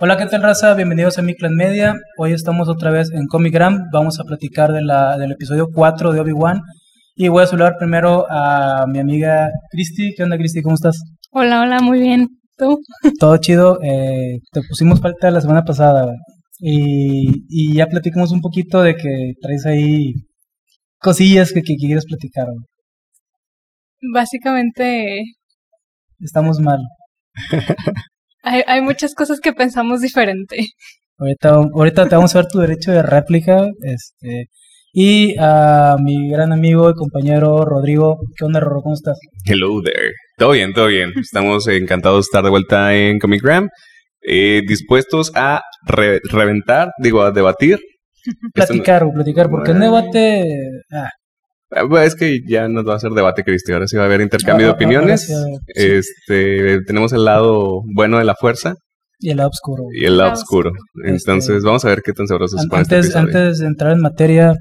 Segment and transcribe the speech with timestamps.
[0.00, 0.74] Hola, ¿qué tal raza?
[0.74, 1.96] Bienvenidos a Mi Clan Media.
[2.18, 3.88] Hoy estamos otra vez en Comicgram.
[3.92, 6.60] Vamos a platicar de la, del episodio 4 de Obi-Wan.
[7.16, 10.14] Y voy a saludar primero a mi amiga Cristi.
[10.16, 10.62] ¿Qué onda, Cristi?
[10.62, 11.02] ¿Cómo estás?
[11.32, 12.28] Hola, hola, muy bien.
[12.56, 12.78] ¿Tú?
[13.18, 13.80] Todo chido.
[13.82, 16.12] Eh, te pusimos falta la semana pasada.
[16.60, 20.12] Y, y ya platicamos un poquito de que traes ahí
[20.98, 22.46] cosillas que, que quieres platicar.
[24.14, 25.24] Básicamente
[26.20, 26.78] Estamos mal.
[28.42, 30.56] hay, hay muchas cosas que pensamos diferente.
[31.18, 33.66] Ahorita, ahorita te vamos a ver tu derecho de réplica.
[33.82, 34.46] Este,
[34.92, 38.18] y a mi gran amigo y compañero Rodrigo.
[38.36, 38.82] ¿Qué onda, Rorro?
[38.82, 39.18] ¿Cómo estás?
[39.44, 40.12] Hello there.
[40.36, 41.12] Todo bien, todo bien.
[41.20, 43.68] Estamos encantados de estar de vuelta en Comicgram.
[44.22, 47.78] Eh, dispuestos a re- reventar, digo, a debatir.
[48.54, 50.44] Platicar o platicar, porque en debate.
[50.92, 51.10] Ah,
[51.70, 53.72] Es que ya nos va a hacer debate, Cristi.
[53.72, 55.30] Ahora sí va a haber intercambio de Ah, ah, opiniones.
[55.30, 55.74] ahora sí.
[55.74, 58.74] Este, tenemos el lado bueno de la fuerza
[59.20, 59.82] y el lado oscuro.
[59.92, 60.70] y el lado oscuro.
[61.04, 63.26] Entonces, Este- vamos a ver qué tan sabroso se An- pone este antes, episodio.
[63.38, 64.54] antes de entrar en materia,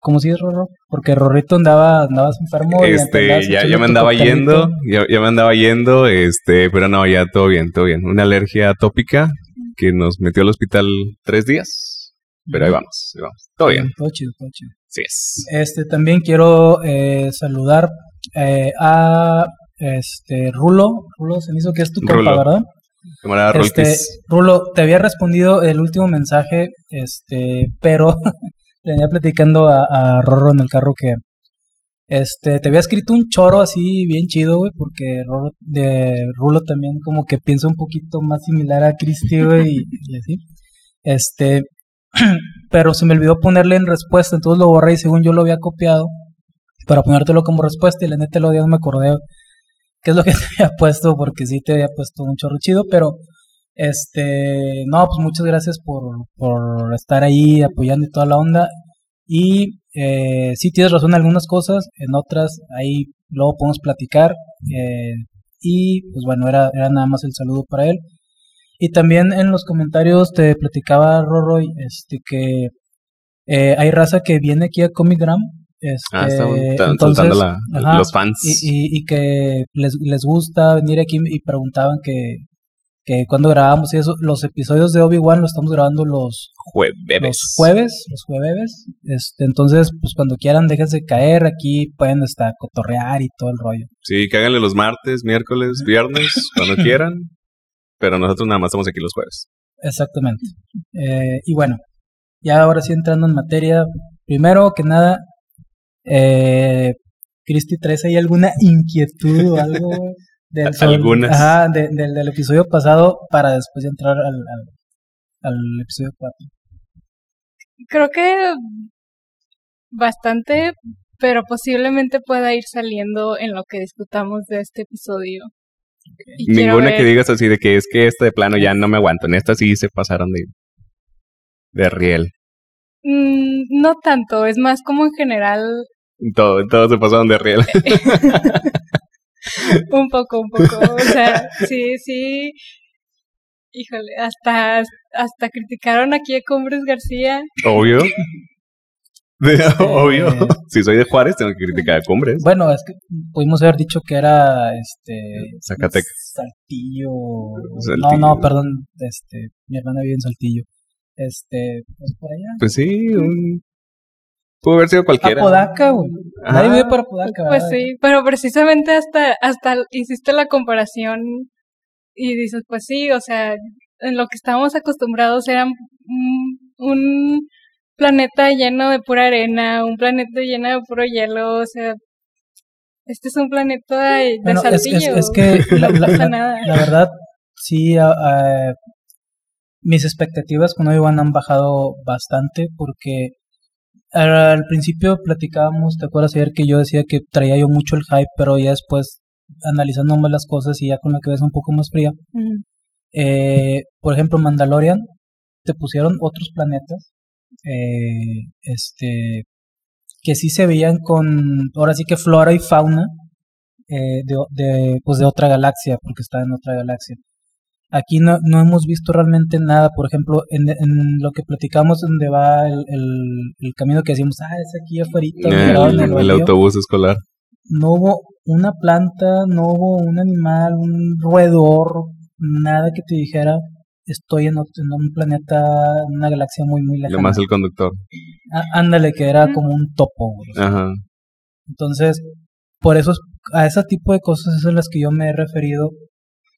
[0.00, 0.66] ¿cómo sigues, Rorro?
[0.88, 2.84] Porque Rorrito andaba, andabas enfermo.
[2.84, 6.88] y Este, andabas ya, ya me andaba yendo, ya, ya me andaba yendo, este, pero
[6.88, 8.04] no, ya todo bien, todo bien.
[8.04, 9.28] Una alergia atópica
[9.76, 10.86] que nos metió al hospital
[11.22, 12.12] tres días,
[12.50, 13.48] pero ahí vamos, ahí vamos.
[13.56, 14.70] Todo bien, Todo chido, todo chido.
[15.02, 15.44] Es.
[15.50, 17.88] Este, también quiero eh, saludar
[18.34, 21.06] eh, a este Rulo.
[21.18, 22.36] Rulo se me hizo que es tu compa, Rulo.
[22.36, 22.62] ¿verdad?
[23.60, 23.96] Este.
[24.28, 28.14] Rulo, te había respondido el último mensaje, este, pero
[28.82, 31.14] le venía platicando a, a Rorro en el carro que
[32.06, 36.98] este, te había escrito un choro así bien chido, güey, porque Rorro, de Rulo también
[37.04, 40.36] como que piensa un poquito más similar a Cristi, güey, y, y así.
[41.02, 41.62] Este,
[42.74, 45.58] pero se me olvidó ponerle en respuesta, entonces lo borré y según yo lo había
[45.58, 46.08] copiado
[46.88, 49.16] para ponértelo como respuesta y la neta lo día no me acordé
[50.02, 52.82] qué es lo que te había puesto porque sí te había puesto un chorro chido,
[52.90, 53.12] pero
[53.76, 58.68] este, no, pues muchas gracias por, por estar ahí apoyando y toda la onda.
[59.24, 64.34] Y eh, sí tienes razón en algunas cosas, en otras ahí luego podemos platicar.
[64.76, 65.14] eh,
[65.60, 67.98] y pues bueno, era, era nada más el saludo para él.
[68.78, 72.68] Y también en los comentarios te platicaba Roroy este, que
[73.46, 75.38] eh, hay raza que viene aquí a Comicgram.
[75.80, 77.34] Este, Ah, están, están entonces, soltando
[77.72, 78.38] la- ajá, los fans.
[78.42, 82.36] y, y, y que les, les gusta venir aquí y preguntaban que,
[83.04, 86.96] que cuando grabamos y eso, los episodios de Obi-Wan los estamos grabando los, Jueves.
[87.20, 88.86] los jueves, los jueves.
[89.02, 93.84] Este, entonces, pues cuando quieran, déjense caer, aquí pueden hasta cotorrear y todo el rollo.
[94.00, 97.12] Sí, que háganle los martes, miércoles, viernes, cuando quieran.
[98.04, 99.46] Pero nosotros nada más estamos aquí los jueves.
[99.82, 100.44] Exactamente.
[100.92, 101.76] Eh, y bueno,
[102.42, 103.84] ya ahora sí entrando en materia,
[104.26, 105.18] primero que nada,
[106.04, 106.92] eh,
[107.46, 109.88] Cristi, ¿traes ahí alguna inquietud o algo
[110.50, 111.30] del, Algunas.
[111.30, 116.46] ajá, de- del, del episodio pasado para después entrar al, al, al episodio 4?
[117.88, 118.52] Creo que
[119.90, 120.72] bastante,
[121.18, 125.44] pero posiblemente pueda ir saliendo en lo que discutamos de este episodio.
[126.38, 128.88] Y Ninguna ver- que digas así de que es que este de plano ya no
[128.88, 129.26] me aguanto.
[129.26, 130.44] En esta sí se pasaron de,
[131.72, 132.30] de riel.
[133.02, 135.60] Mm, no tanto, es más como en general
[136.34, 137.60] Todo, todos se pasaron de riel.
[139.90, 140.94] un poco, un poco.
[140.94, 142.52] O sea, sí, sí.
[143.72, 144.78] Híjole, hasta,
[145.12, 147.42] hasta criticaron aquí a Cumbres García.
[147.66, 147.98] Obvio.
[149.40, 150.28] Este, Obvio.
[150.68, 152.42] Si soy de Juárez, tengo que criticar a Cumbres.
[152.42, 152.94] Bueno, es que
[153.32, 156.32] pudimos haber dicho que era este Zacatecas.
[156.34, 157.10] Saltillo.
[157.78, 158.18] Saltillo.
[158.18, 160.62] No, no, perdón, este, mi hermana vive en Saltillo.
[161.16, 162.56] Este, pues por allá.
[162.58, 163.62] Pues sí, un...
[164.60, 165.42] Pudo haber sido cualquiera.
[165.42, 166.10] Apodaca, güey.
[166.42, 167.44] Nadie vive para Apodaca.
[167.46, 167.68] Pues ¿verdad?
[167.70, 171.20] sí, pero precisamente hasta, hasta hiciste la comparación
[172.14, 173.54] y dices, pues sí, o sea,
[174.00, 177.40] en lo que estábamos acostumbrados era un, un
[177.96, 181.94] planeta lleno de pura arena, un planeta lleno de puro hielo, o sea,
[183.06, 185.16] este es un planeta de, Bueno, es, es, saltillo.
[185.16, 185.88] es que la,
[186.76, 187.08] verdad,
[187.56, 188.74] sí, a- a-
[189.82, 193.28] mis expectativas con Obi-Wan han bajado bastante porque
[194.12, 198.28] al, principio platicábamos, ¿te acuerdas ayer que yo decía que traía yo mucho el hype,
[198.38, 199.20] pero ya después
[199.62, 202.12] analizando más las cosas y ya con la cabeza un poco más fría,
[203.12, 205.00] eh, por ejemplo, Mandalorian,
[205.64, 207.12] te pusieron otros planetas,
[207.64, 209.44] eh, este,
[210.22, 213.06] que sí se veían con, ahora sí que flora y fauna
[213.88, 217.16] eh, de, de, pues de otra galaxia, porque está en otra galaxia.
[217.90, 222.28] Aquí no, no hemos visto realmente nada, por ejemplo, en, en lo que platicamos donde
[222.28, 223.04] va el, el,
[223.60, 227.16] el camino que decimos, ah, es aquí afuera, El, el autobús escolar.
[227.70, 232.06] no hubo una planta, no hubo un animal, un roedor,
[232.38, 233.58] nada que te dijera
[234.06, 235.58] estoy en, otro- en un planeta,
[236.08, 237.16] en una galaxia muy, muy lejana.
[237.16, 237.92] Lo más el conductor.
[238.52, 240.50] Á- Ándale, que era como un topo, güey.
[240.50, 240.88] o sea, Ajá.
[241.68, 242.20] Entonces,
[242.80, 243.20] por eso es-
[243.52, 245.90] a ese tipo de cosas es a las que yo me he referido,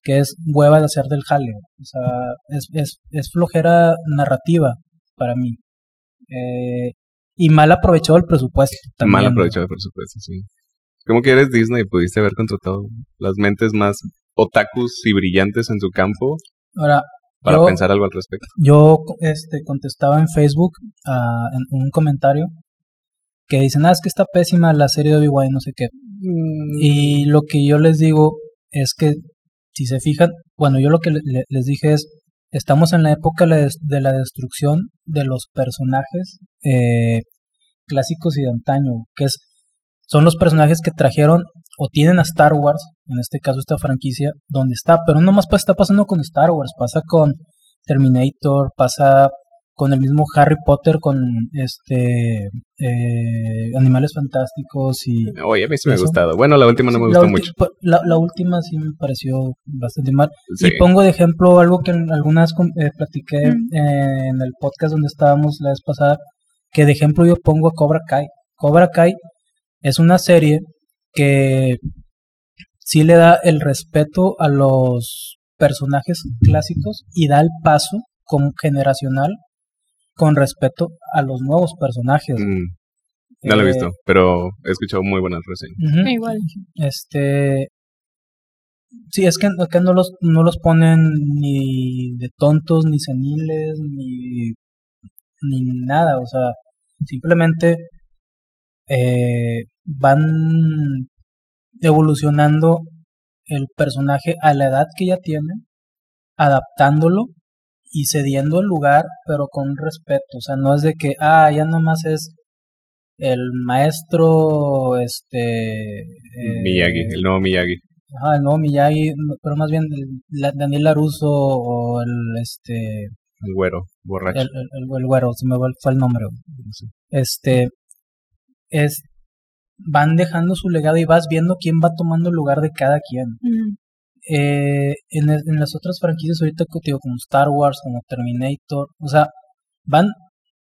[0.02, 1.52] que es hueva de hacer del jale.
[1.80, 2.02] O sea,
[2.48, 4.74] es, es, es flojera narrativa
[5.16, 5.56] para mí.
[6.28, 6.92] Eh,
[7.36, 8.76] y mal aprovechado el presupuesto.
[8.96, 10.42] También, Mal aprovechado, por supuesto, sí.
[11.06, 12.82] Como que eres Disney y pudiste haber contratado
[13.18, 13.96] las mentes más
[14.34, 16.36] otakus y brillantes en su campo
[16.78, 17.00] Ahora,
[17.46, 18.46] para yo, pensar algo al respecto.
[18.62, 20.72] yo este, contestaba en Facebook
[21.06, 21.16] a,
[21.54, 22.46] en un comentario
[23.48, 25.86] que dicen, ah, es que está pésima la serie de Obi-Wan, no sé qué.
[26.80, 28.38] Y lo que yo les digo
[28.70, 29.14] es que,
[29.74, 32.06] si se fijan, bueno, yo lo que le- le- les dije es,
[32.50, 37.22] estamos en la época de la des- de la destrucción de los personajes eh,
[37.86, 39.36] clásicos y de antaño, que es,
[40.06, 41.42] son los personajes que trajeron
[41.78, 45.46] o tienen a Star Wars, en este caso esta franquicia, donde está, pero no más
[45.52, 47.34] está pasando con Star Wars, pasa con
[47.84, 49.30] Terminator, pasa
[49.74, 51.18] con el mismo Harry Potter, con
[51.52, 52.48] este
[52.78, 56.34] eh, Animales Fantásticos y Oye, a mí sí me ha gustado.
[56.34, 57.52] Bueno, la última no me la gustó mucho.
[57.56, 60.30] pa- La, la última sí me pareció bastante mal.
[60.56, 60.68] Sí.
[60.68, 63.74] Y pongo de ejemplo algo que en algunas eh, platiqué Mm.
[63.74, 66.16] eh, en el podcast donde estábamos la vez pasada,
[66.72, 68.26] que de ejemplo yo pongo a Cobra Kai.
[68.56, 69.12] Cobra Kai
[69.88, 70.58] es una serie
[71.12, 71.76] que
[72.80, 79.30] sí le da el respeto a los personajes clásicos y da el paso como generacional
[80.14, 82.36] con respeto a los nuevos personajes.
[82.40, 82.64] Mm,
[83.48, 85.76] no lo he Eh, visto, pero he escuchado muy buenas reseñas.
[86.00, 86.08] ujú.
[86.08, 86.38] Igual.
[86.74, 87.68] Este.
[89.12, 90.98] Sí, es que acá no los, no los ponen
[91.40, 94.50] ni de tontos, ni seniles, ni,
[95.42, 96.18] ni nada.
[96.18, 96.50] O sea,
[97.04, 97.76] simplemente
[98.88, 101.08] eh, van
[101.80, 102.80] evolucionando
[103.46, 105.54] el personaje a la edad que ya tiene,
[106.36, 107.26] adaptándolo
[107.90, 110.38] y cediendo el lugar, pero con respeto.
[110.38, 112.34] O sea, no es de que, ah, ya nomás es
[113.18, 116.00] el maestro, este...
[116.00, 117.76] eh, Miyagi, el nuevo Miyagi.
[118.20, 119.12] Ajá, el nuevo Miyagi,
[119.42, 122.08] pero más bien el- la- Daniel Laruso o el,
[122.42, 124.40] este, El güero, borracho.
[124.40, 124.68] el, el,
[124.98, 126.24] el- güero, se me fue el- fue el nombre.
[127.10, 127.68] Este,
[128.70, 129.02] es,
[129.78, 133.38] van dejando su legado y vas viendo quién va tomando el lugar de cada quien.
[134.28, 135.26] Eh, en,
[135.60, 139.28] las otras franquicias ahorita digo, como Star Wars, como Terminator, o sea,
[139.84, 140.06] van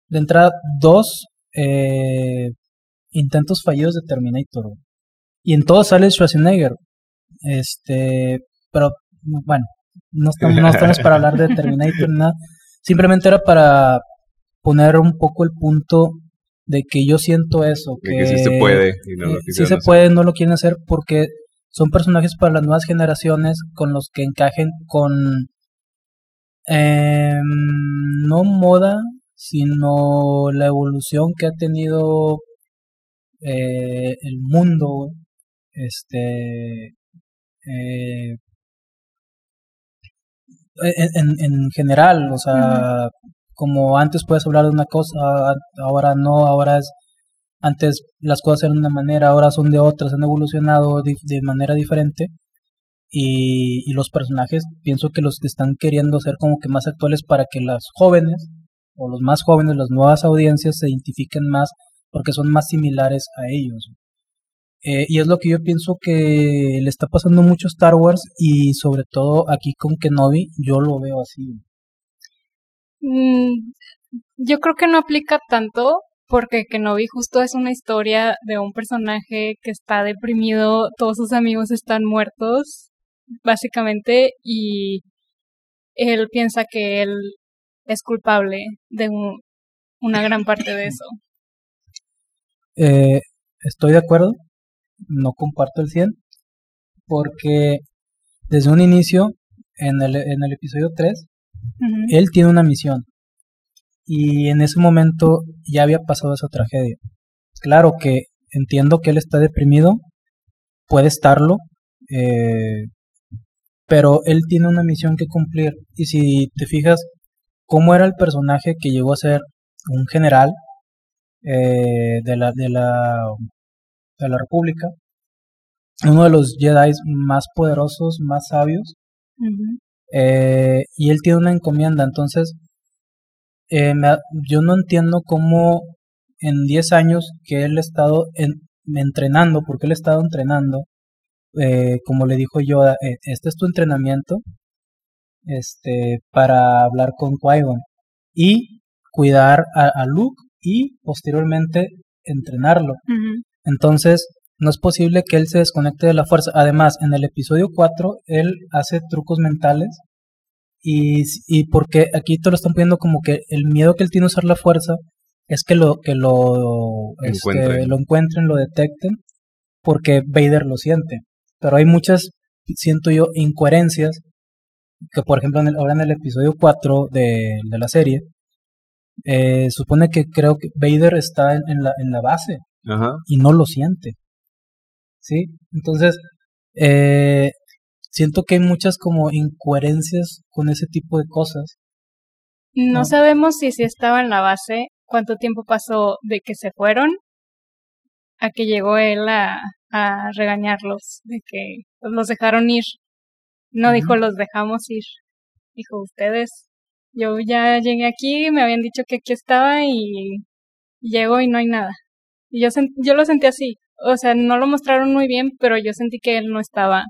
[0.08, 1.26] de entrada dos
[1.56, 2.50] eh,
[3.10, 4.64] intentos fallidos de Terminator.
[4.64, 4.78] güey.
[5.42, 6.72] Y en todos sale Schwarzenegger.
[7.42, 8.90] Este, pero
[9.22, 9.64] bueno,
[10.12, 12.32] no estamos, no estamos para hablar de Terminator nada.
[12.82, 14.00] Simplemente era para
[14.62, 16.10] poner un poco el punto
[16.70, 17.96] de que yo siento eso.
[18.02, 19.78] De que sí se puede y no lo sí se hacer.
[19.84, 21.26] puede, no lo quieren hacer porque
[21.68, 25.12] son personajes para las nuevas generaciones con los que encajen con
[26.66, 27.42] em,
[28.28, 28.98] no moda,
[29.34, 32.38] sino la evolución que ha tenido
[33.42, 35.10] eh, el mundo,
[35.72, 36.88] este,
[37.66, 38.36] eh,
[40.82, 43.08] en, en- en general, o sea,
[43.60, 45.52] como antes puedes hablar de una cosa,
[45.84, 46.90] ahora no, ahora es
[47.60, 51.74] antes las cosas eran de una manera, ahora son de otras, han evolucionado de manera
[51.74, 52.28] diferente.
[53.10, 57.22] Y, y los personajes, pienso que los que están queriendo ser como que más actuales
[57.22, 58.48] para que las jóvenes,
[58.96, 61.68] o los más jóvenes, las nuevas audiencias se identifiquen más
[62.10, 63.90] porque son más similares a ellos.
[64.82, 68.22] Eh, y es lo que yo pienso que le está pasando mucho a Star Wars
[68.38, 71.60] y sobre todo aquí con Kenobi, yo lo veo así.
[73.00, 73.72] Mm,
[74.38, 79.54] yo creo que no aplica tanto porque Kenobi justo es una historia de un personaje
[79.62, 82.90] que está deprimido, todos sus amigos están muertos,
[83.44, 85.02] básicamente, y
[85.96, 87.10] él piensa que él
[87.86, 88.58] es culpable
[88.90, 89.40] de un-
[90.00, 91.04] una gran parte de eso.
[92.76, 93.20] Eh,
[93.60, 94.32] estoy de acuerdo,
[95.08, 96.10] no comparto el 100,
[97.06, 97.80] porque
[98.48, 99.32] desde un inicio,
[99.76, 101.26] en el, en el episodio 3,
[102.08, 103.04] Él tiene una misión.
[104.06, 106.96] Y en ese momento ya había pasado esa tragedia.
[107.60, 109.96] Claro que entiendo que él está deprimido,
[110.88, 111.58] puede estarlo,
[112.10, 112.86] eh,
[113.86, 115.74] pero él tiene una misión que cumplir.
[115.94, 117.00] Y si te fijas,
[117.66, 119.40] cómo era el personaje que llegó a ser
[119.90, 120.50] un general
[121.42, 123.18] eh, de, la, de, la,
[124.18, 124.88] de la República,
[126.06, 128.94] uno de los Jedi más poderosos, más sabios.
[130.12, 132.04] Eh, y él tiene una encomienda.
[132.04, 132.54] Entonces,
[133.68, 134.16] eh, me
[134.48, 135.82] yo no entiendo cómo
[136.40, 138.62] en 10 años que él ha estado en-
[138.96, 140.84] entrenando, porque él ha estado entrenando,
[141.60, 144.38] eh, como le dijo Yoda, este es tu entrenamiento,
[145.44, 147.80] este, para hablar con Qui-Gon
[148.34, 148.80] y
[149.12, 151.88] cuidar a, Luke y posteriormente
[152.24, 152.94] entrenarlo.
[153.64, 154.26] Entonces,
[154.60, 156.50] no es posible que él se desconecte de la fuerza.
[156.54, 159.88] Además, en el episodio 4, él hace trucos mentales
[160.82, 164.26] y, y porque aquí te lo están poniendo como que el miedo que él tiene
[164.26, 164.94] a usar la fuerza
[165.48, 169.16] es que lo que lo, este, lo encuentren, lo detecten,
[169.82, 171.20] porque Vader lo siente.
[171.58, 172.30] Pero hay muchas,
[172.76, 174.20] siento yo, incoherencias
[175.12, 178.20] que por ejemplo ahora en el episodio 4 de, la serie,
[179.24, 182.58] eh, supone que creo que Vader está en, la, en la base
[183.26, 184.14] y no lo siente.
[185.20, 185.46] ¿Sí?
[185.72, 186.16] Entonces,
[186.74, 187.50] eh,
[188.10, 191.78] siento que hay muchas como incoherencias con ese tipo de cosas.
[192.72, 197.10] No, sabemos si si estaba en la base, cuánto tiempo pasó de que se fueron
[198.38, 199.60] a que llegó él a,
[199.90, 202.84] a regañarlos, de que los dejaron ir.
[203.72, 205.04] No dijo los dejamos ir.
[205.74, 206.68] Dijo ustedes.
[207.12, 210.44] Yo ya llegué aquí, me habían dicho que aquí estaba y
[211.00, 211.90] llego y no hay nada.
[212.50, 213.76] Y yo, yo lo sentí así.
[214.02, 217.04] O sea, no lo mostraron muy bien, pero yo sentí que él no estaba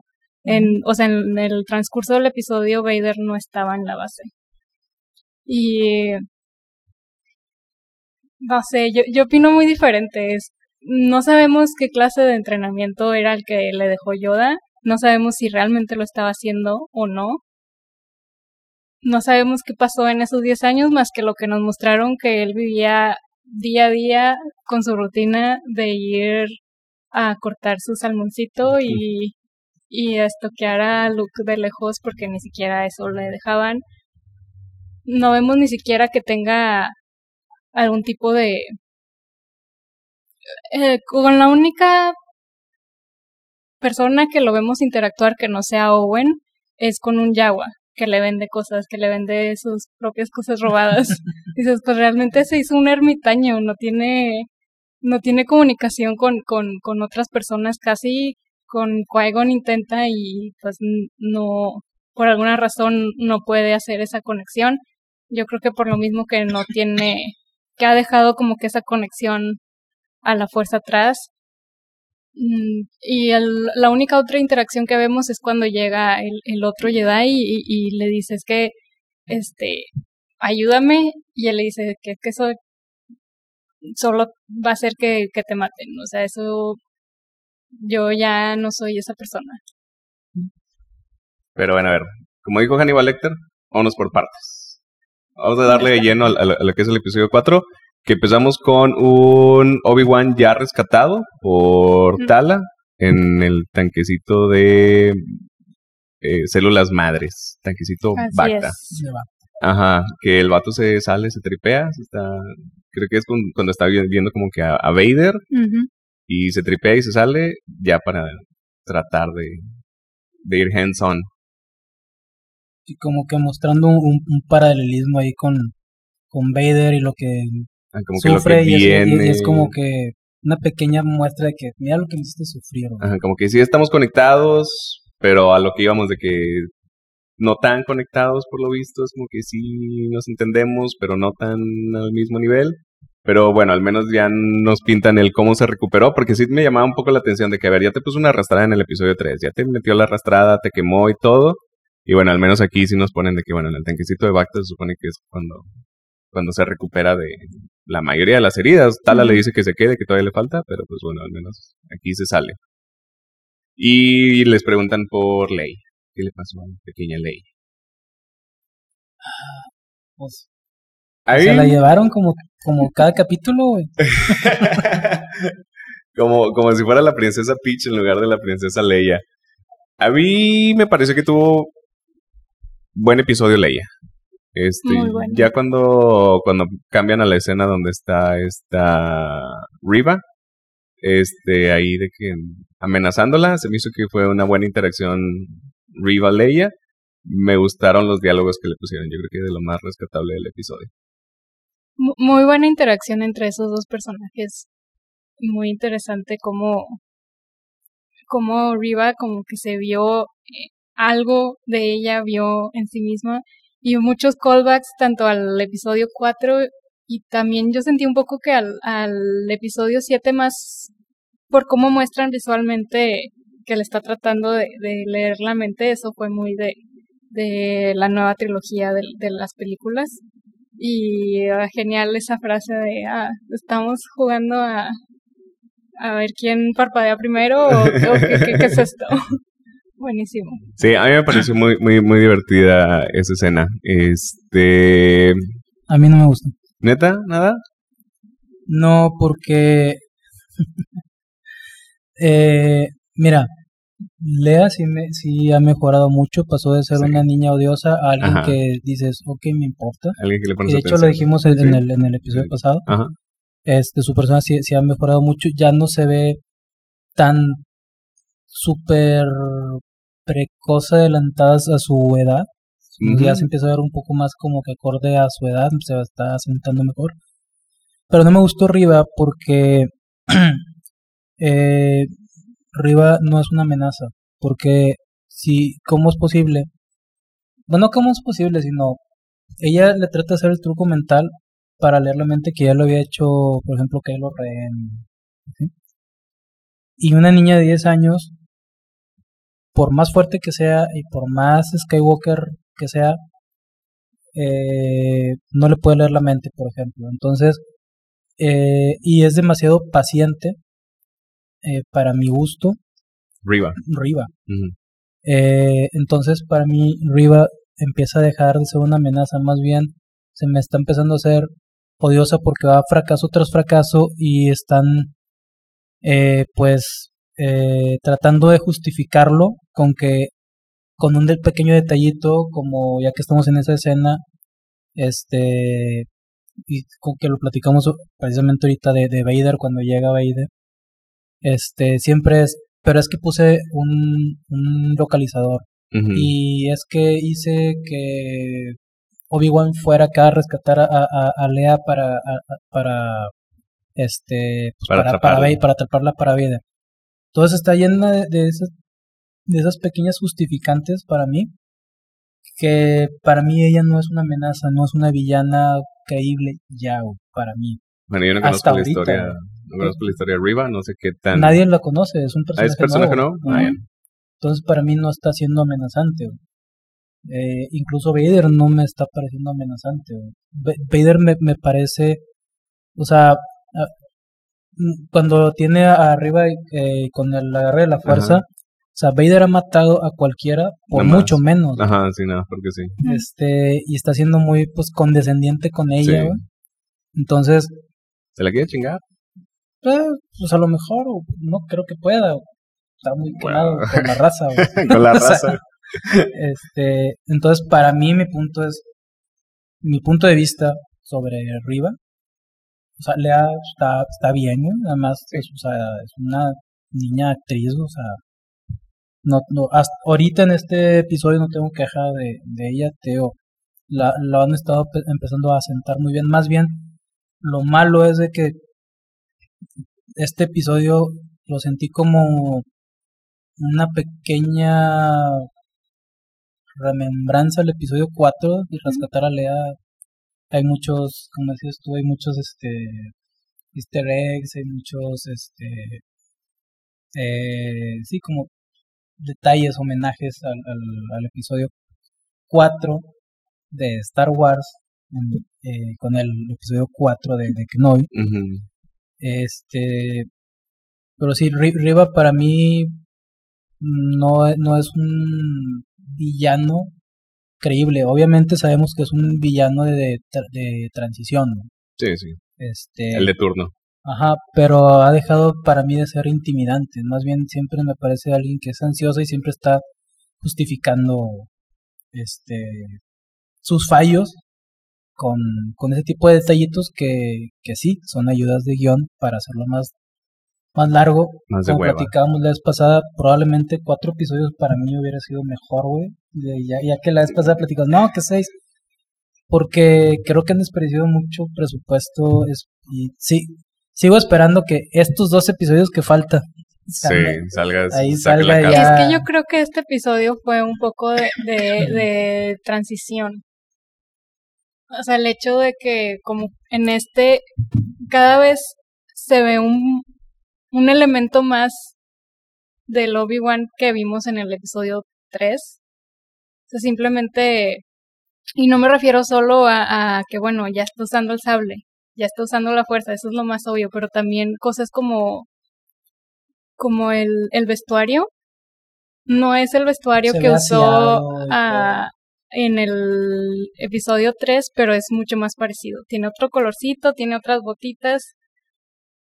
[0.44, 4.22] en, o sea, en el transcurso del episodio Vader no estaba en la base.
[5.44, 6.12] Y
[8.40, 10.34] no sé, yo, yo opino muy diferente.
[10.34, 14.56] Es, no sabemos qué clase de entrenamiento era el que le dejó Yoda.
[14.82, 17.28] No sabemos si realmente lo estaba haciendo o no.
[19.02, 22.42] No sabemos qué pasó en esos 10 años más que lo que nos mostraron que
[22.42, 26.46] él vivía día a día con su rutina de ir
[27.12, 29.34] a cortar su salmoncito y,
[29.88, 33.80] y a estoquear a Luke de lejos porque ni siquiera eso le dejaban.
[35.04, 36.90] No vemos ni siquiera que tenga
[37.72, 38.60] algún tipo de...
[40.72, 42.12] Eh, con la única
[43.80, 46.34] persona que lo vemos interactuar que no sea Owen
[46.76, 47.66] es con un Yawa
[48.00, 51.08] que le vende cosas, que le vende sus propias cosas robadas.
[51.56, 54.44] Dices, pues realmente se hizo un ermitaño, no tiene,
[55.00, 60.76] no tiene comunicación con, con, con otras personas, casi con qui intenta y pues
[61.18, 61.82] no,
[62.14, 64.78] por alguna razón no puede hacer esa conexión.
[65.28, 67.34] Yo creo que por lo mismo que no tiene,
[67.76, 69.58] que ha dejado como que esa conexión
[70.22, 71.30] a la fuerza atrás,
[72.34, 73.30] Mm, y
[73.74, 77.98] la única otra interacción que vemos es cuando llega el, el otro Jedi y, y,
[77.98, 78.70] le dice es que,
[79.26, 79.84] este,
[80.38, 82.52] ayúdame, y él le dice que, que eso
[83.94, 84.26] solo
[84.64, 86.74] va a hacer que, que te maten, o sea, eso,
[87.80, 89.52] yo ya no soy esa persona.
[91.54, 92.02] Pero bueno, a ver,
[92.42, 93.32] como dijo Hannibal Lecter,
[93.70, 94.80] vámonos por partes.
[95.34, 97.62] Vamos a darle lleno a, a, lo que es el episodio 4
[98.04, 102.60] que empezamos con un Obi-Wan ya rescatado por Tala
[102.98, 105.12] en el tanquecito de
[106.20, 108.70] eh, células madres, tanquecito Bacta.
[109.60, 112.20] Ajá, que el vato se sale, se tripea, está,
[112.90, 113.24] creo que es
[113.54, 115.34] cuando está viendo como que a, Vader
[116.26, 118.24] y se tripea y se sale ya para
[118.84, 119.58] tratar de,
[120.44, 121.20] de ir hands-on.
[122.86, 125.54] Y como que mostrando un, un paralelismo ahí con,
[126.28, 127.44] con Vader y lo que
[127.92, 130.10] Ah, como sufre que y, es, como que
[130.44, 132.88] una pequeña muestra de que mira lo que necesito sufrir.
[133.20, 136.30] como que sí estamos conectados, pero a lo que íbamos de que
[137.40, 141.58] no tan conectados por lo visto, es como que sí nos entendemos, pero no tan
[141.94, 142.74] al mismo nivel.
[143.22, 146.86] Pero bueno, al menos ya nos pintan el cómo se recuperó, porque sí me llamaba
[146.86, 148.80] un poco la atención de que, a ver, ya te puso una arrastrada en el
[148.80, 151.54] episodio 3, ya te metió la arrastrada, te quemó y todo.
[152.04, 154.32] Y bueno, al menos aquí sí nos ponen de que, bueno, en el tanquecito de
[154.32, 155.56] Bacta se supone que es cuando,
[156.30, 157.28] cuando se recupera de,
[157.86, 158.96] la mayoría de las heridas.
[159.04, 161.74] Tala le dice que se quede, que todavía le falta, pero pues bueno, al menos
[161.94, 162.54] aquí se sale.
[163.76, 165.74] Y les preguntan por Ley.
[166.20, 167.40] ¿Qué le pasó a la pequeña Ley?
[170.16, 170.50] Pues,
[171.26, 173.78] se la llevaron como, como cada capítulo,
[176.14, 179.18] como, como si fuera la princesa Peach en lugar de la princesa Leia.
[179.96, 181.70] A mí me parece que tuvo
[182.92, 183.86] buen episodio Leia.
[184.52, 184.92] Este,
[185.32, 189.40] ya cuando, cuando cambian a la escena donde está esta
[189.80, 190.20] Riva,
[190.96, 192.34] este, ahí de que
[192.78, 195.18] amenazándola, se me hizo que fue una buena interacción
[195.94, 196.70] Riva Leia.
[197.22, 200.46] Me gustaron los diálogos que le pusieron, yo creo que de lo más rescatable del
[200.46, 200.88] episodio.
[201.96, 204.68] Muy buena interacción entre esos dos personajes.
[205.40, 206.86] Muy interesante como,
[208.26, 213.40] como Riva como que se vio eh, algo de ella, vio en sí misma
[213.80, 216.66] y muchos callbacks tanto al episodio 4
[217.06, 220.92] y también yo sentí un poco que al, al episodio 7 más
[221.48, 223.30] por cómo muestran visualmente
[223.70, 224.66] que le está tratando de,
[225.06, 226.72] leer la mente, eso fue muy de,
[227.30, 230.18] de la nueva trilogía de, de las películas.
[230.76, 234.88] Y ah, genial esa frase de, ah, estamos jugando a,
[236.00, 239.04] a ver quién parpadea primero o, o qué, qué- qué es esto.
[239.96, 240.50] Buenísimo.
[240.76, 243.66] Sí, a mí me pareció muy, muy, muy divertida esa escena.
[243.84, 245.32] Este.
[245.86, 246.48] A mí no me gusta.
[246.80, 247.18] ¿Neta?
[247.28, 247.54] ¿Nada?
[248.66, 249.94] No, porque.
[252.20, 253.46] eh, mira,
[254.22, 256.44] Lea sí, me, sí ha mejorado mucho.
[256.44, 257.04] Pasó de ser Sí.
[257.04, 258.46] una niña odiosa a alguien Ajá.
[258.46, 260.10] que dices, ok, me importa.
[260.22, 262.80] Alguien que le pones de hecho, lo dijimos en, el, en el episodio pasado.
[262.86, 263.06] Ajá.
[263.64, 265.48] Este, su persona sí, sí ha mejorado mucho.
[265.56, 266.34] Ya no se ve
[267.14, 267.38] tan
[268.46, 269.24] súper
[270.24, 272.44] precoz adelantadas a su edad.
[273.18, 275.98] Ya se empieza a ver un poco más como que acorde a su edad, se
[276.02, 277.14] está asentando mejor.
[278.08, 279.86] Pero no me gustó Riva porque
[281.38, 282.04] eh,
[282.72, 284.06] Riva no es una amenaza.
[284.38, 284.94] Porque
[285.28, 286.64] si, ¿cómo es posible?
[287.66, 288.62] Bueno, ¿cómo es posible?
[288.62, 288.96] Sino,
[289.58, 291.30] ella le trata de hacer el truco mental
[291.78, 293.24] para leer la mente que ya lo había hecho,
[293.64, 294.00] por ejemplo,
[294.36, 295.06] Ren.
[295.58, 295.66] ¿sí?
[296.96, 298.32] Y una niña de 10 años,
[299.72, 302.38] por más fuerte que sea y por más Skywalker
[302.76, 303.14] que sea,
[304.34, 307.08] eh, no le puede leer la mente, por ejemplo.
[307.10, 307.58] Entonces,
[308.38, 310.54] eh, y es demasiado paciente
[311.62, 312.74] eh, para mi gusto,
[313.42, 313.72] Riva.
[313.86, 314.26] Riva.
[315.24, 319.84] Eh, entonces, para mí, Riva empieza a dejar de ser una amenaza, más bien
[320.32, 321.44] se me está empezando a ser
[321.98, 324.84] odiosa porque va fracaso tras fracaso y están,
[326.02, 330.28] eh, pues, eh, tratando de justificarlo con que,
[330.96, 334.18] con un pequeño detallito, como ya que estamos en esa escena,
[334.94, 336.04] este,
[336.66, 340.48] y con que lo platicamos precisamente ahorita de, de Vader cuando llega Vader,
[341.40, 345.62] este, siempre es, pero es que puse un, un localizador
[346.16, 348.72] y es que hice que
[349.28, 353.10] Obi-Wan fuera acá a rescatar a, a, a Lea para, a- para
[353.94, 355.58] este pues, Para para, para, atraparla.
[355.60, 356.60] Para atraparla para Vader.
[357.32, 358.68] Entonces está llena de, de esas
[359.46, 361.46] de esas pequeñas justificantes para mí
[362.56, 365.74] que para mí ella no es una amenaza, no es una villana
[366.06, 366.98] creíble ya
[367.32, 367.78] para mí.
[368.06, 369.34] Bueno, yo no Hasta conozco la ahorita, historia.
[369.70, 371.40] No conozco la historia de Riva, no sé qué tan.
[371.40, 373.36] Nadie la conoce, es un Ah, personaje, ¿Es personaje nuevo.
[373.42, 373.68] nuevo?
[373.68, 373.70] Ah.
[374.40, 376.26] Entonces para mí no está siendo amenazante.
[377.28, 380.14] Eh, incluso Vader no me está pareciendo amenazante.
[380.90, 382.16] Vader me, me parece,
[382.96, 383.36] o sea, a-
[384.76, 388.42] mm, cuando tiene a- arriba eh, con el agarre de la fuerza, Ajá.
[388.48, 391.78] o sea, Vader ha matado a cualquiera por mucho menos.
[391.78, 392.82] Ajá, sí, nada, porque sí.
[393.12, 396.28] Este, y está siendo muy pues condescendiente con ella, Sí.
[397.14, 397.66] Entonces,
[398.36, 398.98] ¿Se la quiere chingar?
[399.82, 400.00] Pues,
[400.38, 402.34] pues a lo mejor o no creo que pueda.
[402.34, 402.40] o
[403.02, 404.46] Está muy quemado con la raza.
[404.88, 405.58] Con la O sea, raza.
[406.52, 408.82] Este, entonces para mí mi punto es,
[409.82, 414.68] mi punto de vista sobre Riva, o sea, Lea está, está bien, ¿no?
[414.88, 415.72] además, es, o sea,
[416.04, 416.50] es una
[416.92, 418.04] niña actriz, o sea,
[419.24, 423.32] no, no, hasta ahorita en este episodio no tengo queja de, de ella, Teo,
[423.88, 426.66] la, lo han estado pe- empezando a asentar muy bien, más bien,
[427.40, 428.50] lo malo es de que
[430.16, 431.06] este episodio
[431.46, 432.62] lo sentí como
[433.58, 434.90] una pequeña
[436.76, 439.54] remembranza al episodio 4 y rescatar a Lea.
[440.50, 442.68] Hay muchos, como decías tú, hay muchos este
[443.74, 445.66] easter eggs, hay muchos este
[447.14, 448.46] eh, sí, como
[449.18, 450.78] detalles, homenajes al, al,
[451.18, 451.68] al episodio
[452.48, 452.98] 4
[453.70, 454.66] de Star Wars
[455.12, 458.06] en- eh, con el episodio 4 de, de Kenobi.
[459.20, 460.24] Este,
[461.16, 462.84] pero sí, Ri- Riva para mí
[463.80, 466.84] no, e- no es un villano
[467.58, 468.04] creíble.
[468.04, 471.48] Obviamente sabemos que es un villano de, de, tra- de transición.
[471.56, 471.62] ¿no?
[471.98, 472.28] Sí, sí.
[472.58, 473.68] Este, El de turno.
[474.02, 477.00] Ajá, pero ha dejado para mí de ser intimidante.
[477.04, 479.80] Más bien siempre me parece alguien que es ansioso y siempre está
[480.42, 481.26] justificando
[482.12, 482.64] este
[483.62, 484.34] sus fallos
[485.22, 485.38] con,
[485.76, 489.90] con ese tipo de detallitos que, que sí, son ayudas de guion para hacerlo más,
[490.74, 491.28] más largo.
[491.48, 491.94] Más de Como hueva.
[491.96, 496.08] platicábamos la vez pasada, probablemente cuatro episodios para mí hubiera sido mejor, güey.
[496.32, 498.48] De- Ya, ya que la vez pasada platicamos, no, que seis.
[499.46, 502.46] Porque creo que han desperdiciado mucho presupuesto.
[502.50, 503.40] Es, y sí,
[503.92, 506.40] sigo esperando que estos dos episodios que faltan.
[506.86, 507.50] Sí, salgan.
[507.50, 507.94] salgas.
[507.94, 508.70] Ahí saque salga la ya.
[508.70, 508.82] cara.
[509.02, 511.56] Es que yo creo que este episodio fue un poco de, de,
[511.92, 513.42] de transición.
[514.98, 517.40] O sea, el hecho de que como en este
[518.10, 518.60] cada vez
[519.14, 520.02] se ve un,
[520.72, 521.72] un elemento más
[522.86, 525.80] del Obi-Wan que vimos en el episodio 3.
[526.66, 527.84] sea, simplemente,
[528.54, 531.76] y no me refiero solo a, a que, bueno, ya está usando el sable,
[532.16, 535.46] ya está usando la fuerza, eso es lo más obvio, pero también cosas como,
[536.76, 538.26] como el, el vestuario.
[539.24, 542.08] No es el vestuario Se que usó ah,
[542.52, 546.02] en el episodio 3, pero es mucho más parecido.
[546.08, 548.34] Tiene otro colorcito, tiene otras botitas,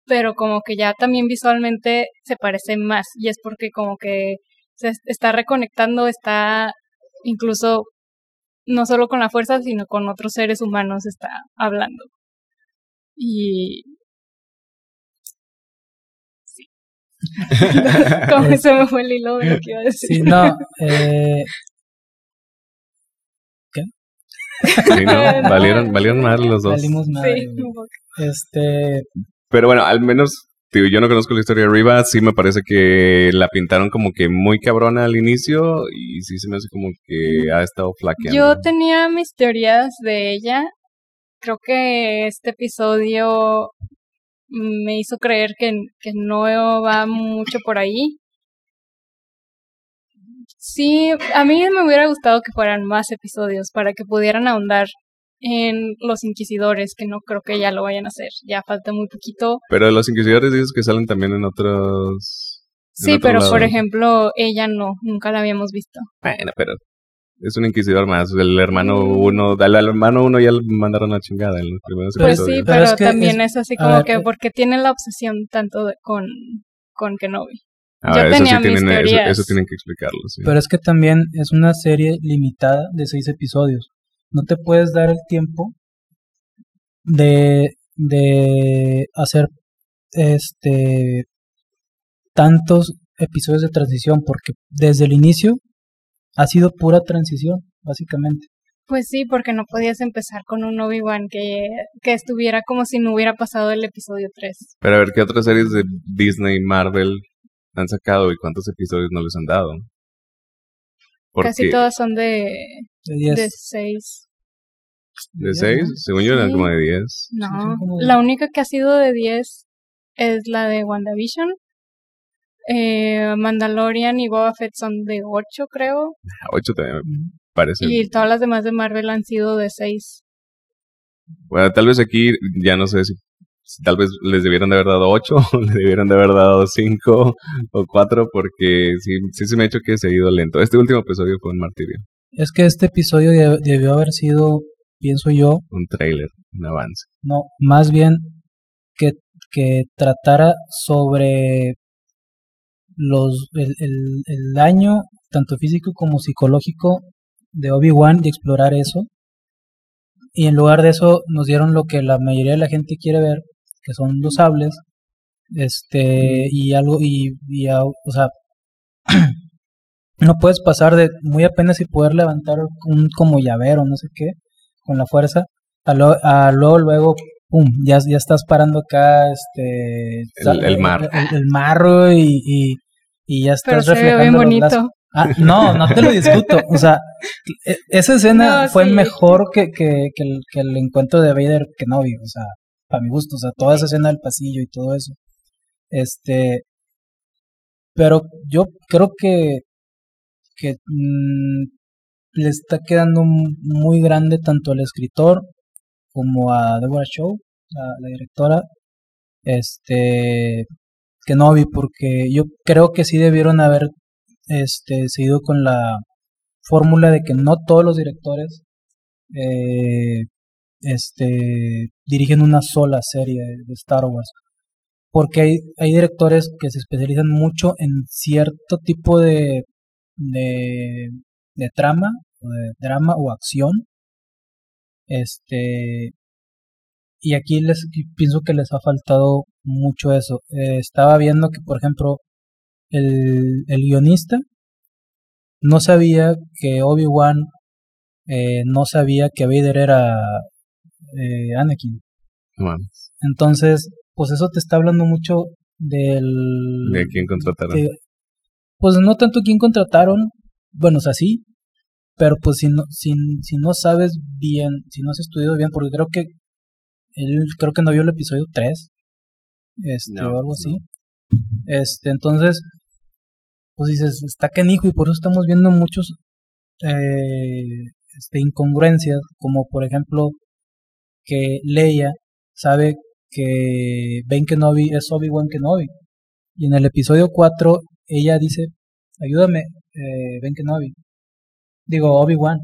[0.07, 3.07] pero como que ya también visualmente se parece más.
[3.17, 4.37] Y es porque como que
[4.75, 6.73] se est- está reconectando, está
[7.25, 7.85] incluso
[8.67, 12.05] no solo con la fuerza, sino con otros seres humanos está hablando.
[13.17, 13.83] Y...
[16.45, 16.65] Sí.
[18.31, 20.09] como se me fue el hilo de lo que iba a decir.
[20.17, 21.45] Sí, no, eh,
[24.63, 25.43] Sí, ¿no?
[25.49, 26.75] Valieron, valieron más los dos.
[26.75, 28.25] valimos madre, Sí.
[28.25, 29.03] Este,
[29.49, 32.61] Pero bueno, al menos, digo, yo no conozco la historia de Riva, sí me parece
[32.65, 36.89] que la pintaron como que muy cabrona al inicio y sí se me hace como
[37.05, 38.37] que ha estado flaqueando.
[38.37, 40.65] Yo tenía mis teorías de ella.
[41.41, 43.71] Creo que este episodio
[44.49, 46.43] me hizo creer que, que no
[46.83, 48.19] va mucho por ahí.
[50.67, 54.87] Sí, a mí me hubiera gustado que fueran más episodios para que pudieran ahondar
[55.41, 58.31] en los inquisidores, que no creo que ya lo vayan a hacer.
[58.47, 59.59] Ya falta muy poquito.
[59.69, 62.63] Pero los inquisidores dices que salen también en otros...
[62.99, 63.51] en Sí, otro pero lado.
[63.51, 66.01] por ejemplo, ella no, nunca la habíamos visto.
[66.23, 66.73] Bueno, pero
[67.41, 68.33] es un inquisidor más.
[68.33, 69.19] El hermano Mm.
[69.19, 72.45] uno, al hermano uno ya le mandaron la chingada en los primeros Pues sí.
[72.53, 74.93] Pero pero, es que también es- es, así como ver, que eh, porque tienen la
[74.93, 76.25] obsesión tanto de- con,
[76.95, 77.61] con Kenobi.
[78.07, 79.31] Ah, yo eso tenía sí mis tienen, eso, teorías.
[79.31, 80.43] eso tienen que explicarlo, sí.
[80.45, 83.89] pero es que también es una serie limitada de seis episodios.
[84.31, 85.73] No te puedes dar el tiempo
[87.05, 89.47] de, de hacer
[90.11, 91.25] este
[92.35, 95.55] tantos episodios de transición, porque desde el inicio
[96.37, 98.49] ha sido pura transición, básicamente.
[98.87, 101.69] Pues sí, porque no podías empezar con un Obi-Wan que,
[102.03, 104.77] que estuviera como si no hubiera pasado el episodio 3.
[104.81, 107.15] Pero a ver, ¿qué otras series de Disney, Marvel
[107.81, 109.73] han sacado y cuántos episodios no les han dado?
[111.33, 112.55] Porque Casi todas son de,
[113.07, 113.37] De 10.
[113.37, 114.29] de 6.
[115.33, 115.89] ¿De seis?
[115.97, 116.53] Según yo eran Sí.
[116.55, 117.29] como de diez.
[117.33, 119.67] No, la única que ha sido de 10
[120.17, 121.49] es la de WandaVision.
[122.69, 126.17] Eh, Mandalorian y Boba Fett son de 8, creo.
[126.53, 127.85] Ocho también me parece.
[127.89, 130.23] Y todas las demás de Marvel han sido de 6.
[131.47, 132.33] Bueno, tal vez aquí,
[132.63, 133.15] ya no sé si
[133.83, 137.35] tal vez les debieron de haber dado ocho, o le debieron de haber dado cinco
[137.73, 140.61] o cuatro, porque sí, sí se me ha hecho que se ha ido lento.
[140.61, 141.97] Este último episodio fue un martirio,
[142.33, 144.61] Es que este episodio de- debió haber sido,
[145.01, 147.05] pienso yo, un trailer, un avance.
[147.23, 148.17] no, más bien
[148.97, 149.13] que,
[149.51, 151.75] que tratara sobre
[152.97, 157.01] los el, el, el daño tanto físico como psicológico
[157.53, 159.03] de Obi-Wan y explorar eso.
[160.33, 163.21] Y en lugar de eso nos dieron lo que la mayoría de la gente quiere
[163.21, 163.39] ver,
[163.85, 164.77] que son los sables.
[165.55, 168.29] Este, y algo, y, y a- o sea,
[170.19, 174.31] no puedes pasar de muy apenas y poder levantar un como llavero, no sé qué,
[174.85, 175.45] con la fuerza,
[175.85, 177.15] a, lo- a luego, luego,
[177.49, 181.09] pum, ya, ya estás parando acá, este, El- el mar.
[181.13, 182.75] el, el marro y, y,
[183.27, 184.67] y ya Pero estás se ve bien reflejando los bonito.
[184.67, 184.91] lazos.
[185.17, 186.61] Ah, no, no te lo discuto.
[186.69, 186.99] O sea,
[187.67, 188.91] e- esa escena No, fue sí.
[188.93, 192.15] mejor que, que, que, el, que el encuentro de Vader Kenobi.
[192.17, 192.43] O sea,
[192.95, 193.37] para mi gusto.
[193.37, 195.13] O sea, toda esa escena del pasillo y todo eso.
[195.91, 196.63] Este.
[197.95, 199.61] Pero yo creo que.
[200.57, 201.65] que mm,
[202.35, 205.43] le está quedando muy grande tanto al escritor
[206.13, 207.37] como a Deborah Shaw,
[207.71, 208.63] la, la directora.
[209.43, 210.67] Este.
[211.27, 213.89] Kenobi, porque yo creo que sí debieron haber
[214.49, 215.99] este, seguido con la
[216.63, 218.63] fórmula de que no todos los directores
[219.35, 220.25] eh,
[220.85, 224.31] este, dirigen una sola serie de Star Wars.
[225.11, 229.65] Porque hay, hay directores que se especializan mucho en cierto tipo de,
[230.17, 232.11] de, trama,
[232.43, 232.49] o
[232.81, 233.73] drama o acción.
[235.07, 236.11] Este,
[237.21, 240.41] y aquí les pienso que les ha faltado mucho eso.
[240.51, 242.19] Eh, estaba viendo que, por ejemplo,
[242.91, 244.39] el, el guionista
[245.61, 247.37] no sabía que Obi-Wan
[248.27, 250.19] eh, no sabía que Vader era
[251.17, 252.01] eh, Anakin.
[253.21, 255.45] Entonces, pues eso te está hablando mucho
[255.79, 256.25] del...
[256.93, 257.77] ¿De quién contrataron?
[257.77, 257.91] de-
[258.79, 260.31] pues no tanto quién contrataron,
[260.73, 261.45] bueno, o sea, sí,
[262.17, 265.91] pero pues si no, si, si no sabes bien, si no has estudiado bien, porque
[265.91, 266.21] creo que
[267.15, 268.89] él creo que no vio el episodio 3,
[269.85, 270.53] este, No, o algo no.
[270.53, 270.77] así.
[271.67, 272.61] Este, entonces,
[273.77, 276.15] pues dices, está canijo y por eso estamos viendo muchos
[276.83, 277.63] eh,
[278.19, 280.31] este, incongruencias, como por ejemplo
[281.25, 282.13] que Leia
[282.55, 282.95] sabe
[283.31, 285.87] que Ben Kenobi es Obi-Wan Kenobi.
[286.57, 288.67] Y en el episodio 4 ella dice,
[289.21, 289.61] ayúdame,
[289.95, 290.93] eh, Ben Kenobi.
[291.87, 292.59] Digo, Obi-Wan.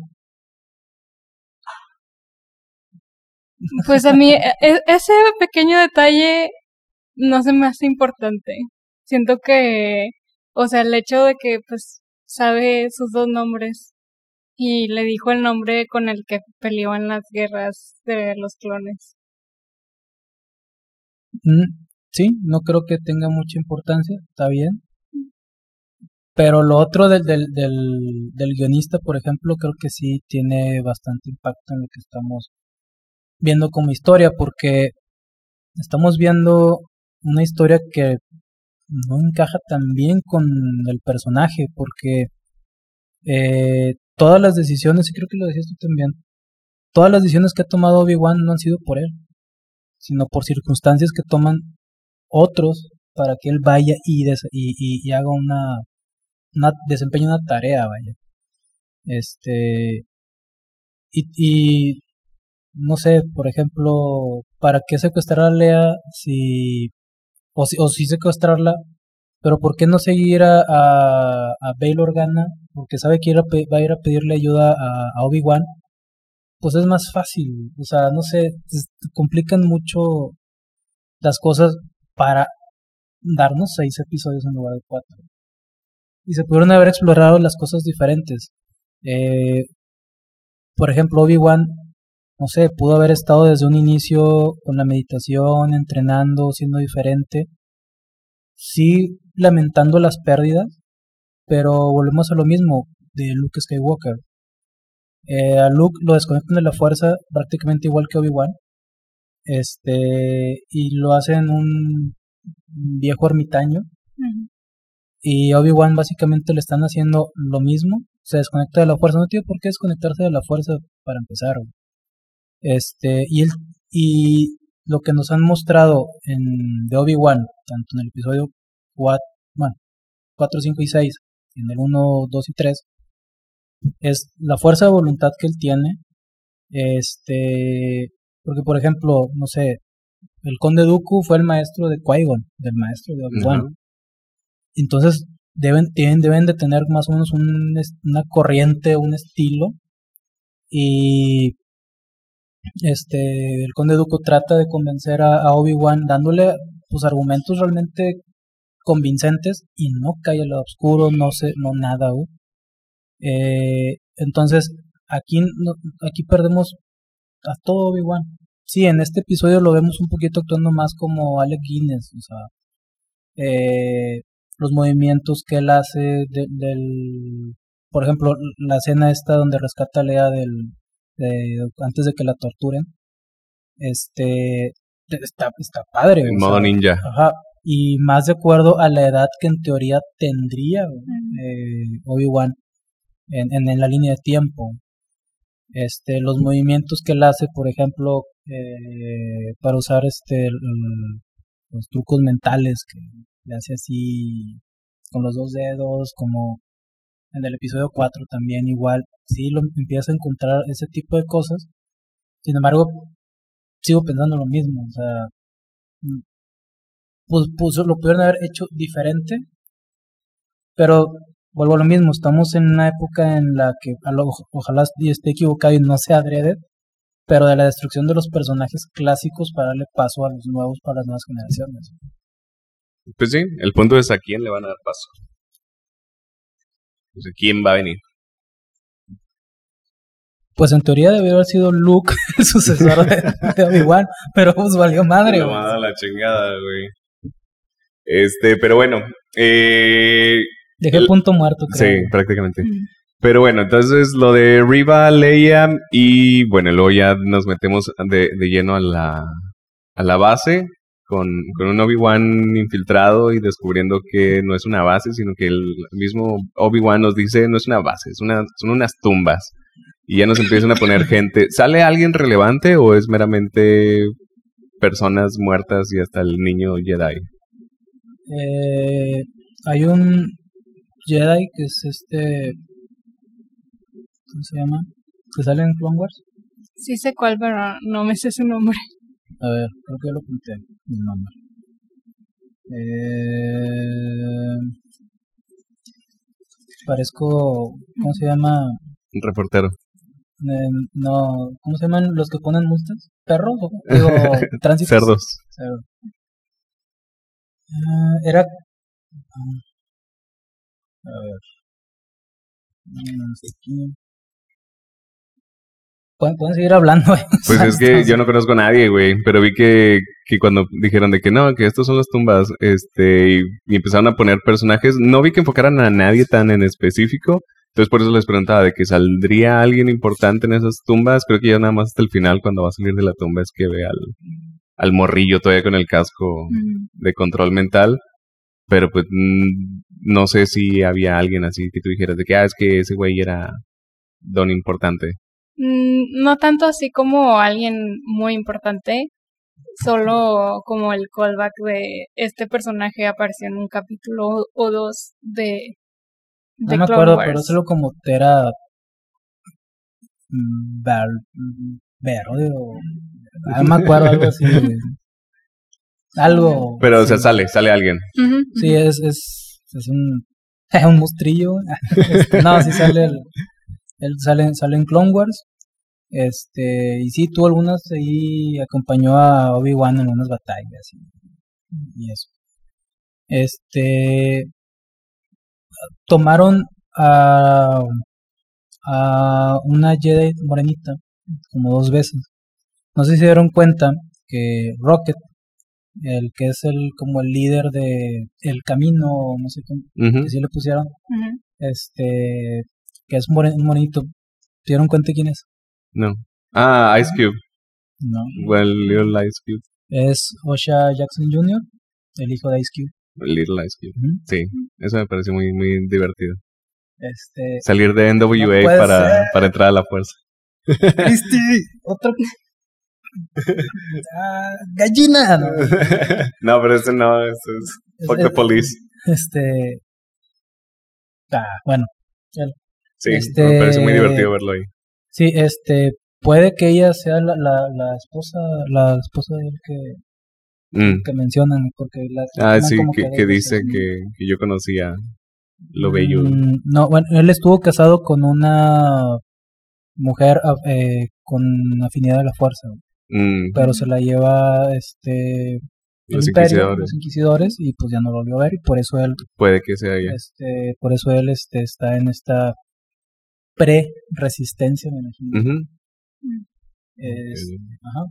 [3.86, 6.48] Pues a mí e- e- ese pequeño detalle
[7.16, 8.54] no se me hace importante.
[9.04, 10.08] Siento que,
[10.54, 13.92] o sea, el hecho de que pues sabe sus dos nombres
[14.62, 19.16] y le dijo el nombre con el que peleó en las guerras de los clones.
[21.42, 24.82] Mm, sí, no creo que tenga mucha importancia, está bien.
[26.34, 31.30] Pero lo otro del, del, del, del guionista, por ejemplo, creo que sí tiene bastante
[31.30, 32.50] impacto en lo que estamos
[33.38, 34.90] viendo como historia, porque
[35.76, 36.80] estamos viendo
[37.22, 38.16] una historia que
[38.88, 40.44] no encaja tan bien con
[40.86, 42.26] el personaje, porque
[43.24, 46.10] eh, todas las decisiones, y creo que lo decías tú también,
[46.92, 49.08] todas las decisiones que ha tomado Obi-Wan no han sido por él,
[49.98, 51.56] sino por circunstancias que toman
[52.28, 55.78] otros para que él vaya y, y, haga una,
[56.54, 58.12] una, desempeñe una tarea, vaya.
[59.04, 60.02] Este,
[61.10, 62.00] y, y
[62.74, 66.90] no sé, por ejemplo, ¿para qué secuestrar a Lea si,
[67.54, 68.74] o si, o si secuestrarla,
[69.42, 73.80] pero por qué no seguir a, a, a Bail Organa, porque sabe que va a
[73.80, 75.62] ir a pedirle ayuda a, a Obi-Wan,
[76.60, 78.50] pues es más fácil, o sea, no sé,
[79.12, 80.32] complican mucho
[81.20, 81.76] las cosas
[82.14, 82.46] para
[83.22, 85.16] darnos seis episodios en lugar de cuatro.
[86.26, 88.50] Y se pudieron haber explorado las cosas diferentes.
[89.02, 89.64] Eh,
[90.76, 91.66] por ejemplo, Obi-Wan
[92.40, 97.48] no sé, pudo haber estado desde un inicio con la meditación, entrenando, siendo diferente.
[98.56, 100.66] Sí, lamentando las pérdidas,
[101.46, 104.16] pero volvemos a lo mismo de Luke Skywalker.
[105.26, 108.50] Eh, a Luke lo desconectan de la fuerza prácticamente igual que Obi-Wan.
[109.44, 112.14] Este, y lo hacen un
[112.66, 113.80] viejo ermitaño.
[113.80, 114.48] Uh -huh.
[115.22, 118.02] Y Obi-Wan básicamente le están haciendo lo mismo.
[118.22, 119.18] Se desconecta de la fuerza.
[119.18, 120.74] No tiene por qué desconectarse de la fuerza
[121.04, 121.56] para empezar.
[122.62, 123.48] Este, y, el,
[123.90, 126.38] y lo que nos han mostrado en
[126.88, 128.48] de Obi-Wan, tanto en el episodio
[128.94, 129.18] 4,
[129.54, 129.74] bueno,
[130.36, 131.14] 4, 5 y 6,
[131.56, 132.82] en el 1, 2 y 3,
[134.00, 135.96] es la fuerza de voluntad que él tiene.
[136.70, 138.08] Este,
[138.42, 139.78] porque por ejemplo, no sé,
[140.42, 143.60] el conde Dooku fue el maestro de Qui-Gon, del maestro de Obi-Wan.
[143.60, 143.74] Uh -huh.
[144.76, 149.74] Entonces, deben, deben de tener más o menos un, una corriente, un estilo.
[150.70, 151.56] Y
[152.82, 156.54] este el conde Dooku trata de convencer a, a Obi-Wan dándole
[156.88, 158.20] pues argumentos realmente
[158.82, 162.10] convincentes y no cae al lado oscuro, no sé, no nada.
[163.20, 164.70] Eh, entonces
[165.08, 166.74] aquí no, aquí perdemos
[167.44, 168.22] a todo Obi-Wan.
[168.64, 173.44] Sí, en este episodio lo vemos un poquito actuando más como Alec Guinness, o sea,
[173.44, 174.22] eh,
[174.58, 177.54] los movimientos que él hace de, del,
[177.90, 180.72] por ejemplo, la escena esta donde rescata a Lea del,
[181.16, 182.84] de, antes de que la torturen.
[183.78, 184.72] Este
[185.08, 186.20] está, está padre.
[186.22, 186.92] En modo sea, ninja.
[186.92, 187.32] Ajá.
[187.72, 192.54] Y más de acuerdo a la edad que en teoría tendría eh, Obi-Wan
[193.28, 194.72] en, en, en, la línea de tiempo.
[195.72, 200.48] Este, los movimientos que él hace, por ejemplo, eh, para usar este
[201.70, 202.98] los trucos mentales que
[203.44, 204.58] le hace así
[205.12, 206.60] con los dos dedos, como
[207.34, 211.68] en el episodio 4 también igual, sí lo empieza a encontrar ese tipo de cosas.
[212.42, 212.86] Sin embargo,
[213.80, 215.28] sigo pensando lo mismo, o sea,
[217.30, 219.36] pues, pues lo pudieron haber hecho diferente,
[220.74, 221.06] pero
[221.52, 223.92] vuelvo a lo mismo, estamos en una época en la que
[224.50, 226.56] ojalá esté equivocado y no sea adrede,
[227.26, 230.96] pero de la destrucción de los personajes clásicos para darle paso a los nuevos, para
[230.96, 231.92] las nuevas generaciones.
[233.16, 235.06] Pues sí, el punto es a quién le van a dar paso.
[237.12, 237.96] Pues a quién va a venir.
[240.56, 243.22] Pues en teoría debió haber sido Luke el sucesor de,
[243.56, 245.38] de Obi-Wan, pero pues valió madre.
[245.38, 246.99] La chingada, güey.
[248.10, 249.02] Este, pero bueno.
[249.36, 250.40] Eh,
[250.78, 251.98] Dejé el punto muerto, creo.
[251.98, 252.62] Sí, prácticamente.
[252.64, 252.86] Mm.
[253.20, 258.48] Pero bueno, entonces lo de Riva, Leia y bueno, luego ya nos metemos de, de
[258.48, 259.24] lleno a la,
[259.94, 260.66] a la base
[261.04, 265.62] con, con un Obi-Wan infiltrado y descubriendo que no es una base, sino que el
[265.92, 269.50] mismo Obi-Wan nos dice no es una base, es una, son unas tumbas.
[270.06, 271.46] Y ya nos empiezan a poner gente.
[271.50, 274.02] ¿Sale alguien relevante o es meramente
[274.80, 277.20] personas muertas y hasta el niño Jedi?
[278.26, 279.22] Eh,
[279.66, 280.26] hay un
[281.06, 282.52] Jedi que es este
[284.32, 284.78] ¿Cómo se llama?
[285.36, 286.22] ¿Que sale en Clone Wars?
[286.76, 287.56] Sí sé cuál, pero
[287.88, 288.76] no me sé su nombre.
[289.40, 291.34] A ver, creo que ya lo apunté, el nombre.
[292.72, 294.56] Eh,
[296.86, 298.56] parezco, ¿cómo se llama?
[299.12, 299.68] Un reportero.
[299.68, 303.08] Eh, no, ¿cómo se llaman los que ponen multas?
[303.24, 303.54] ¿Perros?
[303.60, 304.08] o- Digo,
[304.60, 304.88] tránsitos.
[304.88, 305.38] Cerdos.
[305.50, 305.80] Cerdo.
[307.72, 308.40] Ah, era...
[308.40, 309.60] ah,
[311.04, 311.40] A ver.
[312.86, 313.94] Mm, No sé aquí.
[316.18, 317.14] Pueden, pueden seguir hablando.
[317.16, 317.24] eh.
[317.46, 321.10] Pues es que yo no conozco a nadie, güey, pero vi que, que cuando dijeron
[321.10, 324.96] de que no, que estos son las tumbas, este, y, y empezaron a poner personajes,
[324.98, 328.72] no vi que enfocaran a nadie tan en específico, entonces por eso les preguntaba de
[328.72, 332.40] que saldría alguien importante en esas tumbas, creo que ya nada más hasta el final
[332.42, 333.96] cuando va a salir de la tumba es que ve al,
[334.82, 336.86] al morrillo todavía con el casco Mm.
[337.04, 337.98] de control mental,
[338.66, 339.80] pero pues mm,
[340.14, 342.94] no sé si había alguien así que tú dijeras de que, ah, es que ese
[342.94, 343.50] güey era
[344.20, 345.06] don importante.
[345.56, 349.08] Mm, No tanto así como alguien muy importante,
[349.84, 355.42] solo como el callback de este personaje apareció en un capítulo o- dos de,
[356.56, 357.26] de No me Clone acuerdo, Wars.
[357.28, 358.44] pero solo como Tera...
[360.30, 360.82] mm,
[362.02, 362.78] Verde o...
[363.54, 364.44] ah, No me acuerdo, algo así.
[366.16, 366.78] Algo...
[366.80, 367.98] Pero, o sea, sale, sale alguien.
[368.54, 370.26] Sí, es, es, es un,
[370.88, 371.54] un mostrillo.
[371.96, 373.18] Este, no, sí sale el,
[373.98, 375.44] él sale, sale en Clone Wars.
[376.10, 380.98] Este, y sí, tuvo algunas ahí, acompañó a Obi-Wan en unas batallas y,
[381.96, 382.28] y eso.
[383.28, 384.44] Este,
[386.06, 386.64] tomaron
[386.96, 387.82] a,
[388.86, 390.94] a una Jedi morenita
[391.50, 392.20] como dos veces.
[393.00, 393.92] No sé si se dieron cuenta
[394.28, 395.14] que Rocket,
[396.02, 399.06] el que es el como el líder de El Camino,
[399.40, 400.22] no sé cómo, Ujú.
[400.24, 400.84] que sí le pusieron,
[401.58, 402.60] este,
[403.08, 404.02] que es un morenito.
[404.02, 405.44] ¿Se dieron cuenta quién es?
[405.94, 406.12] No.
[406.52, 407.38] Ah, Ice Cube.
[408.00, 408.20] No.
[408.46, 409.62] Well, Little Ice Cube.
[409.88, 411.58] Es Osha Jackson Jr.,
[412.18, 413.26] el hijo de Ice Cube.
[413.34, 413.94] Little Ice Cube.
[414.26, 414.44] Sí,
[414.76, 416.34] eso me pareció muy, muy divertido.
[416.98, 419.24] Este, Salir de NWA No para, ser.
[419.32, 420.12] para entrar a la fuerza.
[420.66, 421.38] Cristi,
[421.82, 422.12] otro.
[424.16, 425.38] Ah, gallina.
[425.38, 425.46] No,
[426.42, 428.74] no, pero ese no, ese es Fuck the Es- Police.
[429.06, 429.78] Este.
[431.32, 431.84] Ah, bueno.
[432.98, 434.60] Sí, este- me pareció muy divertido verlo ahí.
[435.10, 435.92] Sí, este.
[436.22, 438.38] Puede que ella sea la, la, la esposa,
[438.70, 439.74] la esposa de él que,
[440.72, 441.02] Mm.
[441.04, 444.92] que mencionan, porque la Ah, sí, que, que dos, dice que, que yo conocía
[445.72, 446.22] lo bello.
[446.22, 449.16] Mm, no, bueno, él estuvo casado con una
[449.96, 451.42] mujer ah, eh, con
[451.84, 452.68] afinidad de la fuerza,
[453.10, 455.58] Mm, pero se la lleva este
[456.08, 456.78] los imperio, inquisidores.
[456.78, 459.60] los inquisidores y pues ya no lo volvió a ver y por eso él Puede
[459.64, 460.12] que sea ella.
[460.14, 462.54] este por eso él este está en esta
[463.56, 465.60] pre resistencia me imagino.
[466.96, 467.50] Es-
[467.82, 468.04] ajá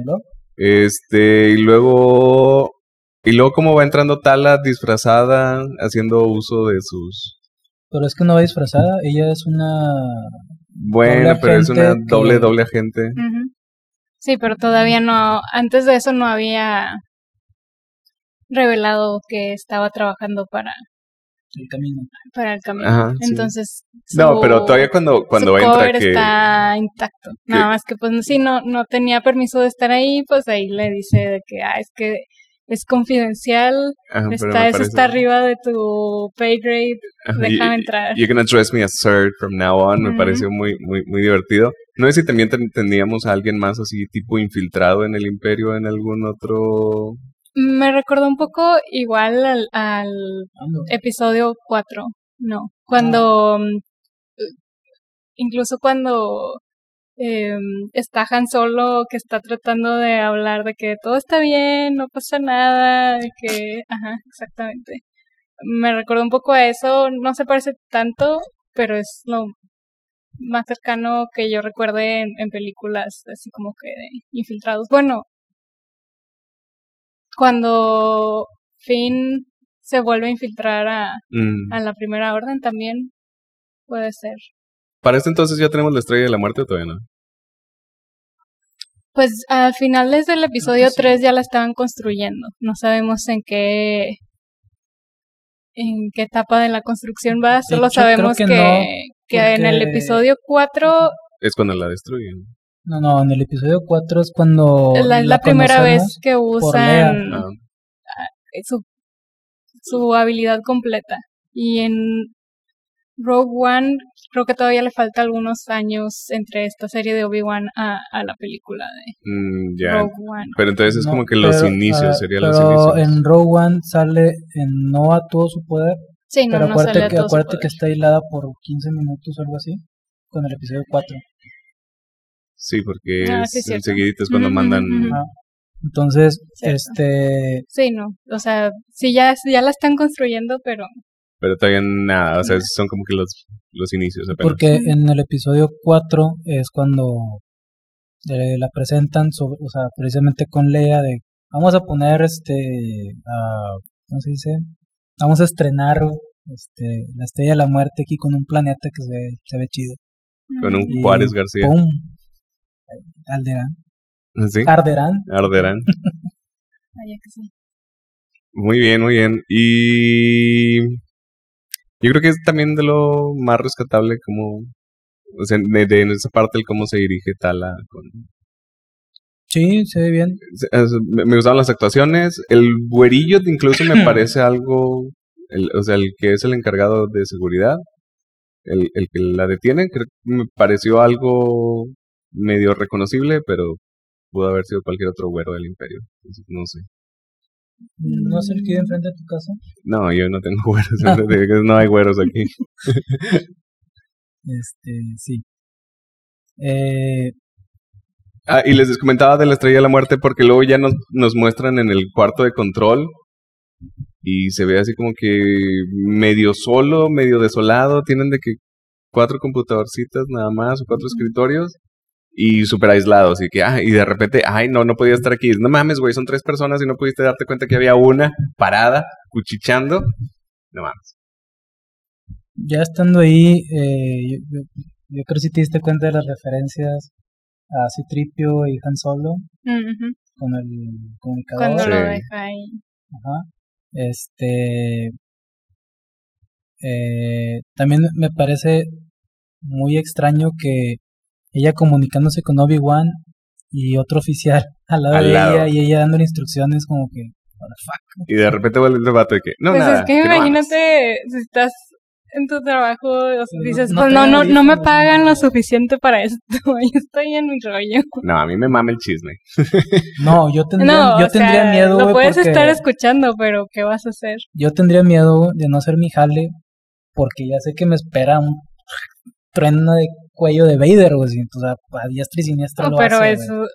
[0.00, 0.20] ¿y luego?
[0.56, 2.70] Este, y luego.
[3.24, 7.38] Y luego, como va entrando Tala disfrazada, haciendo uso de sus.
[7.90, 9.90] pero es que no va disfrazada ella es una
[10.70, 13.10] Bueno, pero es una que- doble, doble agente.
[14.18, 16.94] Sí, pero todavía no, antes de eso no había
[18.48, 20.72] revelado que estaba trabajando para,
[21.54, 22.02] el camino
[22.34, 22.88] para el camino.
[22.88, 23.30] Ajá, sí.
[23.30, 26.08] Entonces, No, pero todavía cuando, cuando su entra cover que.
[26.08, 27.30] está intacto.
[27.46, 30.90] Nada más que pues sí, no, no tenía permiso de estar ahí, pues ahí le
[30.90, 32.16] dice de que, ah, es que
[32.68, 33.74] es confidencial,
[34.10, 38.16] Ajá, está, eso está arriba de tu pay grade, Ajá, déjame y- entrar.
[38.16, 40.02] You're gonna address me as sir from now on.
[40.02, 41.72] Me pareció muy, muy, muy divertido.
[41.96, 45.76] No sé si también ten- teníamos a alguien más así, tipo infiltrado en el imperio
[45.76, 47.12] en algún otro.
[47.54, 50.10] Me recordó un poco igual al, al
[50.88, 52.02] episodio 4,
[52.38, 53.78] no, cuando mm,
[55.36, 56.60] incluso cuando
[57.16, 57.56] eh,
[57.92, 62.38] está Han Solo que está tratando de hablar de que todo está bien, no pasa
[62.38, 65.00] nada, de que, ajá, exactamente.
[65.62, 68.40] Me recordó un poco a eso, no se parece tanto,
[68.74, 69.46] pero es lo
[70.40, 74.88] más cercano que yo recuerde en, en películas así como que de infiltrados.
[74.90, 75.22] Bueno,
[77.36, 78.46] cuando
[78.78, 79.46] Finn
[79.80, 81.72] se vuelve a infiltrar a, Mm.
[81.72, 83.10] a la primera orden también
[83.86, 84.34] puede ser.
[85.06, 86.98] Para este entonces ya tenemos la estrella de la muerte o todavía no.
[89.12, 90.94] Pues al final desde el episodio sí.
[90.96, 92.48] 3 ya la estaban construyendo.
[92.58, 94.16] No sabemos en qué
[95.74, 99.66] en qué etapa de la construcción va, solo hecho, sabemos que, que que, no, en
[99.66, 102.44] el episodio 4 Es cuando la destruyen.
[102.82, 106.34] no no en el episodio 4 es cuando es la, es la primera vez que
[106.36, 108.26] usan Ah,
[108.64, 108.82] su,
[109.82, 111.18] su habilidad completa.
[111.52, 111.94] Y en
[113.18, 113.92] Rogue One,
[114.30, 118.34] creo que todavía le falta algunos años entre esta serie de Obi-Wan a, a la
[118.36, 119.76] película de Mm.
[119.92, 120.46] Rogue One.
[120.56, 122.98] Pero entonces es No, como que los pero, inicios, ah, serían los pero inicios.
[123.16, 125.94] en Rogue One sale en no a todo su poder,
[126.28, 127.72] Sí, no, pero no acuérdate, sale a que, todo su acuérdate que poder.
[127.72, 129.74] está hilada por 15 minutos o algo así,
[130.28, 131.16] con el episodio 4.
[132.58, 133.90] Sí, porque Ah, es sí, es cierto.
[133.90, 134.84] enseguidito es cuando mandan...
[135.84, 136.76] Entonces, Cierto.
[136.76, 138.08] este, Sí, no.
[138.30, 140.84] O sea, sí, ya, ya la están construyendo, pero
[141.38, 144.52] Pero todavía nada, o sea, son como que los, los inicios apenas.
[144.52, 147.40] porque en el episodio 4 es cuando
[148.30, 151.18] eh, la presentan, sobre, o sea, precisamente con Lea de,
[151.52, 152.54] vamos a poner este,
[154.08, 154.50] ¿cómo se dice?
[155.20, 155.98] Vamos a estrenar
[156.46, 159.66] este, la Estrella de la Muerte aquí con un planeta que se ve, se ve
[159.68, 159.94] chido.
[160.60, 161.66] Con un Y Juárez García.
[161.66, 161.86] ¡Pum!
[163.26, 163.76] Alderán.
[164.48, 164.62] ¿Sí?
[164.66, 165.12] Arderán.
[165.30, 165.78] Arderán.
[166.94, 167.50] vaya que sí.
[168.52, 169.42] Muy bien, muy bien.
[169.48, 170.78] Y
[172.00, 174.58] yo creo que es también de lo más rescatable como,
[175.38, 177.74] o sea, de, de esa parte el cómo se dirige Tala.
[177.88, 178.02] Con,
[179.48, 180.36] Sí, se ve bien.
[180.72, 182.42] es- me me gustaban las actuaciones.
[182.48, 185.08] El güerillo incluso me parece algo,
[185.48, 187.76] el, o sea, el que es el encargado de seguridad,
[188.64, 191.86] el, el que la detiene, creo que me pareció algo
[192.32, 193.76] medio reconocible, pero
[194.32, 196.00] pudo haber sido cualquier otro güero del imperio.
[196.22, 196.80] Entonces, no sé.
[197.98, 199.52] ¿No es el que vive enfrente de tu casa?
[199.84, 201.64] No, yo no tengo güeros.
[201.64, 202.44] no hay güeros aquí.
[204.48, 205.42] Este, sí.
[206.58, 207.32] Eh,
[208.48, 211.34] Ah, y les comentaba de la Estrella de la Muerte porque luego ya nos, nos
[211.34, 213.08] muestran en el cuarto de control
[214.22, 215.42] y se ve así como que
[216.06, 218.02] medio solo, medio desolado.
[218.02, 218.52] Tienen de que
[219.10, 221.74] cuatro computadorcitas nada más o cuatro escritorios
[222.38, 223.40] y súper aislados.
[223.42, 225.50] Y que, ah, y de repente, ay, no, no podía estar aquí.
[225.58, 229.04] No mames, güey, son tres personas y no pudiste darte cuenta que había una parada,
[229.30, 230.02] cuchicheando.
[230.72, 231.16] No mames.
[232.58, 236.24] ya estando ahí, eh, yo, yo- yo creo que sí te diste cuenta de las
[236.26, 237.10] referencias
[237.70, 240.66] a Citripio y Han Solo Mm, con el
[241.18, 241.58] comunicador.
[241.64, 241.90] Cuando Sí.
[241.90, 242.64] lo deja ahí.
[243.12, 243.42] Ajá.
[243.92, 245.10] Este.
[246.82, 248.84] eh, también me parece
[249.62, 250.96] muy extraño que
[251.58, 253.06] ella comunicándose con Obi-Wan
[253.70, 255.54] y otro oficial al lado Al de lado.
[255.56, 257.22] ella y ella dándole instrucciones como que.
[257.58, 258.24] what the fuck.
[258.28, 259.98] Y de repente vuelve el debate de que, no, pues nada.
[260.00, 261.72] es que imagínate si estás
[262.32, 265.96] en tu trabajo, o sea, dices, no pues no, no, no me pagan lo suficiente
[265.96, 266.36] para esto,
[266.66, 268.02] yo estoy en mi rollo.
[268.22, 269.32] No, a mí me mama el chisme.
[270.22, 274.04] No, yo tendría, No, yo sea, miedo, lo puedes porque estar escuchando, pero ¿qué vas
[274.06, 274.36] a hacer?
[274.52, 276.48] yo tendría miedo de no hacer mi jale
[277.14, 278.56] porque ya sé que me espera un
[279.52, 282.96] trueno de cuello de Vader, güey, si- o sea, a diestra y siniestra No, lo
[282.98, 283.66] pero hace, eso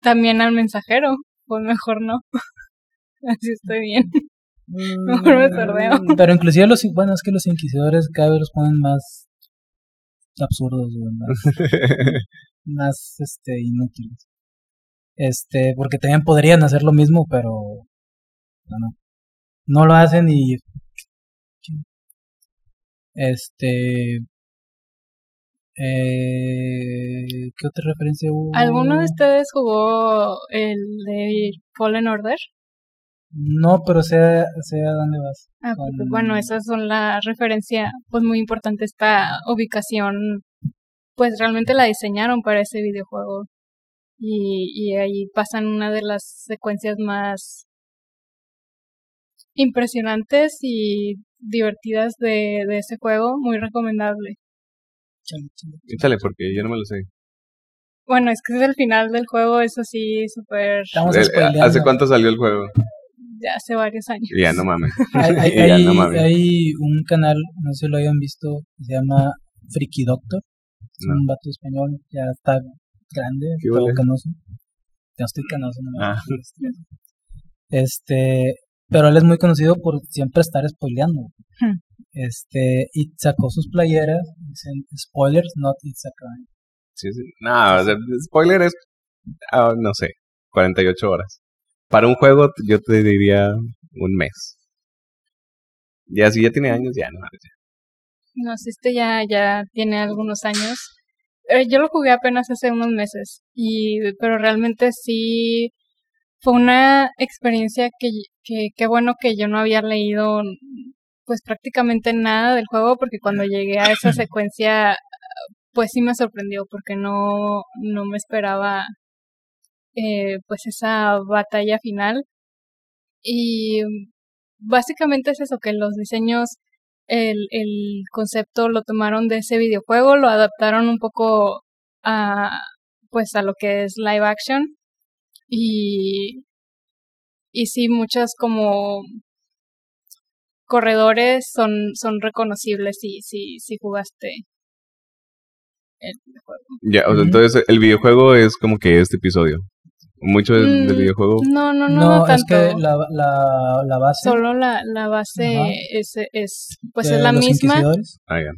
[0.00, 1.14] también al mensajero,
[1.46, 2.20] pues mejor no.
[3.28, 4.04] Así estoy bien.
[4.66, 6.00] Mejor me sordeo.
[6.02, 9.26] Mm, Pero inclusive los, bueno, es que los inquisidores cada vez los ponen más
[10.40, 11.38] absurdos, güey, más,
[12.64, 14.26] más, este, inútiles.
[15.16, 17.50] Este, porque también podrían hacer lo mismo, pero
[18.66, 18.88] no, no,
[19.66, 20.56] no lo hacen y
[23.14, 24.18] este,
[25.76, 28.54] eh, ¿qué otra referencia hubo?
[28.54, 32.36] ¿Alguno de ustedes jugó el de Fallen Order?
[33.32, 34.16] No, pero sé,
[34.62, 35.48] sé a dónde vas.
[35.62, 40.42] Ah, pues, Con- bueno, esas son la referencia, pues muy importante esta ubicación,
[41.16, 43.44] pues realmente la diseñaron para ese videojuego
[44.18, 47.66] y, y ahí pasan una de las secuencias más
[49.54, 54.36] impresionantes y divertidas de, de ese juego, muy recomendable.
[55.24, 55.76] Chale, chale.
[55.88, 56.96] Échale, porque yo no me lo sé.
[58.06, 60.82] Bueno, es que es el final del juego, eso sí, súper.
[61.62, 62.66] ¿Hace cuánto salió el juego?
[63.36, 64.28] de hace varios años.
[64.38, 64.90] Ya, no mames.
[65.14, 66.20] Hay, hay, Ya, no mames.
[66.20, 69.32] hay un canal, no sé si lo hayan visto, se llama
[69.70, 70.40] Friki Doctor.
[70.80, 71.14] Es No.
[71.14, 72.58] un vato español, ya está
[73.12, 73.94] grande, ¿Qué todo vale?
[73.94, 74.30] canoso.
[75.18, 76.16] Ya estoy canoso, no me Ah.
[77.70, 78.54] Este,
[78.88, 81.22] pero él es muy conocido por siempre estar spoileando.
[81.60, 81.78] Hmm.
[82.14, 86.46] Este, y sacó sus playeras, dicen spoilers, not it's a crime.
[86.94, 87.22] Sí, sí.
[87.40, 88.72] No, o sea, spoiler es,
[89.52, 90.10] ah, no sé,
[90.50, 91.40] 48 horas.
[91.88, 94.58] Para un juego, yo te diría un mes.
[96.06, 97.18] Ya si ya tiene años, ya no.
[97.20, 97.50] ya.
[98.36, 100.78] No sé, este ya, ya tiene algunos años.
[101.48, 105.72] Eh, yo lo jugué apenas hace unos meses, y, pero realmente sí
[106.40, 108.08] fue una experiencia que,
[108.42, 110.42] que, qué bueno que yo no había leído
[111.26, 114.96] pues prácticamente nada del juego, porque cuando llegué a esa secuencia,
[115.72, 118.86] pues sí me sorprendió, porque no, no me esperaba
[119.94, 122.24] eh, pues esa batalla final.
[123.22, 123.82] Y
[124.58, 126.58] básicamente es eso, que los diseños
[127.06, 131.62] el, el concepto lo tomaron de ese videojuego, lo adaptaron un poco
[132.02, 132.60] a
[133.10, 134.76] pues a lo que es live action
[135.48, 136.44] y
[137.52, 139.02] y sí muchas como
[140.74, 144.28] corredores son son reconocibles si si si jugaste
[146.00, 146.64] el videojuego.
[146.82, 149.58] Ya, o sea, entonces el videojuego es como que este episodio.
[150.26, 151.36] Mucho del, del Mm, videojuego.
[151.56, 152.46] No, no, no, No, no es tanto.
[152.48, 155.68] que la, la, la base Solo la, la base Ajá.
[156.00, 158.18] es, es pues es la los misma inquisidores.
[158.26, 158.52] Ah, ya.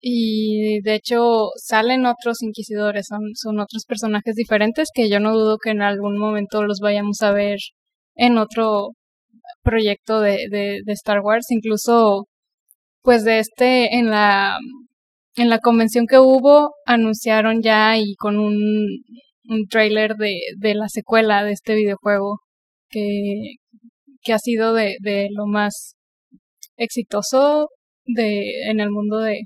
[0.00, 5.58] y de hecho salen otros inquisidores, son, son otros personajes diferentes que yo no dudo
[5.62, 7.58] que en algún momento los vayamos a ver
[8.16, 8.92] en otro
[9.62, 12.26] proyecto de, de, Star Wars, incluso
[13.02, 14.56] pues de este en la
[15.36, 18.56] en la convención que hubo anunciaron ya y con un,
[19.48, 22.40] un trailer de, de la secuela de este videojuego
[22.90, 23.56] que,
[24.22, 25.96] que ha sido de, de lo más
[26.76, 27.68] exitoso
[28.06, 29.42] de en el mundo de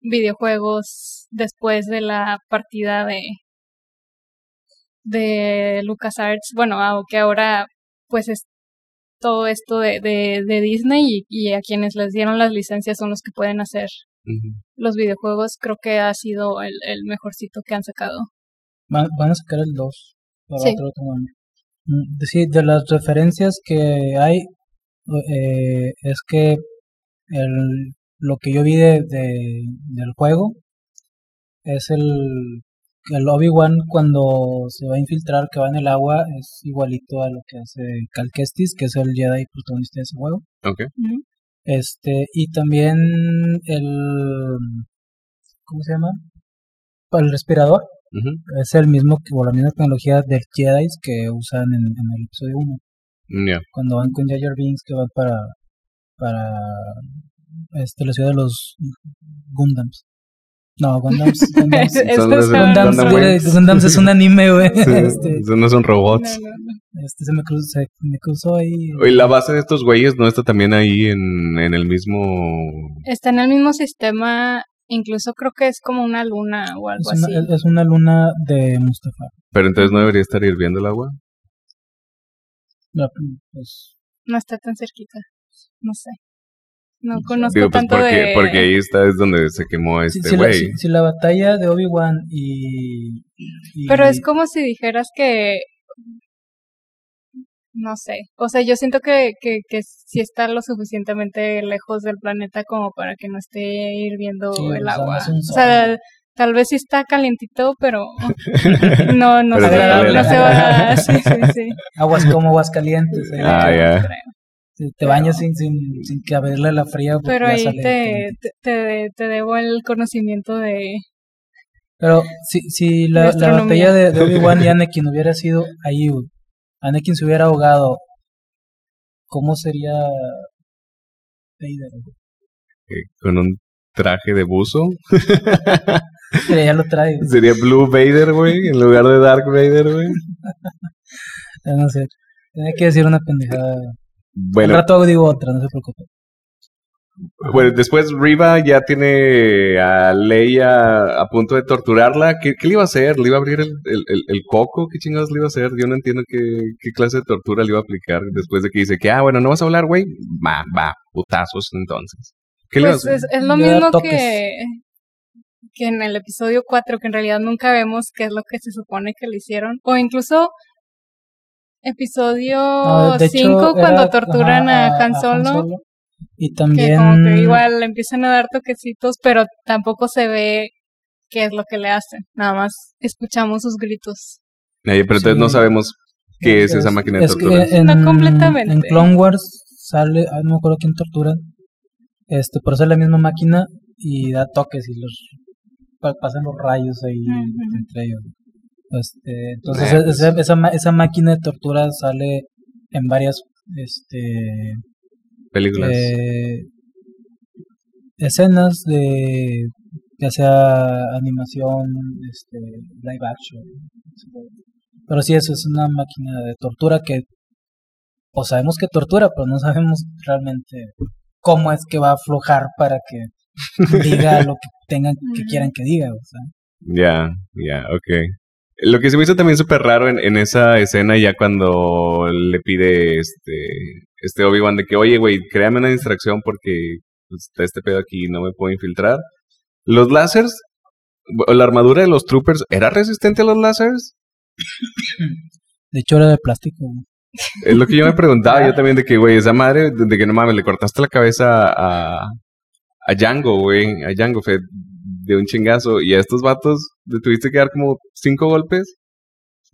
[0.00, 3.20] videojuegos después de la partida de
[5.06, 7.66] de LucasArts, bueno, aunque ahora
[8.08, 8.44] pues es
[9.26, 13.10] todo esto de, de, de Disney y, y a quienes les dieron las licencias son
[13.10, 13.88] los que pueden hacer
[14.76, 18.18] los videojuegos, creo que ha sido el, el mejorcito que han sacado.
[18.88, 20.16] Van, van a sacar el 2
[20.48, 20.70] para Sí.
[20.74, 21.32] otro, otro año.
[21.86, 23.80] Mm, de- Sí, de las referencias que
[24.26, 24.38] hay,
[25.32, 26.56] eh, es que
[27.42, 27.52] el,
[28.18, 29.62] lo que yo vi de, de-
[29.98, 30.52] del juego
[31.64, 32.62] es el,
[33.10, 37.30] el Obi-Wan cuando se va a infiltrar, que va en el agua, es igualito a
[37.30, 37.82] lo que hace
[38.12, 40.42] Cal Kestis, que es el Jedi protagonista de ese juego.
[40.64, 40.80] Ok.
[41.64, 42.96] Este, y también
[43.64, 43.84] el,
[45.64, 46.10] ¿cómo se llama?
[47.12, 47.82] El respirador
[48.62, 52.24] es el mismo que- o la misma tecnología del Jedi que usan en, en el
[52.24, 52.76] episodio 1
[53.28, 53.58] Mm, Ya.
[53.72, 55.34] cuando van con Jar Jar Binks que van para
[56.16, 56.44] para
[57.74, 58.76] este la ciudad de los
[59.52, 60.04] Gundams
[60.78, 63.54] no Gundams Gundams, Gundams, Gundam quiere- Wings.
[63.54, 66.38] Gundams es un anime güey Sí, este, no son robots.
[66.40, 66.56] No, no,
[66.92, 67.06] no.
[67.06, 70.26] este se me cruzó, se me cruzó ahí Oye, la base de estos güeyes no
[70.28, 72.20] está también ahí en, en el mismo.
[73.04, 77.18] Está en el mismo sistema, incluso creo que es como una luna o algo es
[77.22, 77.52] una, así.
[77.54, 81.08] es una luna de Mustafar Pero entonces no debería estar hirviendo el agua.
[82.92, 83.08] La-
[83.52, 83.96] pues,
[84.26, 85.18] No está tan cerquita.
[85.80, 86.10] No sé.
[87.00, 88.32] No conozco Digo, pues tanto porque, de...
[88.34, 90.54] porque ahí está es donde se quemó este si güey.
[90.54, 93.18] si- si la batalla de Obi-Wan y,
[93.74, 95.58] y- Pero es como si dijeras que...
[97.78, 98.20] No sé.
[98.38, 102.90] O sea, yo siento que, que, que sí está lo suficientemente lejos del planeta como
[102.96, 103.60] para que no esté
[103.94, 105.18] hirviendo Sí, o el agua.
[105.18, 105.94] O sea,
[106.34, 108.06] tal vez sí está calientito, pero
[109.14, 110.96] no, no, Pero se, no se va...
[110.96, 111.68] Sí, sí, sí.
[111.98, 113.40] aguas como aguas calientes eh.
[113.44, 114.00] Ah, ya.
[114.00, 114.35] Creo.
[114.96, 115.72] Te bañas sin, sin,
[116.04, 120.58] sin que abrirle la fría porque Pero ahí te, te, te, te debo el conocimiento
[120.58, 120.96] de...
[121.98, 126.08] Pero si, si la, de la batalla de, de Obi-Wan y Anakin hubiera sido ahí,
[126.80, 127.96] Anakin se hubiera ahogado,
[129.26, 129.92] ¿cómo sería
[131.58, 131.90] Vader?
[132.88, 133.56] Eh, Con un
[133.94, 134.90] traje de buzo.
[136.48, 137.16] Pero ya lo trae.
[137.28, 140.08] Sería Blue Vader, güey, en lugar de Dark Vader, güey.
[141.64, 142.06] No sé.
[142.52, 143.74] Tenía que decir una pendejada.
[144.38, 146.04] Bueno, Al rato digo otra, no se preocupe.
[147.52, 152.34] Bueno, después Riva ya tiene a Leia a punto de torturarla.
[152.42, 153.18] ¿Qué, qué le iba a hacer?
[153.18, 154.86] ¿Le iba a abrir el, el, el- el coco?
[154.92, 155.70] ¿Qué chingados le iba a hacer?
[155.80, 156.38] Yo no entiendo qué,
[156.78, 159.40] qué clase de tortura le iba a aplicar después de que dice que, ah, bueno,
[159.40, 160.04] no vas a hablar, güey.
[160.46, 162.34] Va, va, putazos entonces.
[162.68, 163.14] ¿Qué le iba a Pues hacer?
[163.14, 164.50] es, es lo Le mismo que,
[165.72, 168.72] que en el episodio 4, que en realidad nunca vemos qué es lo que se
[168.72, 169.78] supone que le hicieron.
[169.84, 170.50] O incluso
[171.86, 175.66] episodio Ah, de hecho, 5, cuando torturan ajá, a, Han Solo.
[176.36, 176.96] Y Que también.
[176.98, 180.68] como que igual le empiezan a dar toquecitos, pero tampoco se ve
[181.30, 182.20] qué es lo que le hacen.
[182.34, 184.40] Nada más escuchamos sus gritos.
[184.82, 185.38] Pero entonces sí.
[185.38, 185.94] no sabemos
[186.40, 187.64] qué es, esa máquina de es que tortura.
[187.64, 188.72] en, No completamente.
[188.72, 191.32] En Clone Wars sale, ah, no me acuerdo quién tortura,
[192.28, 193.64] este, pero es la misma máquina
[193.96, 195.28] y da toques y los
[196.00, 197.24] pa- pasan los rayos ahí
[197.78, 198.20] entre ellos.
[198.90, 200.20] Este, entonces Ah, pues.
[200.20, 202.42] esa, esa, esa máquina de tortura sale
[202.90, 203.42] en varias
[203.76, 204.74] este
[205.52, 205.90] Películas.
[205.92, 206.60] eh,
[208.18, 209.66] escenas de
[210.18, 211.86] ya sea animación,
[212.30, 212.58] este,
[213.02, 213.62] live action.
[215.06, 217.20] Pero sí, eso es una máquina de tortura que,
[218.32, 220.86] pues sabemos que tortura, pero no sabemos realmente
[221.40, 225.84] cómo es que va a aflojar para que diga lo que tengan, que quieran que
[225.84, 226.08] diga.
[226.12, 226.40] O sea.
[226.80, 228.24] Ya, ya, ok.
[228.78, 232.60] Lo que se me hizo también súper raro en, en esa escena ya cuando le
[232.60, 236.98] pide este, este Obi-Wan de que, oye, güey, créame una distracción porque
[237.28, 239.18] pues, está este pedo aquí, no me puedo infiltrar.
[239.84, 240.60] Los láseres,
[241.46, 244.14] o la armadura de los troopers, ¿era resistente a los láseres?
[245.90, 246.84] De hecho, era de plástico.
[247.64, 250.26] Es lo que yo me preguntaba yo también de que, güey, esa madre, de que
[250.26, 252.28] no mames, le cortaste la cabeza a,
[253.06, 254.60] a Django, güey, a Django Fett
[255.26, 258.94] de un chingazo y a estos vatos le tuviste que dar como cinco golpes.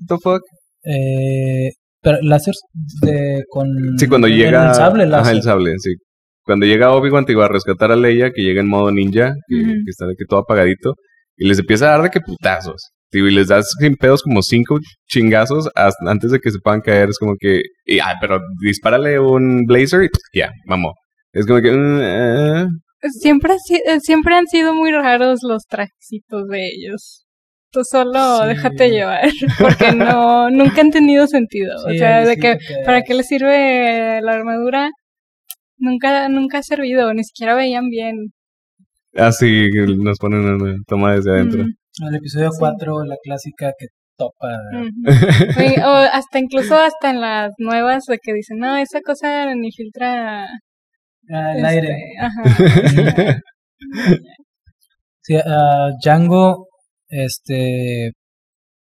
[0.01, 0.43] What the fuck?
[0.85, 2.55] Eh, pero láser
[3.03, 3.67] de, con...
[3.99, 4.69] Sí, cuando el- llega.
[4.71, 5.23] El sable láser.
[5.27, 5.93] Ajá, el sable, sí.
[6.45, 9.55] Cuando llega Obi-Wan te iba a rescatar a Leia, que llega en modo ninja, que,
[9.61, 9.71] Ujú.
[9.85, 10.95] que está de que todo apagadito,
[11.37, 12.91] y les empieza a dar de que putazos.
[13.11, 16.81] Tío, y les das sin pedos como cinco chingazos hasta- antes de que se puedan
[16.81, 17.11] caer.
[17.11, 20.95] Es como que, y, ah, pero dispárale un blazer y ya, mamó.
[21.33, 22.67] Es como que, mm, eh.
[23.11, 23.55] Siempre,
[23.87, 27.27] eh, siempre han sido muy raros los trajecitos de ellos.
[27.71, 28.49] Tú solo Sí.
[28.49, 29.25] déjate llevar,
[29.59, 31.75] porque no, nunca han tenido sentido.
[31.85, 32.59] o Sí, sea, de sí que.
[32.85, 34.91] ¿para qué les sirve la armadura?
[35.79, 38.33] Nunca, nunca ha servido, ni siquiera veían bien.
[39.17, 41.63] así nos ponen una toma desde adentro.
[41.63, 42.57] En el episodio Sí.
[42.61, 43.87] 4, la clásica que
[44.17, 44.49] topa.
[45.85, 50.47] o hasta incluso hasta en las nuevas de que dicen, no, esa cosa ni filtra
[51.31, 51.97] Ah, el este, aire.
[52.21, 53.41] Ajá.
[55.25, 56.67] Sí, a Django,
[57.09, 58.11] este,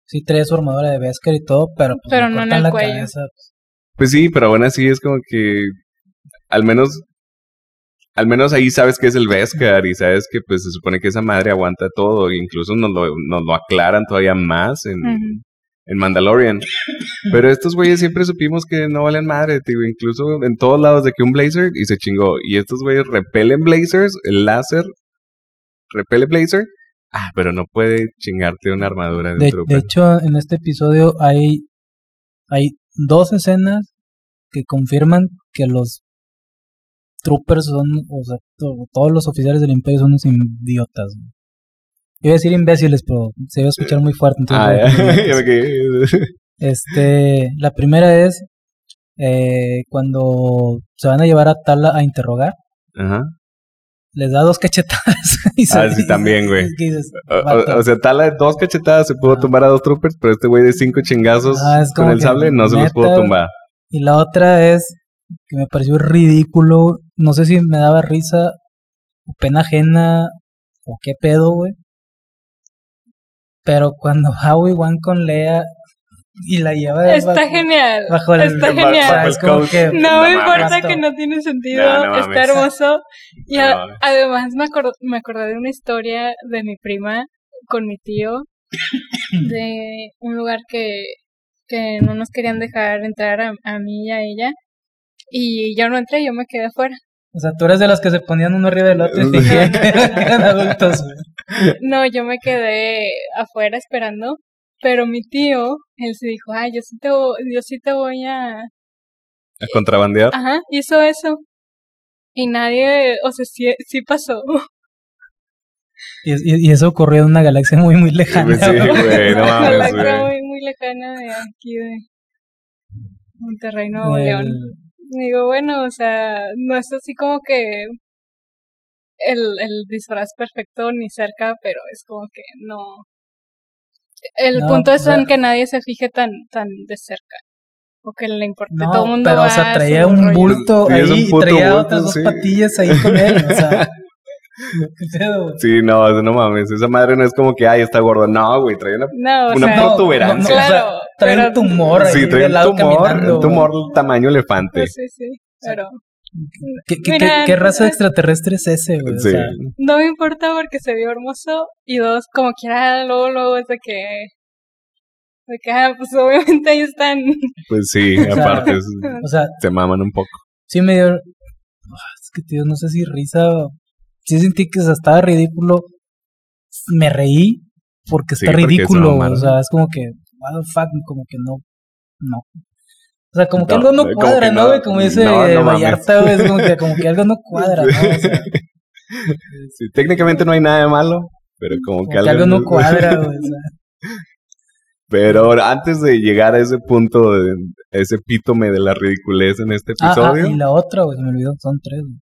[0.06, 2.72] sí trae su armadura de Beskar y todo, pero pues Pero no en el la
[2.72, 2.94] cuello.
[2.94, 3.20] cabeza.
[3.36, 3.54] pues,
[3.98, 5.62] Pues sí, pero aún así es como que
[6.48, 7.02] al menos
[8.16, 11.10] al menos ahí sabes que es el Beskar y sabes que pues se supone que
[11.10, 15.42] esa madre aguanta todo e incluso nos lo, nos lo aclaran todavía más en, Ujú.
[15.90, 16.60] En Mandalorian.
[17.32, 21.12] Pero estos güeyes siempre supimos que no valen madre, tío, incluso en todos lados de
[21.16, 22.36] que un blazer y se chingó.
[22.44, 24.84] Y estos güeyes repelen blazers, el láser
[25.94, 26.66] repele blazer.
[27.12, 29.76] Ah, pero no puede chingarte una armadura de, De, trooper.
[29.78, 31.62] de hecho, en este episodio hay,
[32.50, 33.94] hay dos escenas
[34.52, 36.04] que confirman que los
[37.24, 41.16] troopers son, o sea, to- todos los oficiales del imperio son unos idiotas.
[42.22, 44.38] Iba a decir imbéciles, pero se iba a escuchar muy fuerte.
[44.42, 45.74] entonces Ah, quedé.
[46.62, 48.44] Este, la primera es
[49.18, 52.52] eh, cuando se van a llevar a Tala a interrogar,
[52.96, 53.22] Ajá.
[54.14, 55.38] les da dos cachetadas.
[55.56, 56.66] y se- Ah, sí, también, güey.
[57.30, 59.40] O, o- sea, Tala de dos cachetadas se pudo Ah.
[59.40, 62.52] tumbar a dos troopers, pero este güey de cinco chingazos Ah, es con el sable
[62.52, 63.48] no se los pudo tumbar.
[63.90, 64.84] Y la otra es
[65.48, 66.98] que me pareció ridículo.
[67.16, 68.52] No sé si me daba risa
[69.26, 70.28] o pena ajena
[70.86, 71.72] o qué pedo, güey.
[73.70, 75.64] Pero cuando Howie Wan con Lea
[76.48, 78.06] y la lleva de Está bajo, genial.
[78.10, 78.94] bajo el, está genial.
[79.12, 79.70] bajo el es como coat.
[79.70, 82.50] que No me importa que no tiene sentido, No, no está mames.
[82.50, 83.00] hermoso.
[83.46, 83.98] Y No a- mames.
[84.02, 87.26] además me, acor- me acordé de una historia de mi prima
[87.68, 88.44] con mi tío,
[89.50, 91.04] de un lugar que,
[91.68, 94.52] que no nos querían dejar entrar a, a mí y a ella.
[95.30, 96.96] Y yo no entré, yo me quedé afuera.
[97.32, 99.72] O sea, tú eres de las que se ponían uno arriba del otro y fingían
[99.72, 101.74] que eran adultos, güey.
[101.82, 104.38] No, yo me quedé afuera esperando.
[104.82, 108.60] Pero mi tío, él se dijo, ay, yo sí te, yo sí te voy a,
[108.62, 110.32] A contrabandear.
[110.34, 111.40] Ajá, hizo eso.
[112.34, 114.42] Y nadie, o sea, sí, sí pasó.
[116.24, 118.56] Y, y- y eso ocurrió en una galaxia muy, muy lejana.
[118.56, 118.88] Sí, güey.
[118.88, 120.22] güey, no Una mames, galaxia güey.
[120.42, 121.98] muy, muy lejana de aquí de
[123.36, 124.48] Monterrey, Nuevo León.
[125.10, 127.86] Digo, bueno, o sea, no es así como que
[129.18, 132.78] el, el disfraz perfecto ni cerca, pero es como que no.
[134.36, 137.38] El No, punto es o sea- en que nadie se fije tan, tan de cerca.
[138.02, 138.74] O que le importe.
[138.78, 140.34] No, Todo el mundo pero va o sea, traía un rollo.
[140.40, 142.24] bulto Sí, ahí es un y traía bulto, otras dos sí.
[142.24, 143.46] patillas ahí con él.
[143.46, 143.90] O sea.
[145.58, 146.72] Sí, no, eso no mames.
[146.72, 148.28] Esa madre no es como que, ay, está gordo.
[148.28, 149.08] No, güey, trae una.
[149.18, 150.56] No, Una sea, protuberancia.
[150.56, 153.04] no, no, o sea, Claro, trae pero- un tumor ahí Sí, trae un tumor.
[153.04, 153.36] caminando.
[153.36, 154.88] un tumor tamaño elefante.
[154.88, 155.26] Sí, sí,
[155.62, 155.88] pero
[156.86, 159.16] ¿Qué, qué, Mira, qué- qué raza extraterrestre es ese, güey?
[159.16, 159.32] O Sí.
[159.32, 159.46] sea,
[159.78, 163.78] no me importa porque se vio hermoso y dos, como quiera, luego, luego es de
[163.84, 164.28] que,
[165.48, 167.18] de que, ah, pues obviamente ahí están.
[167.68, 168.86] Pues sí, sea, aparte, es-
[169.24, 170.30] o sea, se maman un poco.
[170.68, 171.08] sí me dio.
[171.14, 173.50] Ah, Es que, tío, no sé si risa.
[173.50, 173.72] o-
[174.30, 175.82] Sí sentí que estaba ridículo.
[176.96, 177.64] Me reí
[178.08, 179.32] porque Sí, está porque se ridículo, güey.
[179.32, 180.02] O sea, es como que,
[180.38, 181.58] what the fuck, como que no.
[182.20, 182.38] No.
[182.38, 184.82] O sea, como que No, algo no cuadra, ¿no, güey?
[184.84, 185.66] Como dice No, no.
[185.66, 186.34] Vallarta, güey.
[186.36, 187.90] Es como que, como que algo no cuadra, ¿no?
[187.90, 188.40] O sea,
[189.76, 193.38] Sí, técnicamente no hay nada de malo, pero como, como que algo no cuadra, güey.
[193.38, 194.12] O sea.
[195.10, 197.56] Pero antes de llegar a ese punto, de,
[197.90, 201.24] ese epítome de la ridiculez en este Ah, ah, episodio, y la otra, güey, se
[201.24, 202.02] me olvidó, son tres.
[202.02, 202.20] güey.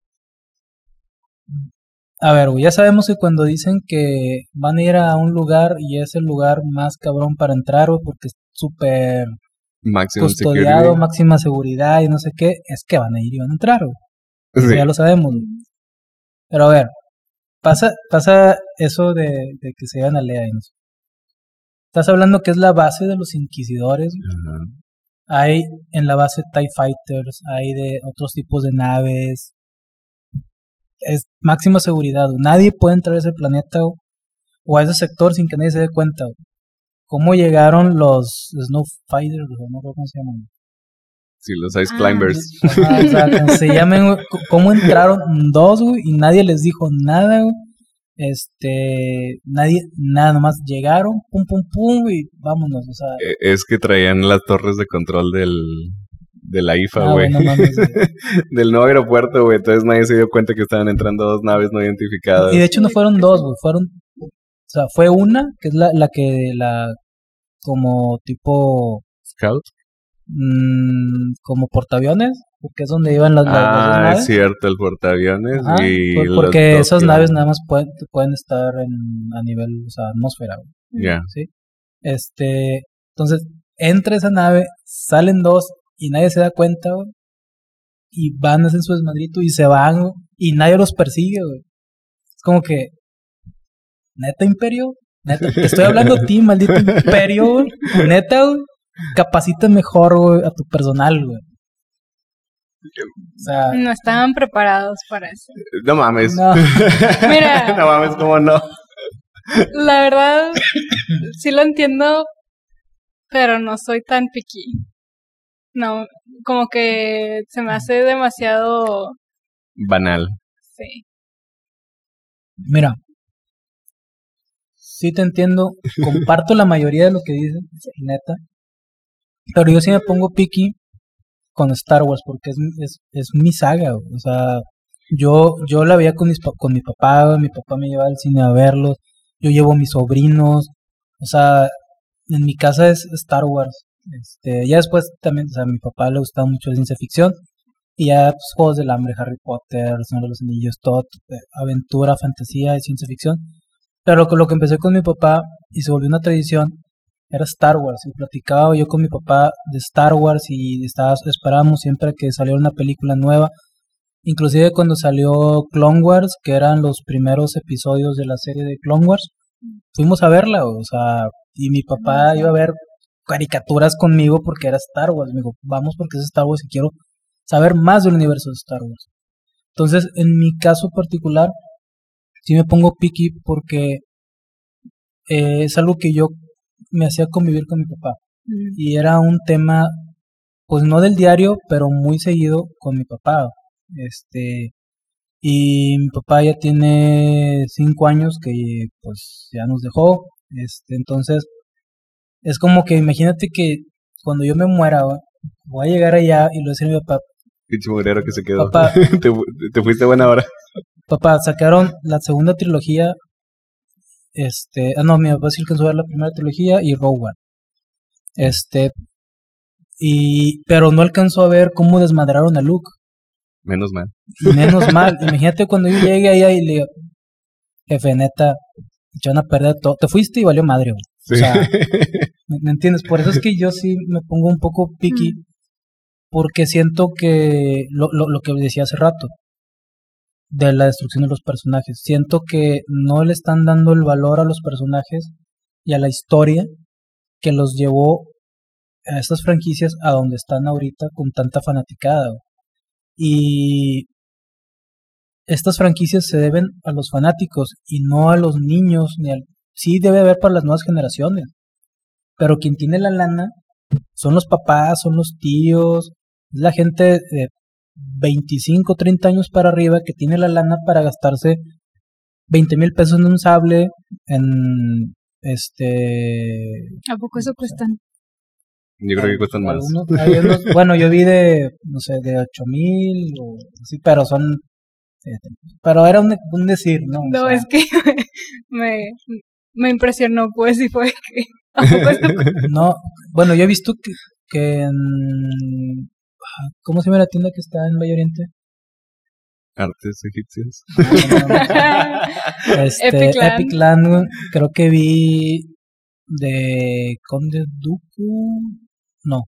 [2.20, 5.76] A ver, güey, ya sabemos que cuando dicen que van a ir a un lugar
[5.80, 9.26] y es el lugar más cabrón para entrar, güey, porque es súper
[10.20, 11.00] custodiado, Security.
[11.00, 13.80] máxima seguridad y no sé qué, es que van a ir y van a entrar,
[13.84, 13.96] güey.
[14.54, 14.76] Eso Sí.
[14.76, 15.32] ya lo sabemos.
[15.32, 15.44] güey.
[16.50, 16.88] Pero a ver,
[17.62, 19.26] pasa, pasa eso de,
[19.62, 20.72] de que se llegan a Lea y no sé.
[21.92, 24.14] Estás hablando que es la base de los inquisidores.
[25.28, 29.54] Hay en la base TIE Fighters, hay de otros tipos de naves.
[31.00, 32.26] Es máxima seguridad.
[32.26, 32.38] güey.
[32.40, 33.94] Nadie puede entrar a ese planeta güey,
[34.66, 36.26] o a ese sector sin que nadie se dé cuenta.
[36.26, 36.36] güey.
[37.10, 39.48] ¿Cómo llegaron los Snow Fighters?
[39.48, 39.70] güey?
[39.72, 40.48] No recuerdo cómo se llaman.
[41.40, 41.98] Sí, los Ice Ah.
[41.98, 42.40] Climbers.
[42.64, 43.68] O sea, como se
[44.18, 45.20] c- ¿cómo entraron
[45.54, 46.02] dos, güey?
[46.04, 47.54] Y nadie les dijo nada, güey.
[48.20, 53.08] Este, nadie, nada, nomás llegaron, pum, pum, pum, y vámonos, o sea.
[53.24, 55.54] Eh, Es que traían las torres de control del,
[56.50, 57.32] de la IFA, ah, güey.
[57.32, 58.08] bueno, mames, güey.
[58.52, 59.58] del nuevo aeropuerto, güey.
[59.58, 62.54] Entonces nadie se dio cuenta que estaban entrando dos naves no identificadas.
[62.54, 63.84] Y de hecho no fueron dos, güey, fueron,
[64.22, 64.30] o
[64.70, 66.88] sea, fue una, que es la, la que, la,
[67.64, 69.64] como tipo, Scout.
[70.28, 74.20] mm, como portaaviones, porque es donde iban las, las- las dos Ah, naves.
[74.20, 75.62] es cierto, el portaaviones.
[75.66, 79.84] Ajá, y por- los porque esas naves nada más pueden, pueden estar en, a nivel,
[79.86, 81.04] o sea, atmósfera, güey.
[81.06, 81.22] Ya.
[81.28, 81.46] ¿sí?
[82.02, 82.82] Este,
[83.16, 83.46] entonces,
[83.78, 87.08] entra esa nave, salen dos y nadie se da cuenta, güey.
[88.10, 91.60] Y van, hacen su desmadrito y se van, güey, y nadie los persigue, güey.
[91.60, 92.88] Es como que,
[94.16, 94.94] neta, Imperio,
[95.24, 97.68] neta, te estoy hablando a ti, maldito Imperio, güey.
[98.08, 98.60] Neta, güey,
[99.16, 101.40] capacita mejor, güey, a tu personal, güey.
[102.80, 105.52] O sea, No estaban preparados para eso.
[105.84, 106.34] No mames.
[106.36, 106.54] no,
[107.30, 107.76] Mira.
[107.76, 108.62] no mames, ¿cómo no?
[109.74, 110.52] La verdad,
[111.38, 112.26] sí lo entiendo,
[113.30, 114.66] pero no soy tan picky.
[115.82, 116.08] No,
[116.44, 119.12] como que se me hace demasiado...
[119.76, 120.28] Banal.
[120.76, 121.06] Sí.
[122.58, 122.96] Mira,
[124.76, 125.72] sí te entiendo,
[126.04, 127.62] comparto la mayoría de lo que dices,
[128.02, 128.34] neta,
[129.54, 130.74] pero yo sí me pongo picky
[131.54, 134.16] con Star Wars porque es, es, es mi saga, güey.
[134.16, 134.60] o sea,
[135.18, 138.10] yo, yo la veía con, mis, pa- con mi papá, güey, mi papá me llevaba
[138.10, 138.98] al cine a verlos,
[139.40, 140.70] yo llevo a mis sobrinos,
[141.20, 141.68] o sea,
[142.30, 143.86] en mi casa es Star Wars,
[144.20, 147.34] este, ya después también, o sea, a mi papá le gustaba mucho la ciencia ficción,
[148.00, 151.04] y ya pues, Juegos del Hambre, Harry Potter, El Señor de los Anillos, todo,
[151.54, 153.38] aventura, fantasía y ciencia ficción.
[154.04, 155.42] Pero lo que, lo que empecé con mi papá
[155.72, 156.70] y se volvió una tradición
[157.30, 158.02] era Star Wars.
[158.06, 162.58] Y platicaba yo con mi papá de Star Wars y estaba, esperábamos siempre que saliera
[162.58, 163.50] una película nueva.
[164.24, 169.08] Inclusive cuando salió Clone Wars, que eran los primeros episodios de la serie de Clone
[169.08, 169.30] Wars,
[169.94, 172.74] fuimos a verla, o sea, y mi papá iba a ver
[173.28, 175.32] caricaturas conmigo porque era Star Wars.
[175.34, 176.90] Me dijo, vamos porque es Star Wars y quiero
[177.46, 179.08] saber más del universo de Star Wars.
[179.76, 181.50] Entonces, en mi caso particular,
[182.44, 184.00] sí me pongo picky porque
[185.30, 186.30] eh, es algo que yo
[186.92, 188.16] me hacía convivir con mi papá.
[188.46, 188.74] Mm.
[188.76, 189.86] Y era un tema,
[190.66, 193.50] pues no del diario, pero muy seguido con mi papá.
[193.96, 194.72] Este,
[195.42, 198.52] y mi papá ya tiene cinco años que
[199.02, 200.26] pues ya nos dejó.
[200.50, 201.46] Este, entonces,
[202.42, 203.78] es como que imagínate que
[204.24, 205.04] cuando yo me muera,
[205.66, 207.20] voy a llegar allá y le voy a decir a mi papá,
[207.68, 208.72] Pinche mugrero que se quedó.
[208.72, 208.94] Papá.
[209.22, 209.32] te,
[209.74, 210.46] te fuiste buena hora.
[211.06, 213.14] Papá, sacaron la segunda trilogía.
[214.34, 217.34] Este, ah, no, mi papá sí alcanzó a ver la primera trilogía y Rogue One.
[218.36, 218.92] Este,
[220.00, 222.90] y, pero no alcanzó a ver cómo desmadraron a Luke.
[223.64, 224.06] Menos mal.
[224.56, 226.86] Menos mal, imagínate cuando yo llegue allá y le digo,
[227.88, 228.54] jefe, neta,
[229.14, 229.96] echaron a perder todo.
[230.00, 231.02] Te fuiste y valió madre, güey.
[231.28, 231.34] Sí.
[231.34, 231.54] O sea,
[232.48, 233.04] ¿me, me entiendes?
[233.04, 235.34] Por eso es que yo sí me pongo un poco picky,
[236.30, 239.28] porque siento que lo, lo, lo que decía hace rato,
[240.50, 244.46] de la destrucción de los personajes, siento que no le están dando el valor a
[244.46, 245.32] los personajes
[245.84, 246.64] y a la historia
[247.42, 248.28] que los llevó
[249.06, 252.30] a estas franquicias a donde están ahorita con tanta fanaticada.
[253.18, 254.06] Y
[255.46, 259.44] estas franquicias se deben a los fanáticos y no a los niños ni al
[259.78, 261.46] sí debe haber para las nuevas generaciones.
[262.38, 263.48] Pero quien tiene la lana
[264.14, 266.12] son los papás, son los tíos,
[266.52, 267.48] es la gente de
[267.96, 271.56] 25, 30 años para arriba que tiene la lana para gastarse
[272.50, 273.90] 20 mil pesos en un sable,
[274.28, 276.78] en este...
[277.12, 277.98] ¿A poco eso cuestan?
[279.00, 279.76] Yo creo que cuestan más.
[279.76, 284.26] algunos- hay unos- bueno, yo vi de, no sé, de 8 mil, o así, pero
[284.26, 284.42] son...
[285.22, 285.50] fíjate,
[285.82, 287.20] Pero era un, un decir, ¿no?
[287.20, 287.80] O No, sea, es que
[288.70, 288.98] me,
[289.78, 291.44] me impresionó, pues, y fue que...
[291.74, 292.52] ¿A poco esto cuesta?
[292.70, 292.96] No,
[293.32, 294.12] bueno, yo he visto que,
[294.50, 296.10] que en...
[296.42, 298.44] ah, ¿Cómo se llama la tienda que está en Valle Oriente?
[299.76, 300.84] Artes egipcios.
[302.84, 303.54] Este, Epic Land.
[303.54, 305.62] Epic Land, güey, creo que vi
[306.28, 308.80] de Conde Dooku,
[309.24, 309.44] no,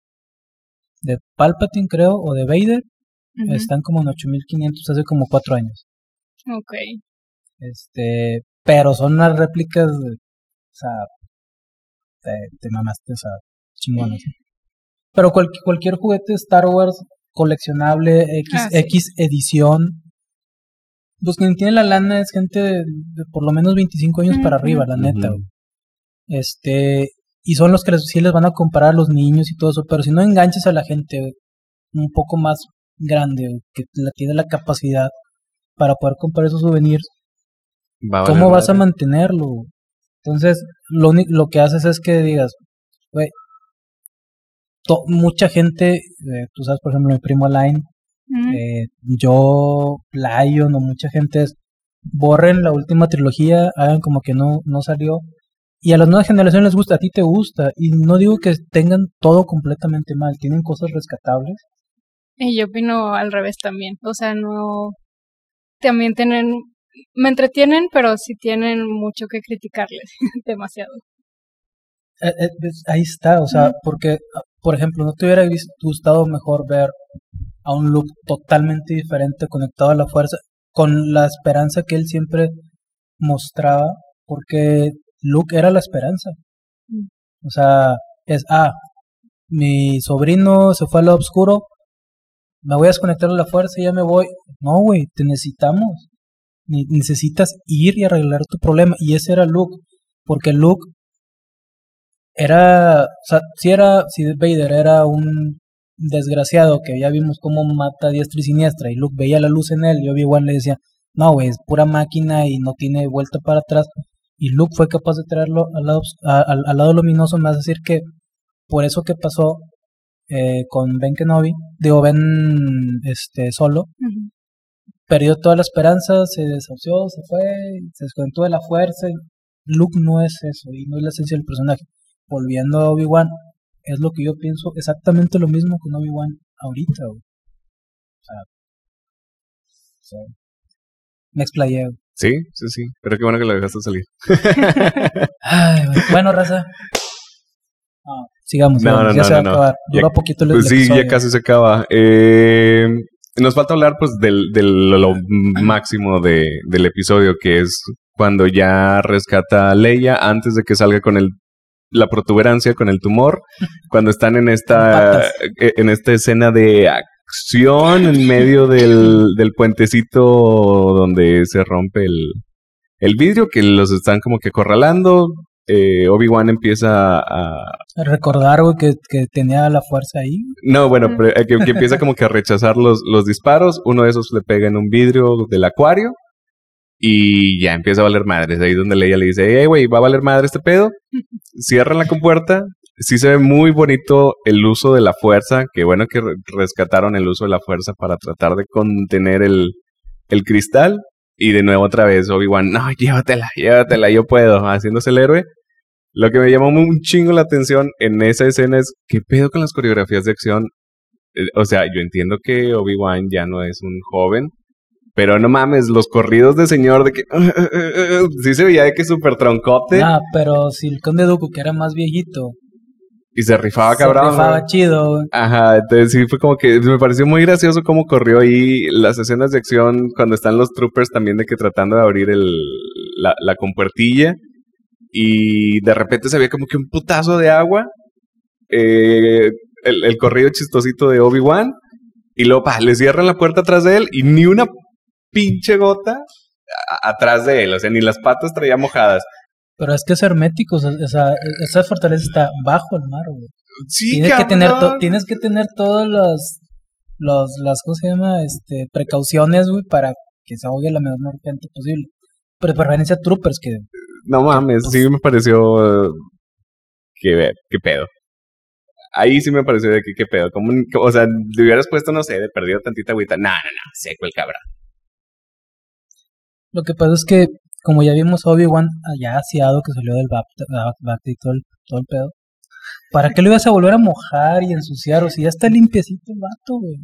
[1.01, 2.81] de Palpatine creo, o de Vader,
[3.55, 5.85] están como en 8500 hace como cuatro años.
[6.47, 6.73] Ok.
[7.59, 10.91] Este, pero son unas réplicas, de- o sea,
[12.21, 13.31] te, te mamaste, o sea,
[13.75, 14.19] chingonas.
[15.13, 17.01] Pero cual- cualquier juguete Star Wars
[17.31, 18.77] coleccionable, X, Ah, sí.
[18.77, 20.03] X edición,
[21.23, 24.57] pues quien tiene la lana es gente de, de por lo menos 25 años para
[24.57, 25.29] arriba, la neta.
[26.27, 27.07] Este,
[27.43, 29.69] y son los que les, sí les van a comprar a los niños y todo
[29.71, 31.33] eso, pero si no enganches a la gente
[31.93, 32.59] un poco más
[32.97, 35.09] grande, que la, tiene la capacidad
[35.75, 37.07] para poder comprar esos souvenirs,
[38.01, 39.65] Va ¿cómo vas a mantenerlo?
[40.23, 42.53] Entonces, lo, lo que haces es que digas,
[43.11, 43.29] güey,
[45.07, 47.83] mucha gente, eh, tú sabes, por ejemplo, mi primo Alain,
[48.27, 51.55] Mm, eh, yo, Lion o mucha gente es,
[52.01, 55.19] borren la última trilogía, hagan como que no, no salió.
[55.79, 57.71] Y a las nuevas generaciones les gusta, a ti te gusta.
[57.75, 61.55] Y no digo que tengan todo completamente mal, tienen cosas rescatables.
[62.35, 63.95] Y yo opino al revés también.
[64.03, 64.91] O sea, no.
[65.79, 66.55] También tienen.
[67.15, 70.11] Me entretienen, pero sí tienen mucho que criticarles.
[70.45, 70.91] Demasiado.
[72.21, 74.17] Eh, eh, pues, ahí está, o sea, porque,
[74.61, 75.47] por ejemplo, ¿no te hubiera
[75.81, 76.89] gustado mejor ver
[77.63, 80.37] a un Luke totalmente diferente, conectado a la fuerza,
[80.71, 82.49] con la esperanza que él siempre
[83.19, 83.87] mostraba?
[84.25, 84.91] Porque
[85.21, 86.31] Luke era la esperanza.
[86.87, 87.07] Mm.
[87.45, 87.95] O sea,
[88.25, 88.73] es, ah,
[89.49, 91.63] mi sobrino se fue al lado oscuro,
[92.61, 94.27] me voy a desconectar de la fuerza y ya me voy.
[94.59, 96.07] No, güey, te necesitamos.
[96.67, 98.95] Necesitas ir y arreglar tu problema.
[98.99, 99.77] Y ese era Luke.
[100.25, 100.85] Porque Luke
[102.35, 103.07] era,
[103.55, 105.59] si era, si Vader era un
[105.97, 109.83] desgraciado que ya vimos cómo mata diestra y siniestra y Luke veía la luz en
[109.83, 110.77] él y Obi-Wan le decía,
[111.15, 113.87] no, güey, es pura máquina y no tiene vuelta para atrás.
[114.37, 117.77] Y Luke fue capaz de traerlo al lado, al, al lado luminoso, me vas decir
[117.83, 118.01] que
[118.67, 119.57] por eso que pasó
[120.29, 122.17] eh, con Ben Kenobi, digo, Ben
[123.03, 123.85] este, solo.
[125.07, 127.41] Perdió toda la esperanza, se desahució, se fue,
[127.93, 129.07] se desconectó de la fuerza.
[129.65, 131.81] Luke no es eso y no es la esencia del personaje.
[132.27, 133.27] Volviendo a Obi-Wan,
[133.83, 136.29] es lo que yo pienso, exactamente lo mismo con Obi-Wan
[136.59, 137.05] ahorita.
[137.07, 137.19] güey.
[137.19, 138.41] O sea,
[139.99, 140.19] o sea,
[141.31, 141.83] me explayé.
[141.85, 141.97] güey.
[142.13, 142.83] Sí, sí, sí.
[143.01, 144.03] Pero qué bueno que lo dejaste salir.
[145.41, 146.65] Ay, bueno, raza.
[148.05, 149.75] No, sigamos, No, sigamos, no, ya se va a acabar.
[149.93, 151.03] Ya- Dura poquito el, Pues el sí, episodio.
[151.03, 151.85] ya casi se acaba.
[151.89, 152.87] Eh,
[153.39, 155.13] nos falta hablar pues del, del lo
[155.61, 157.81] máximo de, del episodio, que es
[158.13, 161.29] cuando ya rescata a Leia antes de que salga con el
[161.89, 163.41] la protuberancia, con el tumor,
[163.89, 170.21] cuando están en esta eh, en esta escena de acción en medio del, del puentecito
[170.21, 172.33] donde se rompe el,
[172.99, 175.27] el vidrio, que los están como que acorralando.
[175.69, 177.55] Eh, Obi-Wan empieza a,
[177.97, 180.37] Recordar, güey, que, que tenía la fuerza ahí.
[180.63, 183.81] no, bueno, pero, eh, que, que empieza como que a rechazar los, los disparos.
[183.83, 186.11] Uno de esos le pega en un vidrio del acuario.
[186.99, 188.59] Y ya empieza a valer madres.
[188.59, 190.89] Ahí es donde Leia le dice, hey, güey, va a valer madre este pedo.
[191.59, 192.63] Cierran la compuerta.
[192.99, 195.65] Sí se ve muy bonito el uso de la fuerza.
[195.73, 199.73] Qué bueno que re- rescataron el uso de la fuerza para tratar de contener el,
[200.29, 200.97] el cristal.
[201.39, 205.43] Y de nuevo otra vez Obi-Wan, no, llévatela, llévatela, yo puedo, haciéndose el héroe.
[206.19, 209.61] Lo que me llamó un chingo la atención en esa escena es qué pedo con
[209.61, 210.63] las coreografías de acción.
[211.35, 214.47] Eh, O sea, yo entiendo que Obi-Wan ya no es un joven,
[215.13, 217.23] pero no mames, los corridos de señor de que
[218.43, 221.71] sí se veía de que súper troncote Ah, pero si el conde Dooku, que era
[221.73, 222.51] más viejito,
[223.39, 224.31] y se rifaba se cabrón.
[224.31, 224.65] rifaba ¿no?
[224.65, 225.25] chido, güey.
[225.31, 229.51] Ajá, entonces sí fue como que me pareció muy gracioso cómo corrió ahí las escenas
[229.51, 232.43] de acción cuando están los troopers también de que tratando de abrir el,
[233.21, 234.33] la, la compuertilla
[235.11, 237.85] y de repente se veía como que un putazo de agua,
[238.69, 239.49] eh,
[239.83, 241.71] el, el corrido chistosito de Obi-Wan
[242.35, 244.65] y luego pa, le cierran la puerta atrás de él y ni una
[245.31, 246.17] pinche gota
[247.01, 249.23] a- atrás de él, o sea, ni las patas traía mojadas.
[249.77, 250.91] Pero es que es hermético, o sea,
[251.61, 253.47] esa, fortaleza está bajo el mar, güey.
[253.87, 256.59] Sí, tienes que tener to- tienes que tener todas las
[257.19, 258.43] los las ¿cómo se llama?
[258.43, 260.13] este precauciones, güey, para
[260.45, 262.05] que se ahogue la menor gente posible.
[262.59, 263.69] Pero preferencia troopers que
[264.27, 266.05] No mames, sí me pareció.
[266.07, 266.09] eh,
[267.15, 268.05] Que ver, qué pedo.
[269.13, 270.51] Ahí sí me pareció de que qué pedo.
[270.51, 270.71] Como,
[271.01, 273.35] o sea, le hubieras puesto, no sé, de perdido tantita agüita.
[273.37, 274.61] No, no, no, seco el cabrón.
[276.71, 277.47] lo que pasa es que
[277.83, 280.65] como ya vimos Obi-Wan allá asiado que salió del Bacta
[281.01, 282.31] Bacta y todo el, todo el pedo.
[283.11, 285.23] ¿Para qué lo ibas a volver a mojar y ensuciar?
[285.23, 286.97] O si ya está limpiecito el vato, güey.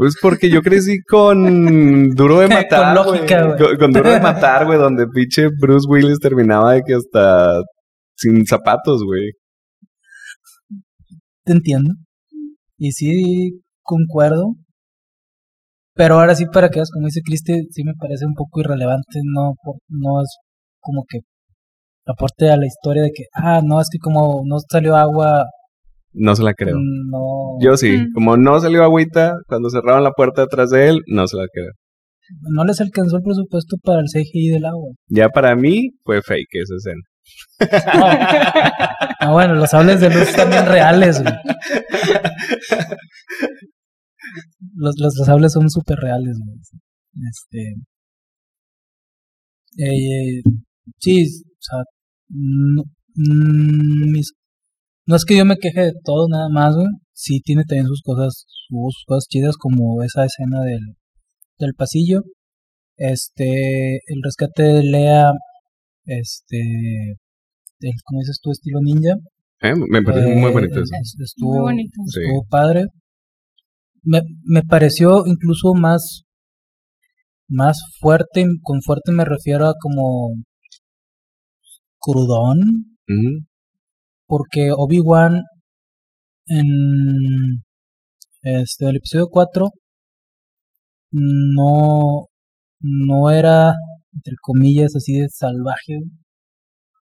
[0.00, 2.94] Pues porque yo crecí con Duro de Con Matar.
[2.96, 3.58] lógica, güey.
[3.58, 3.68] güey.
[3.68, 7.60] Con, con Duro de Matar, güey, donde pinche Bruce Willis terminaba de que hasta
[8.16, 9.32] sin zapatos, güey.
[11.44, 11.90] Te entiendo.
[12.78, 14.54] Y sí, concuerdo.
[15.94, 19.20] Pero ahora sí, para que veas, como dice Cristi, sí me parece un poco irrelevante,
[19.22, 20.34] no, por- no es
[20.80, 21.18] como que
[22.06, 25.44] aporte a la historia de que, ah, no, es que como no salió agua,
[26.12, 26.76] No se la creo.
[26.76, 27.58] no...
[27.60, 28.12] Yo sí, Mm.
[28.14, 31.70] como no salió agüita cuando cerraron la puerta detrás de él, no se la creo.
[32.42, 34.90] No les alcanzó el presupuesto para el CGI del agua.
[35.08, 37.02] Ya para mí fue fake esa escena.
[39.20, 41.34] Ah, bueno, los sables de luz también reales, güey.
[44.74, 46.56] Los, los, los sables son súper reales, güey.
[47.30, 47.74] Este.
[49.78, 50.40] eh,
[50.98, 51.78] sí, o sea,
[52.28, 52.82] no,
[53.16, 54.32] mm, mis-
[55.10, 56.86] no es que yo me queje de todo nada más, güey.
[57.12, 60.80] Sí tiene también sus cosas, sus cosas chidas como esa escena del,
[61.58, 62.20] del pasillo.
[62.96, 65.32] Este, el rescate de Lea,
[66.04, 66.58] este,
[67.80, 69.14] el, como dices tú, estilo ninja.
[69.62, 69.74] ¿Eh?
[69.88, 70.92] Me parece muy Eh, bonito eso.
[71.02, 71.96] es- Estuvo, Muy bonito.
[72.06, 72.20] Sí.
[72.20, 72.84] estuvo padre.
[74.02, 76.22] Me, me pareció incluso más,
[77.48, 78.44] más fuerte.
[78.62, 80.34] Con fuerte me refiero a como
[81.98, 82.58] crudón.
[83.08, 83.44] Ujú.
[84.30, 85.42] Porque Obi-Wan
[86.46, 86.66] en
[88.42, 89.70] este, el episodio 4
[91.10, 92.26] no,
[92.80, 93.74] no era,
[94.14, 95.98] entre comillas, así de salvaje.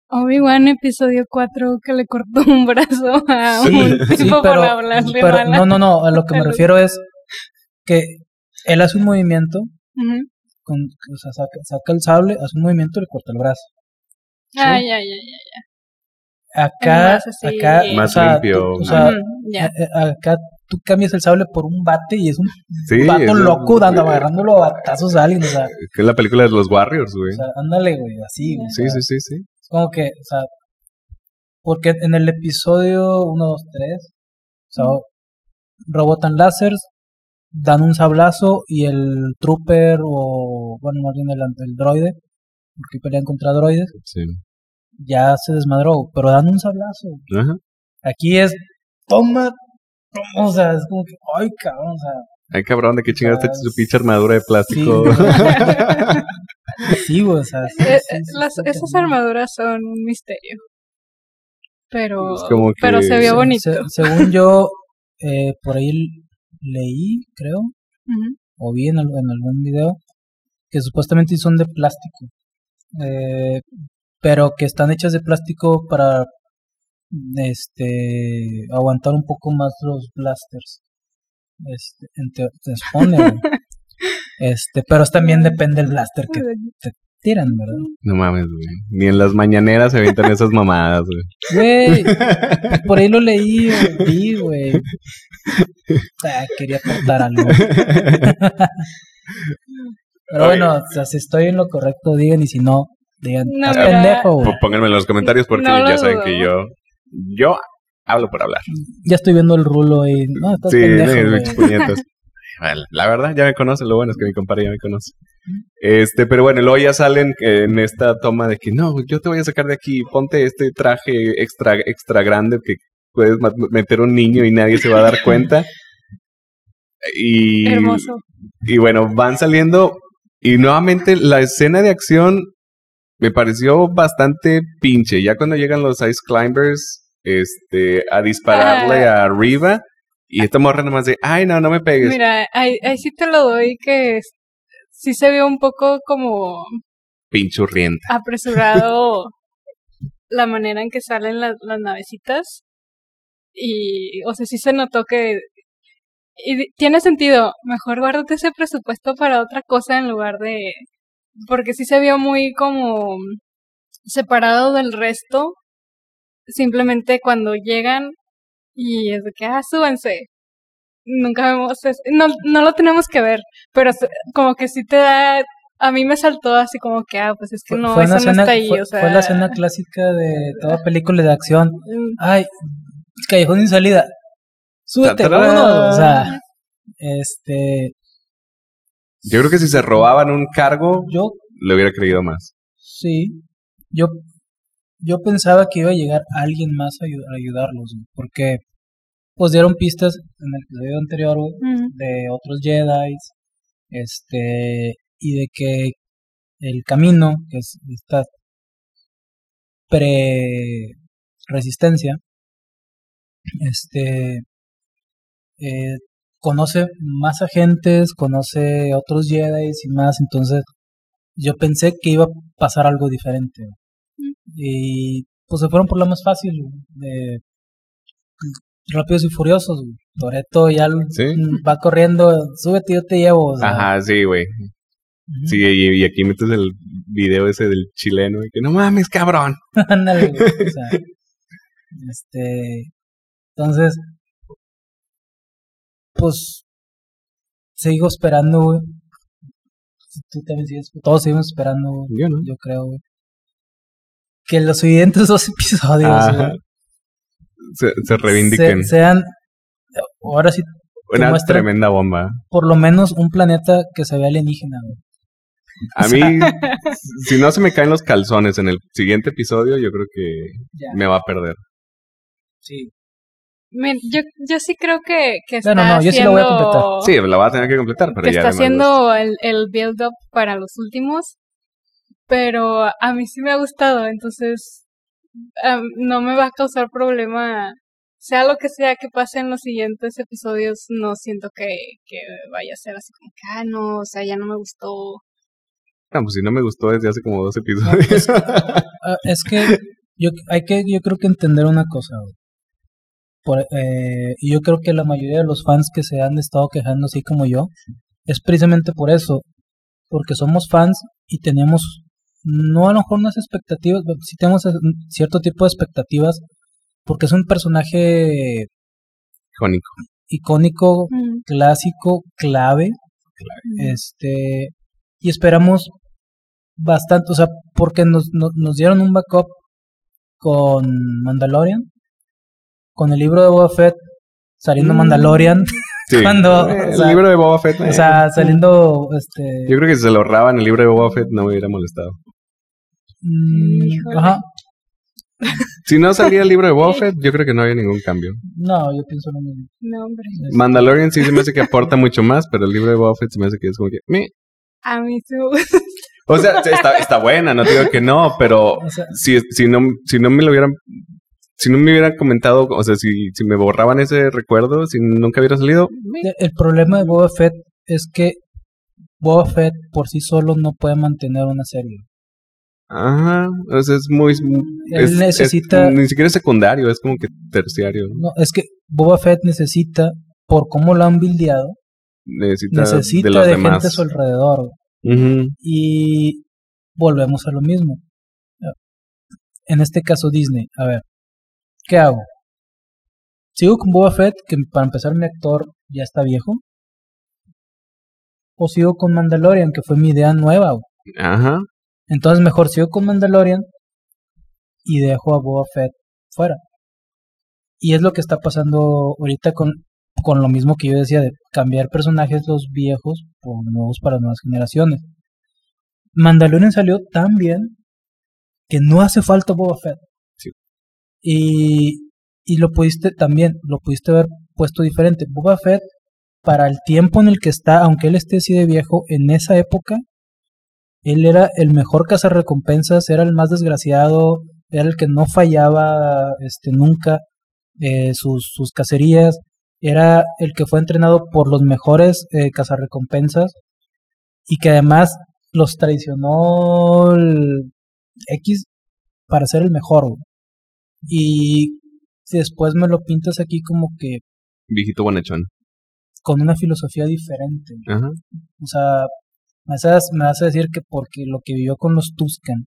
[0.09, 4.72] Obi-Wan episodio 4 que le cortó un brazo a Sí, un tipo Sí, pero, para
[4.72, 6.99] hablarle pero mal a- no, no, no, a lo que me refiero es
[7.85, 8.01] que
[8.64, 9.61] él hace un movimiento,
[10.62, 13.61] con, o sea, saca, saca el sable, hace un movimiento y le corta el brazo.
[14.57, 15.62] Ay, ay, ay, ay.
[16.65, 19.15] Acá, Es más así- acá, Más o sea, limpio, tú- o sea, eh,
[19.55, 20.37] eh, acá
[20.69, 22.47] tú cambias el sable por un bate y es un
[22.89, 26.43] Sí, vato loco dando, agarrándolo a batazos a alguien, o sea, Que es la película
[26.45, 27.33] de los Warriors, güey.
[27.33, 29.35] o sea, ándale, güey, así, güey, o Sí, sea, sí, sí, sí.
[29.61, 30.41] Es como que, o sea,
[31.63, 34.85] porque en el episodio 1, 2, 3, o sea,
[35.87, 36.81] robotan láseres,
[37.51, 42.13] dan un sablazo y el trooper o, bueno, más bien el, el droide,
[42.77, 44.21] porque pelean contra droides, Sí.
[44.99, 47.09] Ya se desmadró, pero dan un sablazo.
[47.37, 47.55] Ajá.
[48.03, 48.55] Aquí es,
[49.07, 49.51] toma,
[50.13, 52.13] toma, o sea, es como que, ay, cabrón, o sea,
[52.51, 55.05] Ay, cabrón, ¿de qué chingados te Ah, su pinche armadura de plástico?
[57.07, 57.23] Sí.
[57.23, 60.59] o sea, sí, Eh, sí, eh, las- esas armaduras son un misterio.
[61.91, 63.61] Pero, Es como que- pero se vio bonito.
[63.73, 64.69] Se- según yo,
[65.21, 65.91] eh, por ahí
[66.61, 67.61] leí, creo,
[68.59, 69.97] o vi en, en algún video,
[70.71, 72.27] que supuestamente son de plástico,
[73.03, 73.61] eh,
[74.21, 76.25] pero que están hechas de plástico para
[77.37, 80.81] este aguantar un poco más los blasters.
[81.66, 82.07] Este,
[82.62, 82.75] se
[84.39, 86.41] este, pero también depende del blaster que
[86.81, 86.91] te
[87.21, 87.75] tiran, ¿verdad?
[88.03, 88.66] no mames, güey.
[88.91, 91.23] Ni en las mañaneras se avientan esas mamadas, güey.
[91.55, 92.05] Güey,
[92.87, 93.71] por ahí lo leí,
[94.07, 94.81] vi, güey.
[96.25, 97.43] Ah, quería contar algo.
[100.31, 102.87] Pero bueno, o sea, si estoy en lo correcto, digan, y si no,
[103.21, 106.25] digan, No, pendejo, Pónganme en los comentarios porque No ya saben dudo.
[106.25, 106.64] que yo,
[107.37, 107.59] yo
[108.05, 108.62] hablo por hablar.
[109.05, 111.39] Ya estoy viendo el rulo y no, estás Sí, pendejo,
[111.97, 112.03] sí,
[112.91, 113.89] la verdad, ya me conocen.
[113.89, 115.12] Lo bueno es que mi compadre ya me conoce.
[115.81, 119.39] Este, pero bueno, luego ya salen en esta toma de que no, yo te voy
[119.39, 120.03] a sacar de aquí.
[120.11, 122.75] Ponte este traje extra, extra grande que
[123.12, 123.37] puedes
[123.71, 125.64] meter un niño y nadie se va a dar cuenta.
[127.14, 128.16] Y, Hermoso.
[128.62, 129.99] y bueno, van saliendo.
[130.41, 132.43] Y nuevamente la escena de acción
[133.19, 135.23] me pareció bastante pinche.
[135.23, 139.25] Ya cuando llegan los Ice Climbers este, a dispararle Ah.
[139.25, 139.81] a Riva.
[140.31, 142.11] Y esta morra nomás de, ay, no, no me pegues.
[142.11, 144.21] Mira, ahí, ahí sí te lo doy que
[144.91, 146.64] sí se vio un poco como
[147.31, 148.07] Pinchurrienta.
[148.14, 149.25] apresurado
[150.29, 152.62] la manera en que salen las, las navecitas.
[153.55, 155.39] Y, o sea, sí se notó que...
[156.45, 160.59] Y tiene sentido, mejor guárdate ese presupuesto para otra cosa en lugar de...
[161.47, 163.16] Porque sí se vio muy como
[164.05, 165.55] separado del resto.
[166.47, 168.11] Simplemente cuando llegan
[168.74, 170.26] y es de que, ah, súbanse.
[171.05, 172.01] Nunca vemos eso.
[172.12, 173.41] No, no lo tenemos que ver,
[173.72, 173.91] pero
[174.34, 175.43] como que sí te da...
[175.80, 178.22] A mí me saltó así como que, ah, pues es que no, fue eso una
[178.24, 179.01] no escena- está ahí, fue, o sea...
[179.01, 181.68] fue la escena clásica de toda película de acción.
[181.68, 182.47] mm, Ay,
[183.28, 184.05] callejón sin salida.
[184.84, 185.95] Súbete, vámonos.
[185.95, 186.41] O sea,
[186.99, 187.93] este,
[189.31, 192.55] Yo creo que si se robaban un cargo, yo le hubiera creído más.
[192.76, 193.43] Sí,
[193.91, 194.07] yo,
[195.01, 198.59] yo pensaba que iba a llegar alguien más a, ayu- a ayudarlos, porque
[199.35, 201.37] pues dieron pistas en el episodio anterior
[201.95, 203.16] de otros Jedi,
[203.91, 205.91] este, y de que
[206.61, 208.24] el camino, que es esta
[211.49, 212.16] pre-resistencia,
[213.61, 214.41] este,
[215.59, 215.97] eh,
[216.41, 220.62] conoce más agentes, conoce otros Jedi y más, entonces
[221.36, 223.62] yo pensé que iba a pasar algo diferente.
[224.57, 226.53] Y pues se fueron por lo más fácil,
[226.91, 227.39] de
[228.93, 229.82] Rápidos y Furiosos.
[230.18, 231.24] Toreto ya Sí.
[231.66, 233.53] va corriendo, súbete, yo te llevo.
[233.53, 234.45] o sea, Ajá, sí, güey.
[235.45, 236.70] Sí, y, y aquí metes el
[237.07, 239.55] video ese del chileno y que no mames, cabrón.
[239.89, 240.89] Ándale, güey, o sea,
[242.11, 242.84] este,
[243.55, 243.95] entonces,
[246.19, 246.64] pues,
[247.75, 248.81] sigo esperando, güey.
[250.31, 252.39] Tú también sigues, todos seguimos esperando, güey, Yo no.
[252.45, 252.99] yo creo, güey.
[254.47, 256.51] Que los siguientes dos episodios, güey,
[257.75, 258.83] Se, se reivindiquen.
[258.83, 259.23] se- sean,
[260.23, 260.62] ahora sí,
[261.12, 262.31] Una tremenda bomba.
[262.49, 264.97] por lo menos un planeta que se vea alienígena, güey.
[265.95, 266.41] A mí,
[267.29, 270.23] si no se me caen los calzones en el siguiente episodio, yo creo que
[270.73, 271.55] Ya, me va a perder.
[272.61, 272.91] sí.
[273.71, 276.47] Me- yo, yo sí creo que, que está Bueno, no, yo sí lo voy a
[276.47, 276.81] completar.
[276.83, 279.66] haciendo- Sí, la va a tener que completar, pero que ya está haciendo el, el
[279.71, 281.37] build-up para los últimos,
[282.27, 284.85] pero a mí sí me ha gustado, entonces
[285.62, 287.73] am, no me va a causar problema,
[288.19, 291.66] sea lo que sea que pase en los siguientes episodios, no siento que,
[292.07, 292.16] que
[292.51, 294.89] vaya a ser así como que, ah, no, o sea, ya no me gustó.
[296.11, 298.29] No, pues si no me gustó desde hace como dos episodios.
[298.31, 299.79] Ah, es que
[300.16, 302.35] yo hay que yo creo que entender una cosa güey.
[303.49, 306.69] Por, eh, y yo creo que la mayoría de los fans que se han estado
[306.69, 307.69] quejando así como yo
[308.27, 309.41] es precisamente por eso
[310.09, 312.03] porque somos fans y tenemos
[312.45, 314.73] no a lo mejor unas expectativas pero sí tenemos eh,
[315.09, 316.41] cierto tipo de expectativas
[317.05, 318.67] porque es un personaje
[319.59, 319.91] Jónico.
[320.29, 322.91] icónico Mm, clásico clave
[323.79, 324.69] este
[325.21, 325.89] y esperamos
[326.77, 329.47] bastante, o sea, porque nos, nos, nos dieron un backup
[330.39, 330.87] con
[331.23, 331.91] Mandalorian,
[332.99, 333.95] con el libro de Boba Fett
[334.59, 334.97] saliendo Mm.
[334.99, 335.65] Mandalorian,
[336.09, 336.17] Sí.
[336.23, 337.81] Cuando- Eh, o el sea, libro de Boba Fett.
[337.81, 340.89] eh, o sea, saliendo este yo creo que si se lo ahorraban el libro de
[340.89, 342.11] Boba Fett no me hubiera molestado.
[343.21, 344.39] mm, ajá,
[345.87, 348.33] Si no salía el libro de Boba Fett, yo creo que no había ningún cambio.
[348.57, 349.67] no, yo pienso lo mismo.
[349.81, 350.25] No, hombre.
[350.53, 353.31] Mandalorian sí se me hace que aporta mucho más, pero el libro de Boba Fett
[353.31, 353.99] se me hace que es como que...
[354.09, 354.27] meh.
[354.83, 355.61] A mí sí me.
[356.31, 359.79] O sea, está, está buena, no digo que no, pero O sea, si, si, no,
[360.05, 360.73] si no me lo hubieran...
[361.61, 365.41] Si no me hubieran comentado, o sea, si, si me borraban ese recuerdo, si nunca
[365.41, 365.89] hubiera salido,
[366.39, 367.53] el- problema de Boba Fett
[367.85, 368.35] es que
[369.21, 371.99] Boba Fett por sí solo no puede mantener una serie.
[372.89, 374.33] Ajá, o sea, es muy...
[374.93, 378.07] Él es- necesita- es- ni siquiera es secundario, es como que terciario.
[378.15, 380.11] No, es que Boba Fett necesita,
[380.47, 381.75] por cómo lo han bildeado,
[382.25, 384.71] Necesita, necesita de gente a su alrededor.
[385.61, 386.43] Y
[386.95, 387.97] volvemos a lo mismo.
[389.67, 391.01] En este caso Disney, a ver,
[391.89, 392.22] ¿qué hago?
[393.55, 396.55] ¿Sigo con Boba Fett, que para empezar mi actor ya está viejo?
[398.57, 400.72] ¿O sigo con Mandalorian, que fue mi idea nueva?
[400.72, 400.82] güey?
[401.18, 401.59] Ajá.
[402.07, 403.62] Entonces mejor sigo con Mandalorian
[404.84, 405.91] y dejo a Boba Fett
[406.30, 406.57] fuera.
[407.80, 409.72] Y es lo que está pasando ahorita con,
[410.22, 414.39] con lo mismo que yo decía de cambiar personajes los viejos por nuevos para nuevas
[414.43, 415.01] generaciones.
[416.12, 417.76] Mandalorian salió tan bien
[418.68, 419.99] que no hace falta Boba Fett.
[421.21, 422.11] Y,
[422.45, 425.27] y lo pudiste también, lo pudiste haber puesto diferente.
[425.29, 425.83] Boba Fett,
[426.43, 429.57] para el tiempo en el que está, aunque él esté así de viejo, en esa
[429.59, 429.99] época,
[431.03, 436.70] él era el mejor cazarrecompensas, era el más desgraciado, era el que no fallaba este,
[436.73, 437.19] nunca
[437.81, 439.39] eh, sus, sus cacerías,
[439.81, 443.53] era el que fue entrenado por los mejores eh, cazarrecompensas
[444.49, 445.15] y que además
[445.53, 447.73] los traicionó el
[448.27, 448.65] X
[449.27, 450.16] para ser el mejor.
[451.07, 451.79] Y
[452.31, 454.19] después me lo pintas aquí como que
[454.69, 455.45] Viejito bonachón.
[456.23, 457.75] con una filosofía diferente.
[457.89, 458.09] Ajá.
[458.61, 459.07] O sea,
[459.65, 462.66] me haces, me hace decir que porque lo que vivió con los Tuscan,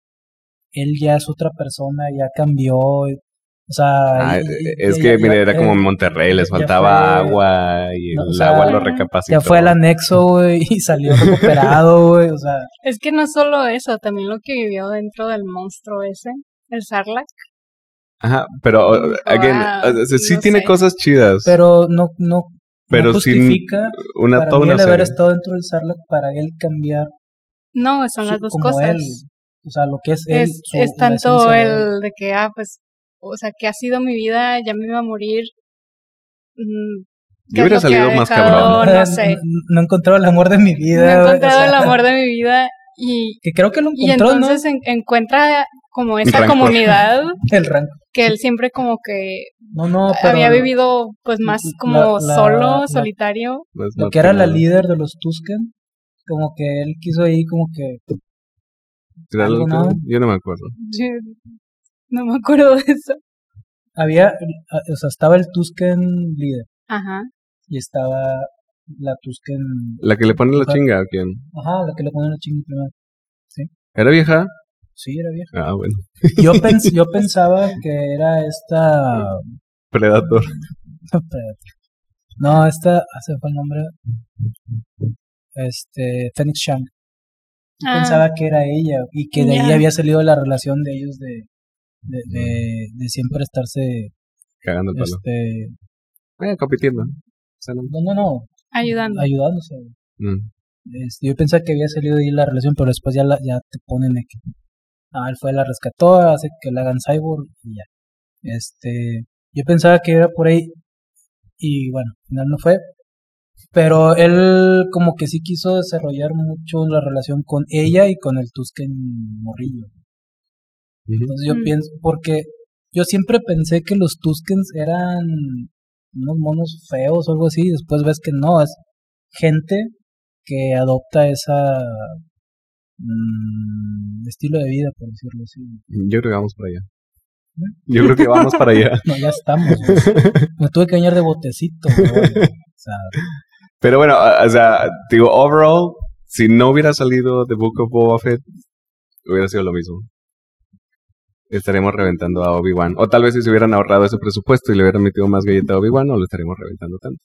[0.72, 2.76] él ya es otra persona, ya cambió.
[2.76, 5.82] O sea, Ah, y- y- es y- que, ya- mira, ya- era como en eh,
[5.82, 9.38] Monterrey, les faltaba fue- agua y No, el o sea, agua lo recapacitó.
[9.38, 12.30] ya fue al anexo, güey, y salió recuperado, güey.
[12.30, 16.30] O sea, Es que no solo eso, también lo que vivió dentro del monstruo ese,
[16.70, 17.26] el Sarlacc.
[18.20, 18.92] Ajá, pero,
[19.24, 20.64] again, ah, o sea, sí no tiene sé.
[20.64, 22.42] cosas chidas, pero no, no,
[22.88, 26.48] pero no sin justifica una para mí el haber estado dentro del Sarlacc para él
[26.58, 27.06] cambiar
[27.74, 28.90] No, son su- las dos como cosas.
[28.90, 28.96] él.
[29.64, 30.42] O sea, lo que es él.
[30.42, 32.78] es, su- es tanto el de que, ah, pues,
[33.20, 35.44] o sea, que ha sido mi vida, ya me iba a morir.
[36.56, 37.02] mm,
[37.50, 38.80] Yo ¿qué es hubiera salido más dejado?
[38.80, 38.94] cabrón.
[38.98, 39.36] No sé.
[39.70, 41.12] No he encontrado el amor de mi No vida.
[41.12, 42.68] he güey, o encontrado sea, el amor de mi vida
[43.00, 46.58] Y, Que creo que lo y encontró, entonces en- encuentra como esa Rancor.
[46.58, 47.22] comunidad.
[47.52, 47.88] El rango.
[48.12, 52.80] que él siempre como que No, no, pero había vivido pues más como la- solo,
[52.80, 53.62] la- solitario.
[53.72, 55.72] Pues lo que era la líder de los Tusken,
[56.26, 57.98] como que él quiso ahí como que
[59.32, 59.88] ¿Era algo, lo que- ¿no?
[60.08, 60.66] Yo no me acuerdo.
[60.98, 61.06] Yo
[62.10, 63.14] no me acuerdo de eso.
[63.94, 64.32] había,
[64.92, 66.00] o sea, estaba el Tusken
[66.36, 67.22] líder Ajá.
[67.68, 68.40] y estaba
[68.98, 69.58] la Tusken,
[70.00, 71.26] ¿La que le pone la chinga o quién?
[71.54, 72.90] ajá, la que le ponen la chinga primero.
[73.94, 74.46] ¿Era vieja?
[74.94, 75.68] Sí, era vieja.
[75.68, 75.94] Ah, bueno.
[76.42, 79.24] Yo, pens- yo pensaba que era esta
[79.90, 80.42] Predator.
[82.40, 83.80] No, esta, ah, se fue el nombre.
[85.54, 86.80] Este, Phoenix Shang.
[87.80, 87.94] Yo Ah.
[87.98, 89.74] Pensaba que era ella y que de ahí Ya.
[89.74, 91.42] había salido la relación de ellos de,
[92.02, 94.08] de, de, de siempre estarse,
[94.60, 95.16] Cagando el palo.
[95.16, 95.64] este,
[96.52, 97.02] Eh, compitiendo.
[97.02, 99.20] O sea, no- no, no, no, Ayudando.
[99.20, 99.74] ayudándose.
[100.18, 100.50] Mm.
[101.06, 103.58] Este, yo pensaba que había salido de ahí la relación, pero después ya, la, ya
[103.70, 104.38] te ponen que,
[105.12, 107.84] ah, él fue, la rescató, hace que la hagan cyborg y ya.
[108.56, 110.66] Este, yo pensaba que era por ahí
[111.58, 112.76] y bueno, al final no fue.
[113.72, 118.46] Pero él como que sí quiso desarrollar mucho la relación con ella y con el
[118.52, 118.88] Tusken
[119.42, 119.86] morrillo.
[121.06, 121.64] Entonces yo Mm.
[121.64, 122.42] pienso, porque
[122.92, 125.20] yo siempre pensé que los Tuskens eran
[126.14, 128.74] unos monos feos o algo así, y después ves que no, es
[129.30, 129.76] gente
[130.44, 131.78] que adopta esa
[132.98, 135.60] mm, estilo de vida, por decirlo así.
[136.08, 136.80] Yo creo que vamos para allá.
[137.86, 139.00] Yo creo que vamos para allá.
[139.04, 139.66] No, ya estamos.
[139.66, 139.98] güey.
[140.58, 141.88] Me tuve que bañar de botecito.
[141.88, 142.94] O sea,
[143.80, 145.92] Pero bueno, o o sea, digo, overall,
[146.24, 148.40] si no hubiera salido The Book of Boba Fett,
[149.26, 150.00] hubiera sido lo mismo.
[151.48, 152.94] Estaremos reventando a Obi-Wan.
[152.98, 155.74] O tal vez si se hubieran ahorrado ese presupuesto y le hubieran metido más galleta
[155.74, 157.22] a Obi-Wan, no lo estaríamos reventando tanto.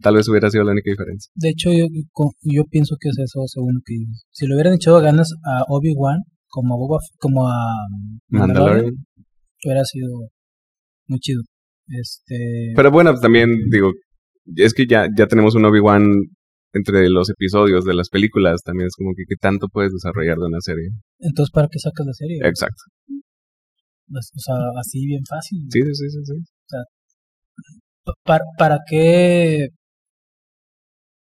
[0.00, 1.30] Tal vez hubiera sido la única diferencia.
[1.34, 1.86] de hecho, yo,
[2.42, 3.94] yo pienso que es eso, según lo que.
[4.30, 6.18] Si le hubieran echado ganas a Obi-Wan,
[6.48, 7.54] como a Boba, como a
[8.28, 8.94] Mandalorian, Mandalorian.
[9.64, 10.28] hubiera sido
[11.06, 11.42] muy chido.
[11.88, 13.92] Este, Pero bueno, también digo,
[14.56, 16.02] es que ya, ya tenemos un Obi-Wan
[16.74, 18.62] entre los episodios de las películas.
[18.64, 20.88] También es como que qué tanto puedes desarrollar de una serie.
[21.20, 22.38] entonces, ¿para qué sacas la serie?
[22.44, 22.82] Exacto.
[24.14, 25.58] O sea, así bien fácil.
[25.70, 26.34] Sí, sí, sí, sí.
[26.34, 26.76] sí.
[28.04, 29.68] Pa- para, ¿Para qué?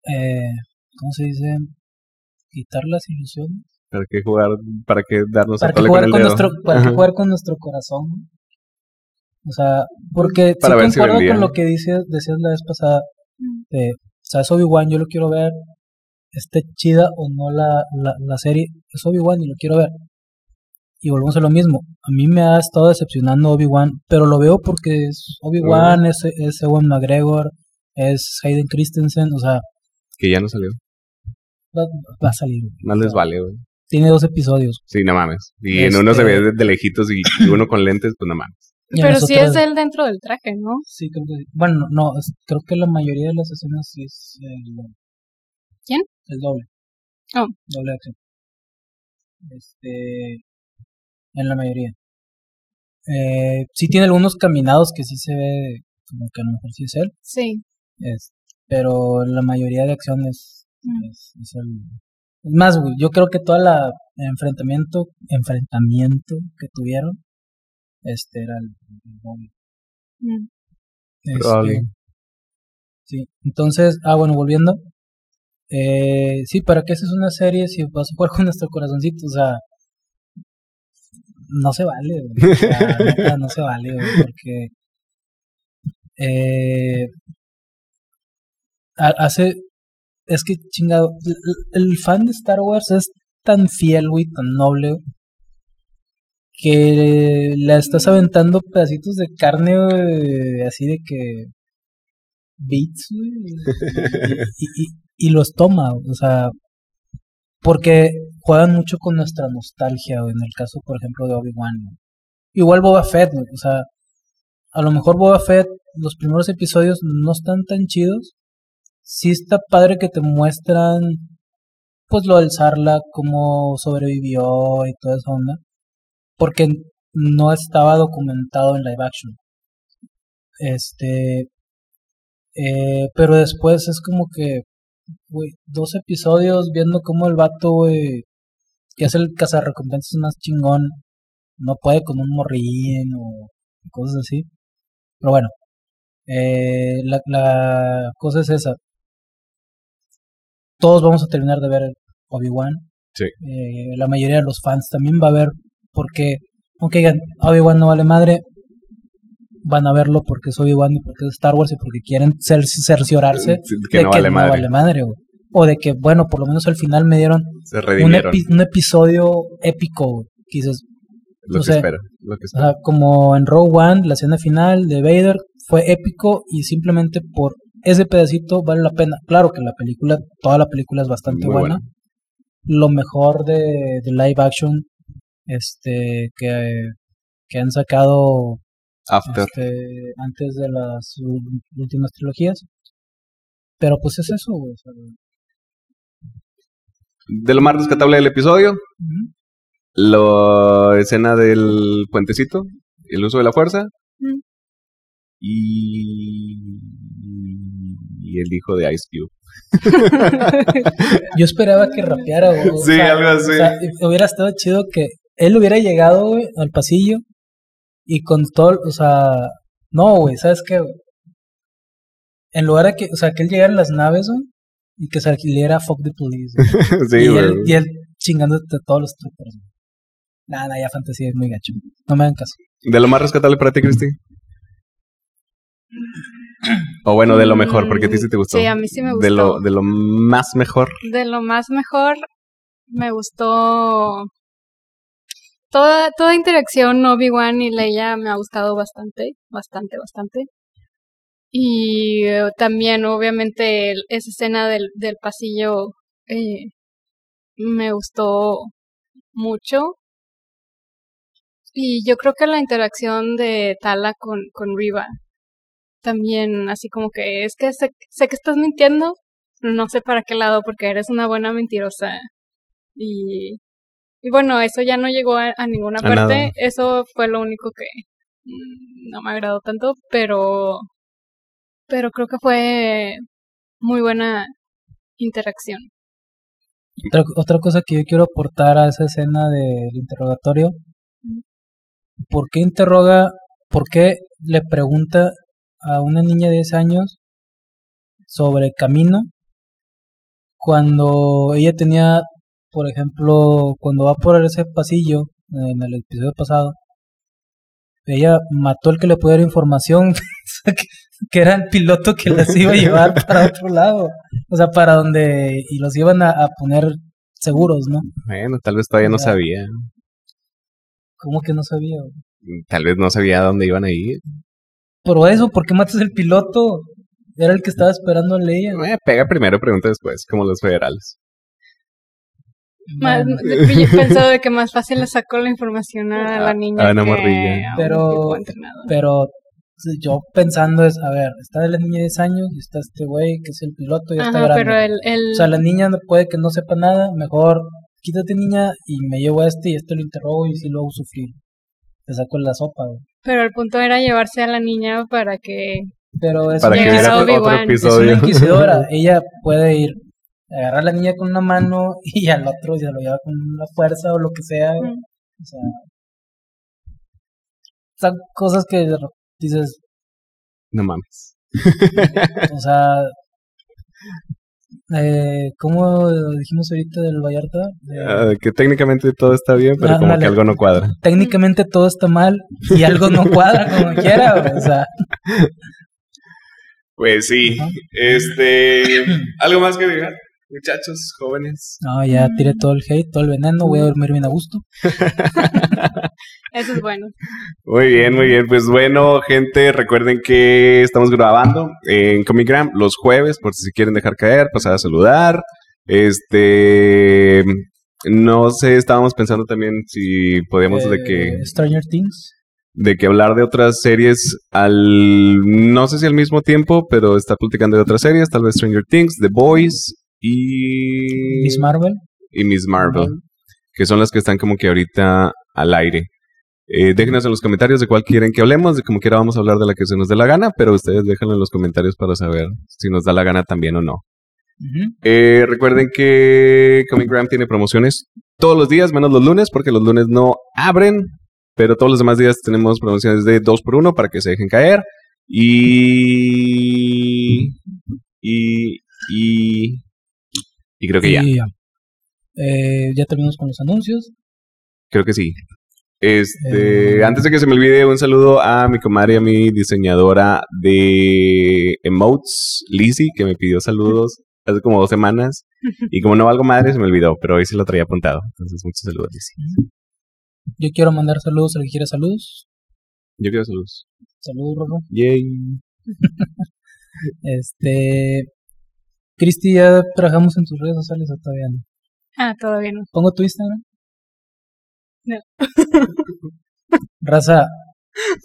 [0.06, 0.52] Eh,
[0.98, 1.56] ¿Cómo se dice?
[2.50, 3.62] Quitar las ilusiones.
[3.90, 4.48] ¿Para qué jugar?
[4.86, 6.28] ¿Para qué darnos ¿Para a qué jugar con el con, dedo?
[6.28, 8.28] nuestro, para qué jugar con nuestro corazón?
[9.46, 9.82] O sea,
[10.12, 11.34] porque Para sí ver si concuerdo vendía.
[11.34, 12.02] con lo que decías
[12.38, 13.00] la vez pasada.
[13.70, 15.52] De, o sea, es Obi-Wan, yo lo quiero ver.
[16.32, 19.88] Esté chida o no la, la, la serie, es Obi-Wan y lo quiero ver.
[21.00, 21.80] Y volvemos a lo mismo.
[22.02, 26.62] A mí me ha estado decepcionando Obi-Wan, pero lo veo porque es Obi-Wan, es, es
[26.62, 27.50] Ewan McGregor,
[27.94, 29.60] es Hayden Christensen, o sea,
[30.18, 30.70] Que ya no salió.
[31.76, 31.82] va,
[32.24, 32.62] va a salir.
[32.82, 33.52] Más les vale, güey.
[33.86, 34.80] Tiene dos episodios.
[34.86, 35.52] Sí, no mames.
[35.60, 38.34] Y en uno se Este- ve de, de lejitos y uno con lentes, pues no
[38.34, 38.72] mames.
[38.88, 40.76] Pero sí es él dentro del traje, ¿no?
[40.84, 41.44] Sí, creo que sí.
[41.52, 42.12] Bueno, no,
[42.46, 44.76] creo que la mayoría de las escenas sí es el...
[45.84, 46.00] ¿Quién?
[46.26, 46.64] El doble.
[47.34, 47.46] Oh.
[47.66, 48.14] Doble acción.
[49.50, 50.44] Este...
[51.34, 51.90] En la mayoría.
[53.06, 56.84] Eh, sí tiene algunos caminados que sí se ve como que a lo mejor sí
[56.84, 57.10] es él.
[57.20, 57.62] Sí.
[57.98, 58.32] Es,
[58.66, 61.04] pero la mayoría de acciones Mm.
[61.10, 61.68] es, es el...
[62.42, 67.23] Es más, güey, yo creo que toda la enfrentamiento, enfrentamiento que tuvieron,
[68.04, 68.66] este era el,
[69.04, 69.50] el doble.
[70.20, 70.46] Mm.
[71.22, 71.80] Este, Probable.
[73.04, 74.74] sí, entonces, ah, bueno, volviendo.
[75.70, 79.26] Eh, sí, ¿para qué haces una serie si vas a jugar con nuestro corazoncito?
[79.26, 79.54] O sea,
[81.48, 82.52] no se vale, güey.
[82.52, 84.68] O sea, neta, no se vale, güey, porque
[86.16, 87.06] eh,
[88.96, 89.54] ha- hace,
[90.26, 91.10] es que chingado,
[91.74, 93.10] el, el fan de Star Wars es
[93.42, 95.04] tan fiel, güey, tan noble, güey,
[96.54, 99.74] que le estás aventando pedacitos de carne,
[100.66, 101.44] así de que
[103.10, 103.30] güey,
[104.58, 106.50] y, y- los toma, o sea,
[107.60, 108.10] porque
[108.42, 111.98] juegan mucho con nuestra nostalgia, güey, en el caso, por ejemplo, de Obi-Wan.
[112.52, 113.82] Igual Boba Fett, o sea,
[114.72, 115.66] a lo mejor Boba Fett,
[115.96, 118.34] los primeros episodios no están tan chidos.
[119.02, 121.00] Sí está padre que te muestran,
[122.08, 125.54] pues lo del Sarlacc, cómo sobrevivió y toda esa onda.
[126.36, 126.68] Porque
[127.12, 129.36] no estaba documentado en live action.
[130.58, 131.48] Este,
[132.54, 134.62] eh, pero después es como que,
[135.28, 138.24] güey, dos episodios viendo cómo el vato, güey,
[138.96, 140.82] que es el cazarrecompensas más chingón,
[141.58, 143.48] no puede con un morrín o
[143.90, 144.44] cosas así.
[145.18, 145.48] Pero bueno,
[146.26, 148.74] eh, la, la cosa es esa.
[150.78, 151.82] Todos vamos a terminar de ver
[152.28, 152.72] Obi-Wan.
[153.14, 153.24] Sí.
[153.24, 155.48] Eh, la mayoría de los fans también va a ver,
[155.94, 156.36] porque,
[156.80, 158.40] aunque digan, Obi-Wan no vale madre,
[159.64, 162.64] van a verlo porque es Obi-Wan y porque es Star Wars y porque quieren cer-
[162.66, 164.50] cerciorarse Sí, que de no que vale no madre.
[164.50, 165.02] vale madre.
[165.02, 165.14] güey.
[165.56, 169.32] O de que, bueno, por lo menos al final me dieron un, epi- un episodio
[169.62, 170.24] épico.
[170.48, 170.82] Que dices,
[171.46, 171.76] lo no que sé.
[171.76, 171.98] espero.
[172.20, 172.64] Lo que o espero.
[172.64, 177.54] sea, como en Rogue One, la escena final de Vader fue épico y simplemente por
[177.84, 179.16] ese pedacito vale la pena.
[179.26, 181.60] Claro que la película, toda la película es bastante buena.
[181.60, 181.78] buena.
[182.64, 184.82] Lo mejor de, de live action
[185.46, 186.70] este que,
[187.48, 188.58] que han sacado
[189.08, 189.44] After.
[189.44, 189.70] este,
[190.24, 191.14] antes de las
[191.76, 192.64] últimas trilogías.
[193.78, 194.72] Pero pues es eso, güey.
[194.72, 194.92] o sea,
[197.28, 198.74] De lo más rescatable del episodio,
[199.94, 202.62] la escena del puentecito,
[203.08, 203.84] el uso de la fuerza
[204.20, 204.40] Mm.
[205.40, 206.56] y,
[208.22, 209.28] y el hijo de Ice Cube.
[211.38, 213.50] Yo esperaba que rapeara, o Sí, sea, algo así.
[213.50, 213.72] o sea,
[214.02, 217.18] hubiera estado chido que él hubiera llegado, güey, al pasillo
[218.04, 219.32] y con todo, o sea,
[219.90, 220.80] no, güey, ¿sabes qué?
[220.80, 220.92] güey?
[222.52, 224.44] En lugar de que, o sea, que él llegara en las naves, güey,
[224.96, 226.54] y que saliera Fuck the Police.
[226.56, 227.08] güey.
[227.10, 227.44] sí, y, güey.
[227.44, 227.84] él, y él
[228.18, 229.56] chingando a todos los troopers.
[230.46, 231.72] nada, ya fantasía es muy gacho.
[232.06, 232.54] No me hagan caso.
[232.82, 234.06] De lo más rescatable para ti, Cristi.
[237.04, 238.58] O bueno, de lo mejor, porque a ti sí te gustó.
[238.58, 239.24] Sí, a mí sí me gustó.
[239.24, 240.90] De lo, de lo más mejor.
[241.12, 242.16] de lo más mejor
[242.86, 244.24] me gustó
[245.74, 250.44] toda toda interacción Obi-Wan y Leia me ha gustado bastante, bastante, bastante.
[251.50, 255.88] Y eh, también obviamente esa escena del, del pasillo
[256.28, 256.70] eh,
[257.56, 258.58] me gustó
[259.32, 259.96] mucho.
[261.74, 265.06] Y yo creo que la interacción de Tala con, con Riva
[266.02, 269.14] también así como que es que sé, sé que estás mintiendo,
[269.62, 272.18] no sé para qué lado, porque eres una buena mentirosa.
[272.96, 273.58] Y,
[274.24, 276.14] y bueno, eso ya no llegó a, a ninguna A parte.
[276.16, 276.50] nada.
[276.56, 277.84] Eso fue lo único que
[278.44, 280.78] mm, no me agradó tanto, pero,
[281.86, 283.16] pero creo que fue
[283.80, 284.46] muy buena
[285.18, 285.78] interacción.
[287.08, 290.70] Otra, otra cosa que yo quiero aportar a esa escena del interrogatorio.
[292.30, 293.30] ¿Por qué interroga,
[293.68, 295.32] por qué le pregunta
[295.80, 297.18] a una niña de 10 años
[298.26, 299.20] sobre camino
[300.56, 302.22] cuando ella tenía,
[302.74, 305.22] por ejemplo, cuando va por ese pasillo
[305.52, 306.72] en el episodio pasado,
[308.06, 310.12] ella mató al que le pudiera información,
[311.30, 314.08] que, era el piloto que las iba a llevar para otro lado,
[314.50, 316.84] o sea, para donde, y los iban a, a poner
[317.34, 318.00] seguros, ¿no?
[318.26, 319.24] Bueno, tal vez todavía no Ya.
[319.24, 319.64] sabía.
[321.16, 321.96] ¿Cómo que no sabía?
[322.68, 324.18] Tal vez no sabía a dónde iban a ir.
[325.04, 326.80] Pero eso, ¿por qué matas al piloto?
[327.36, 328.72] Era el que estaba esperando a Leia.
[328.86, 331.16] Eh, pega primero, pregunta después, como los federales.
[333.00, 336.92] Más, yo pensaba de que más fácil le sacó la información a la niña a
[336.92, 337.72] una que morrilla.
[337.76, 338.36] Pero-
[338.88, 339.26] pero
[340.00, 343.38] yo pensando es, a ver, está la niña de 10 años y está este güey
[343.44, 344.64] que es el piloto y ya está Ajá, grande.
[344.64, 347.60] pero el, el, O sea, la niña no puede que no sepa nada, mejor
[348.00, 350.90] quítate niña y me llevo a este y este lo interrogo y si lo hago
[350.90, 351.28] sufrir.
[352.06, 352.98] Te saco la sopa, güey.
[353.22, 355.80] pero el punto era llevarse a la niña para que
[356.20, 357.22] Pero es Para que Obi-Wan.
[357.22, 358.12] otro Es una episodio.
[358.14, 358.82] inquisidora.
[358.90, 359.90] Ella puede ir,
[360.50, 363.66] agarrar a la niña con una mano y al otro se lo lleva con la
[363.74, 364.72] fuerza o lo que sea.
[364.72, 364.98] Mm.
[365.40, 365.60] O sea,
[367.96, 368.86] son cosas que
[369.38, 369.78] dices,
[370.72, 371.36] No mames.
[372.52, 372.88] o sea,
[375.00, 376.08] eh, ¿cómo
[376.38, 377.58] dijimos ahorita del Vallarta?
[377.92, 380.20] Eh, Ah, que técnicamente todo está bien, pero Ah, como dale.
[380.20, 380.88] que algo no cuadra.
[381.02, 382.36] técnicamente todo está mal
[382.76, 384.34] y algo no cuadra como quiera.
[384.56, 384.84] O sea,
[386.96, 387.56] Pues sí.
[387.92, 389.04] Este.
[389.40, 390.12] ¿Algo más que digan?
[390.54, 391.78] Muchachos, jóvenes.
[391.80, 394.60] no, ya tiré todo el hate, todo el veneno, voy a dormir bien a gusto.
[396.52, 397.08] eso es bueno.
[397.64, 398.46] Muy bien, muy bien.
[398.46, 404.14] Pues bueno, gente, recuerden que estamos grabando en Comigram los jueves, por si quieren dejar
[404.14, 405.42] caer, pasar a saludar.
[405.86, 407.42] Este.
[408.04, 411.28] No sé, estábamos pensando también si podíamos de que.
[411.30, 412.32] Eh, Stranger Things.
[412.74, 417.34] de que hablar de otras series al no sé si al mismo tiempo, pero está
[417.34, 419.94] platicando de otras series, tal vez Stranger Things, The Boys
[420.26, 421.92] y Miss Marvel.
[422.30, 423.06] y Miss Marvel,
[423.74, 426.04] que son las que están como que ahorita al aire.
[426.66, 429.40] Eh, déjenos en los comentarios de cuál quieren que hablemos, de como quiera vamos a
[429.40, 431.94] hablar de la que se nos dé la gana, pero ustedes déjenlo en los comentarios
[431.96, 433.96] para saber si nos da la gana también o no.
[435.02, 438.06] Eh, recuerden que Comic Gram tiene promociones
[438.38, 441.02] todos los días, menos los lunes, porque los lunes no abren.
[441.56, 444.48] Pero todos los demás días tenemos promociones de 2 por 1 para que se dejen
[444.48, 444.82] caer.
[445.28, 445.48] Y.
[448.20, 448.80] Y.
[449.12, 449.78] Y.
[450.78, 451.22] Y creo que ya.
[451.22, 451.44] Y ya.
[452.36, 454.10] Eh, ya terminamos con los anuncios.
[454.90, 455.32] Creo que sí.
[456.00, 457.04] Este, Eh.
[457.04, 461.76] antes de que se me olvide, un saludo a mi comadre a mi diseñadora de
[461.82, 465.44] emotes, Lizzie, que me pidió saludos hace como dos semanas.
[465.90, 468.20] Y como no valgo madre, se me olvidó, pero hoy sí lo traía apuntado.
[468.32, 469.70] Entonces, muchos saludos, Lizzie.
[470.58, 472.46] Yo quiero mandar saludos al que quiera saludos.
[473.18, 473.86] Yo quiero saludos.
[474.20, 474.78] Saludos, Rorro.
[474.90, 475.22] Yay.
[477.22, 478.24] Este.
[479.16, 481.62] Cristi, ¿ya trabajamos en tus redes sociales o todavía no?
[482.16, 482.82] Ah, todavía no.
[482.92, 483.62] ¿Pongo tu Instagram?
[485.04, 485.18] No.
[487.00, 487.46] Raza,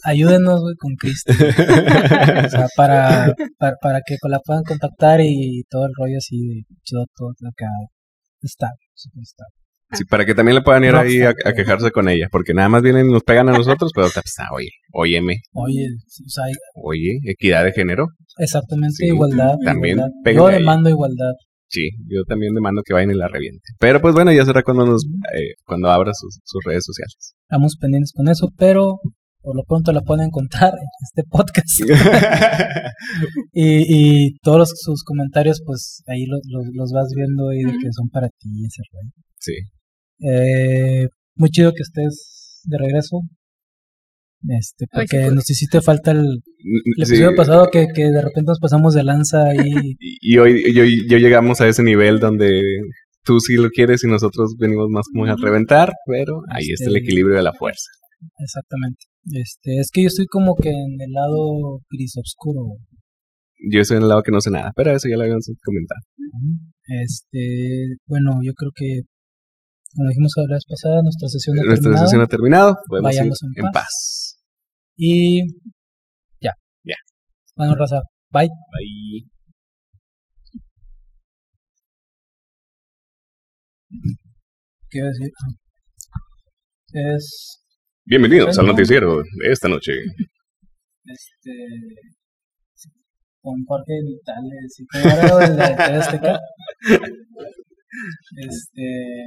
[0.04, 1.32] ayúdenos, güey, con Cristi.
[1.34, 6.76] O sea, para, para, para que la puedan contactar y todo el rollo así de
[6.84, 7.68] chido, todo acá.
[8.42, 9.46] Está, súper está.
[9.92, 12.82] Sí, para que también le puedan ir ahí a, quejarse con ella, porque nada más
[12.84, 15.88] vienen y nos pegan a nosotros, pero pues, ah, oye, óyeme, Oye,
[16.26, 16.44] o sea,
[16.84, 18.06] oye, equidad de género.
[18.38, 19.56] exactamente Sí, igualdad.
[19.66, 20.16] también igualdad.
[20.24, 21.34] péguenle Yo demando igualdad.
[21.72, 23.76] Sí, yo también demando que vayan y la revienten.
[23.80, 27.34] Pero pues bueno, ya será cuando nos, eh, cuando abra sus, sus redes sociales.
[27.44, 29.00] Estamos pendientes con eso, pero
[29.42, 31.80] por lo pronto la pueden encontrar en este podcast.
[33.54, 37.72] y, y todos los- sus comentarios, pues ahí los, los, los vas viendo y de
[37.72, 39.12] que son para ti ese rollo.
[39.40, 39.54] sí.
[40.22, 43.22] Eh, muy chido que estés de regreso.
[44.48, 45.36] Este, Ay, porque cool.
[45.36, 47.14] nos hiciste falta el, el Sí.
[47.16, 49.44] episodio pasado que, que de repente nos pasamos de lanza.
[50.00, 52.62] Y, y hoy y hoy yo llegamos a ese nivel donde
[53.26, 56.96] tú sí lo quieres y nosotros venimos más como a reventar, pero ahí está el
[56.96, 57.90] Este- equilibrio de la fuerza.
[58.40, 59.06] Exactamente.
[59.32, 62.62] Este, es que yo estoy como que en el lado gris oscuro.
[63.72, 66.00] Yo estoy en el lado que no sé nada, pero eso ya lo habíamos comentado.
[66.88, 69.02] Este, bueno, yo creo que
[69.96, 72.06] como dijimos la vez pasada, nuestra sesión ha Nuestra terminado.
[72.06, 73.74] sesión ha terminado, podemos ir Vayamos en en paz.
[73.74, 74.40] paz.
[74.96, 75.42] Y
[76.42, 76.54] ya.
[76.84, 76.96] Ya.
[77.56, 78.02] Bueno, raza,
[78.32, 78.48] bye.
[78.48, 79.28] Bye.
[84.90, 85.30] ¿Qué decir?
[85.44, 85.54] Ah.
[86.94, 87.62] Es
[88.06, 88.74] Bienvenidos al Bueno.
[88.74, 89.92] noticiero de esta noche.
[91.06, 91.52] este
[93.42, 96.40] con Jorge Vitales y todo de Azteca.
[98.38, 99.26] Este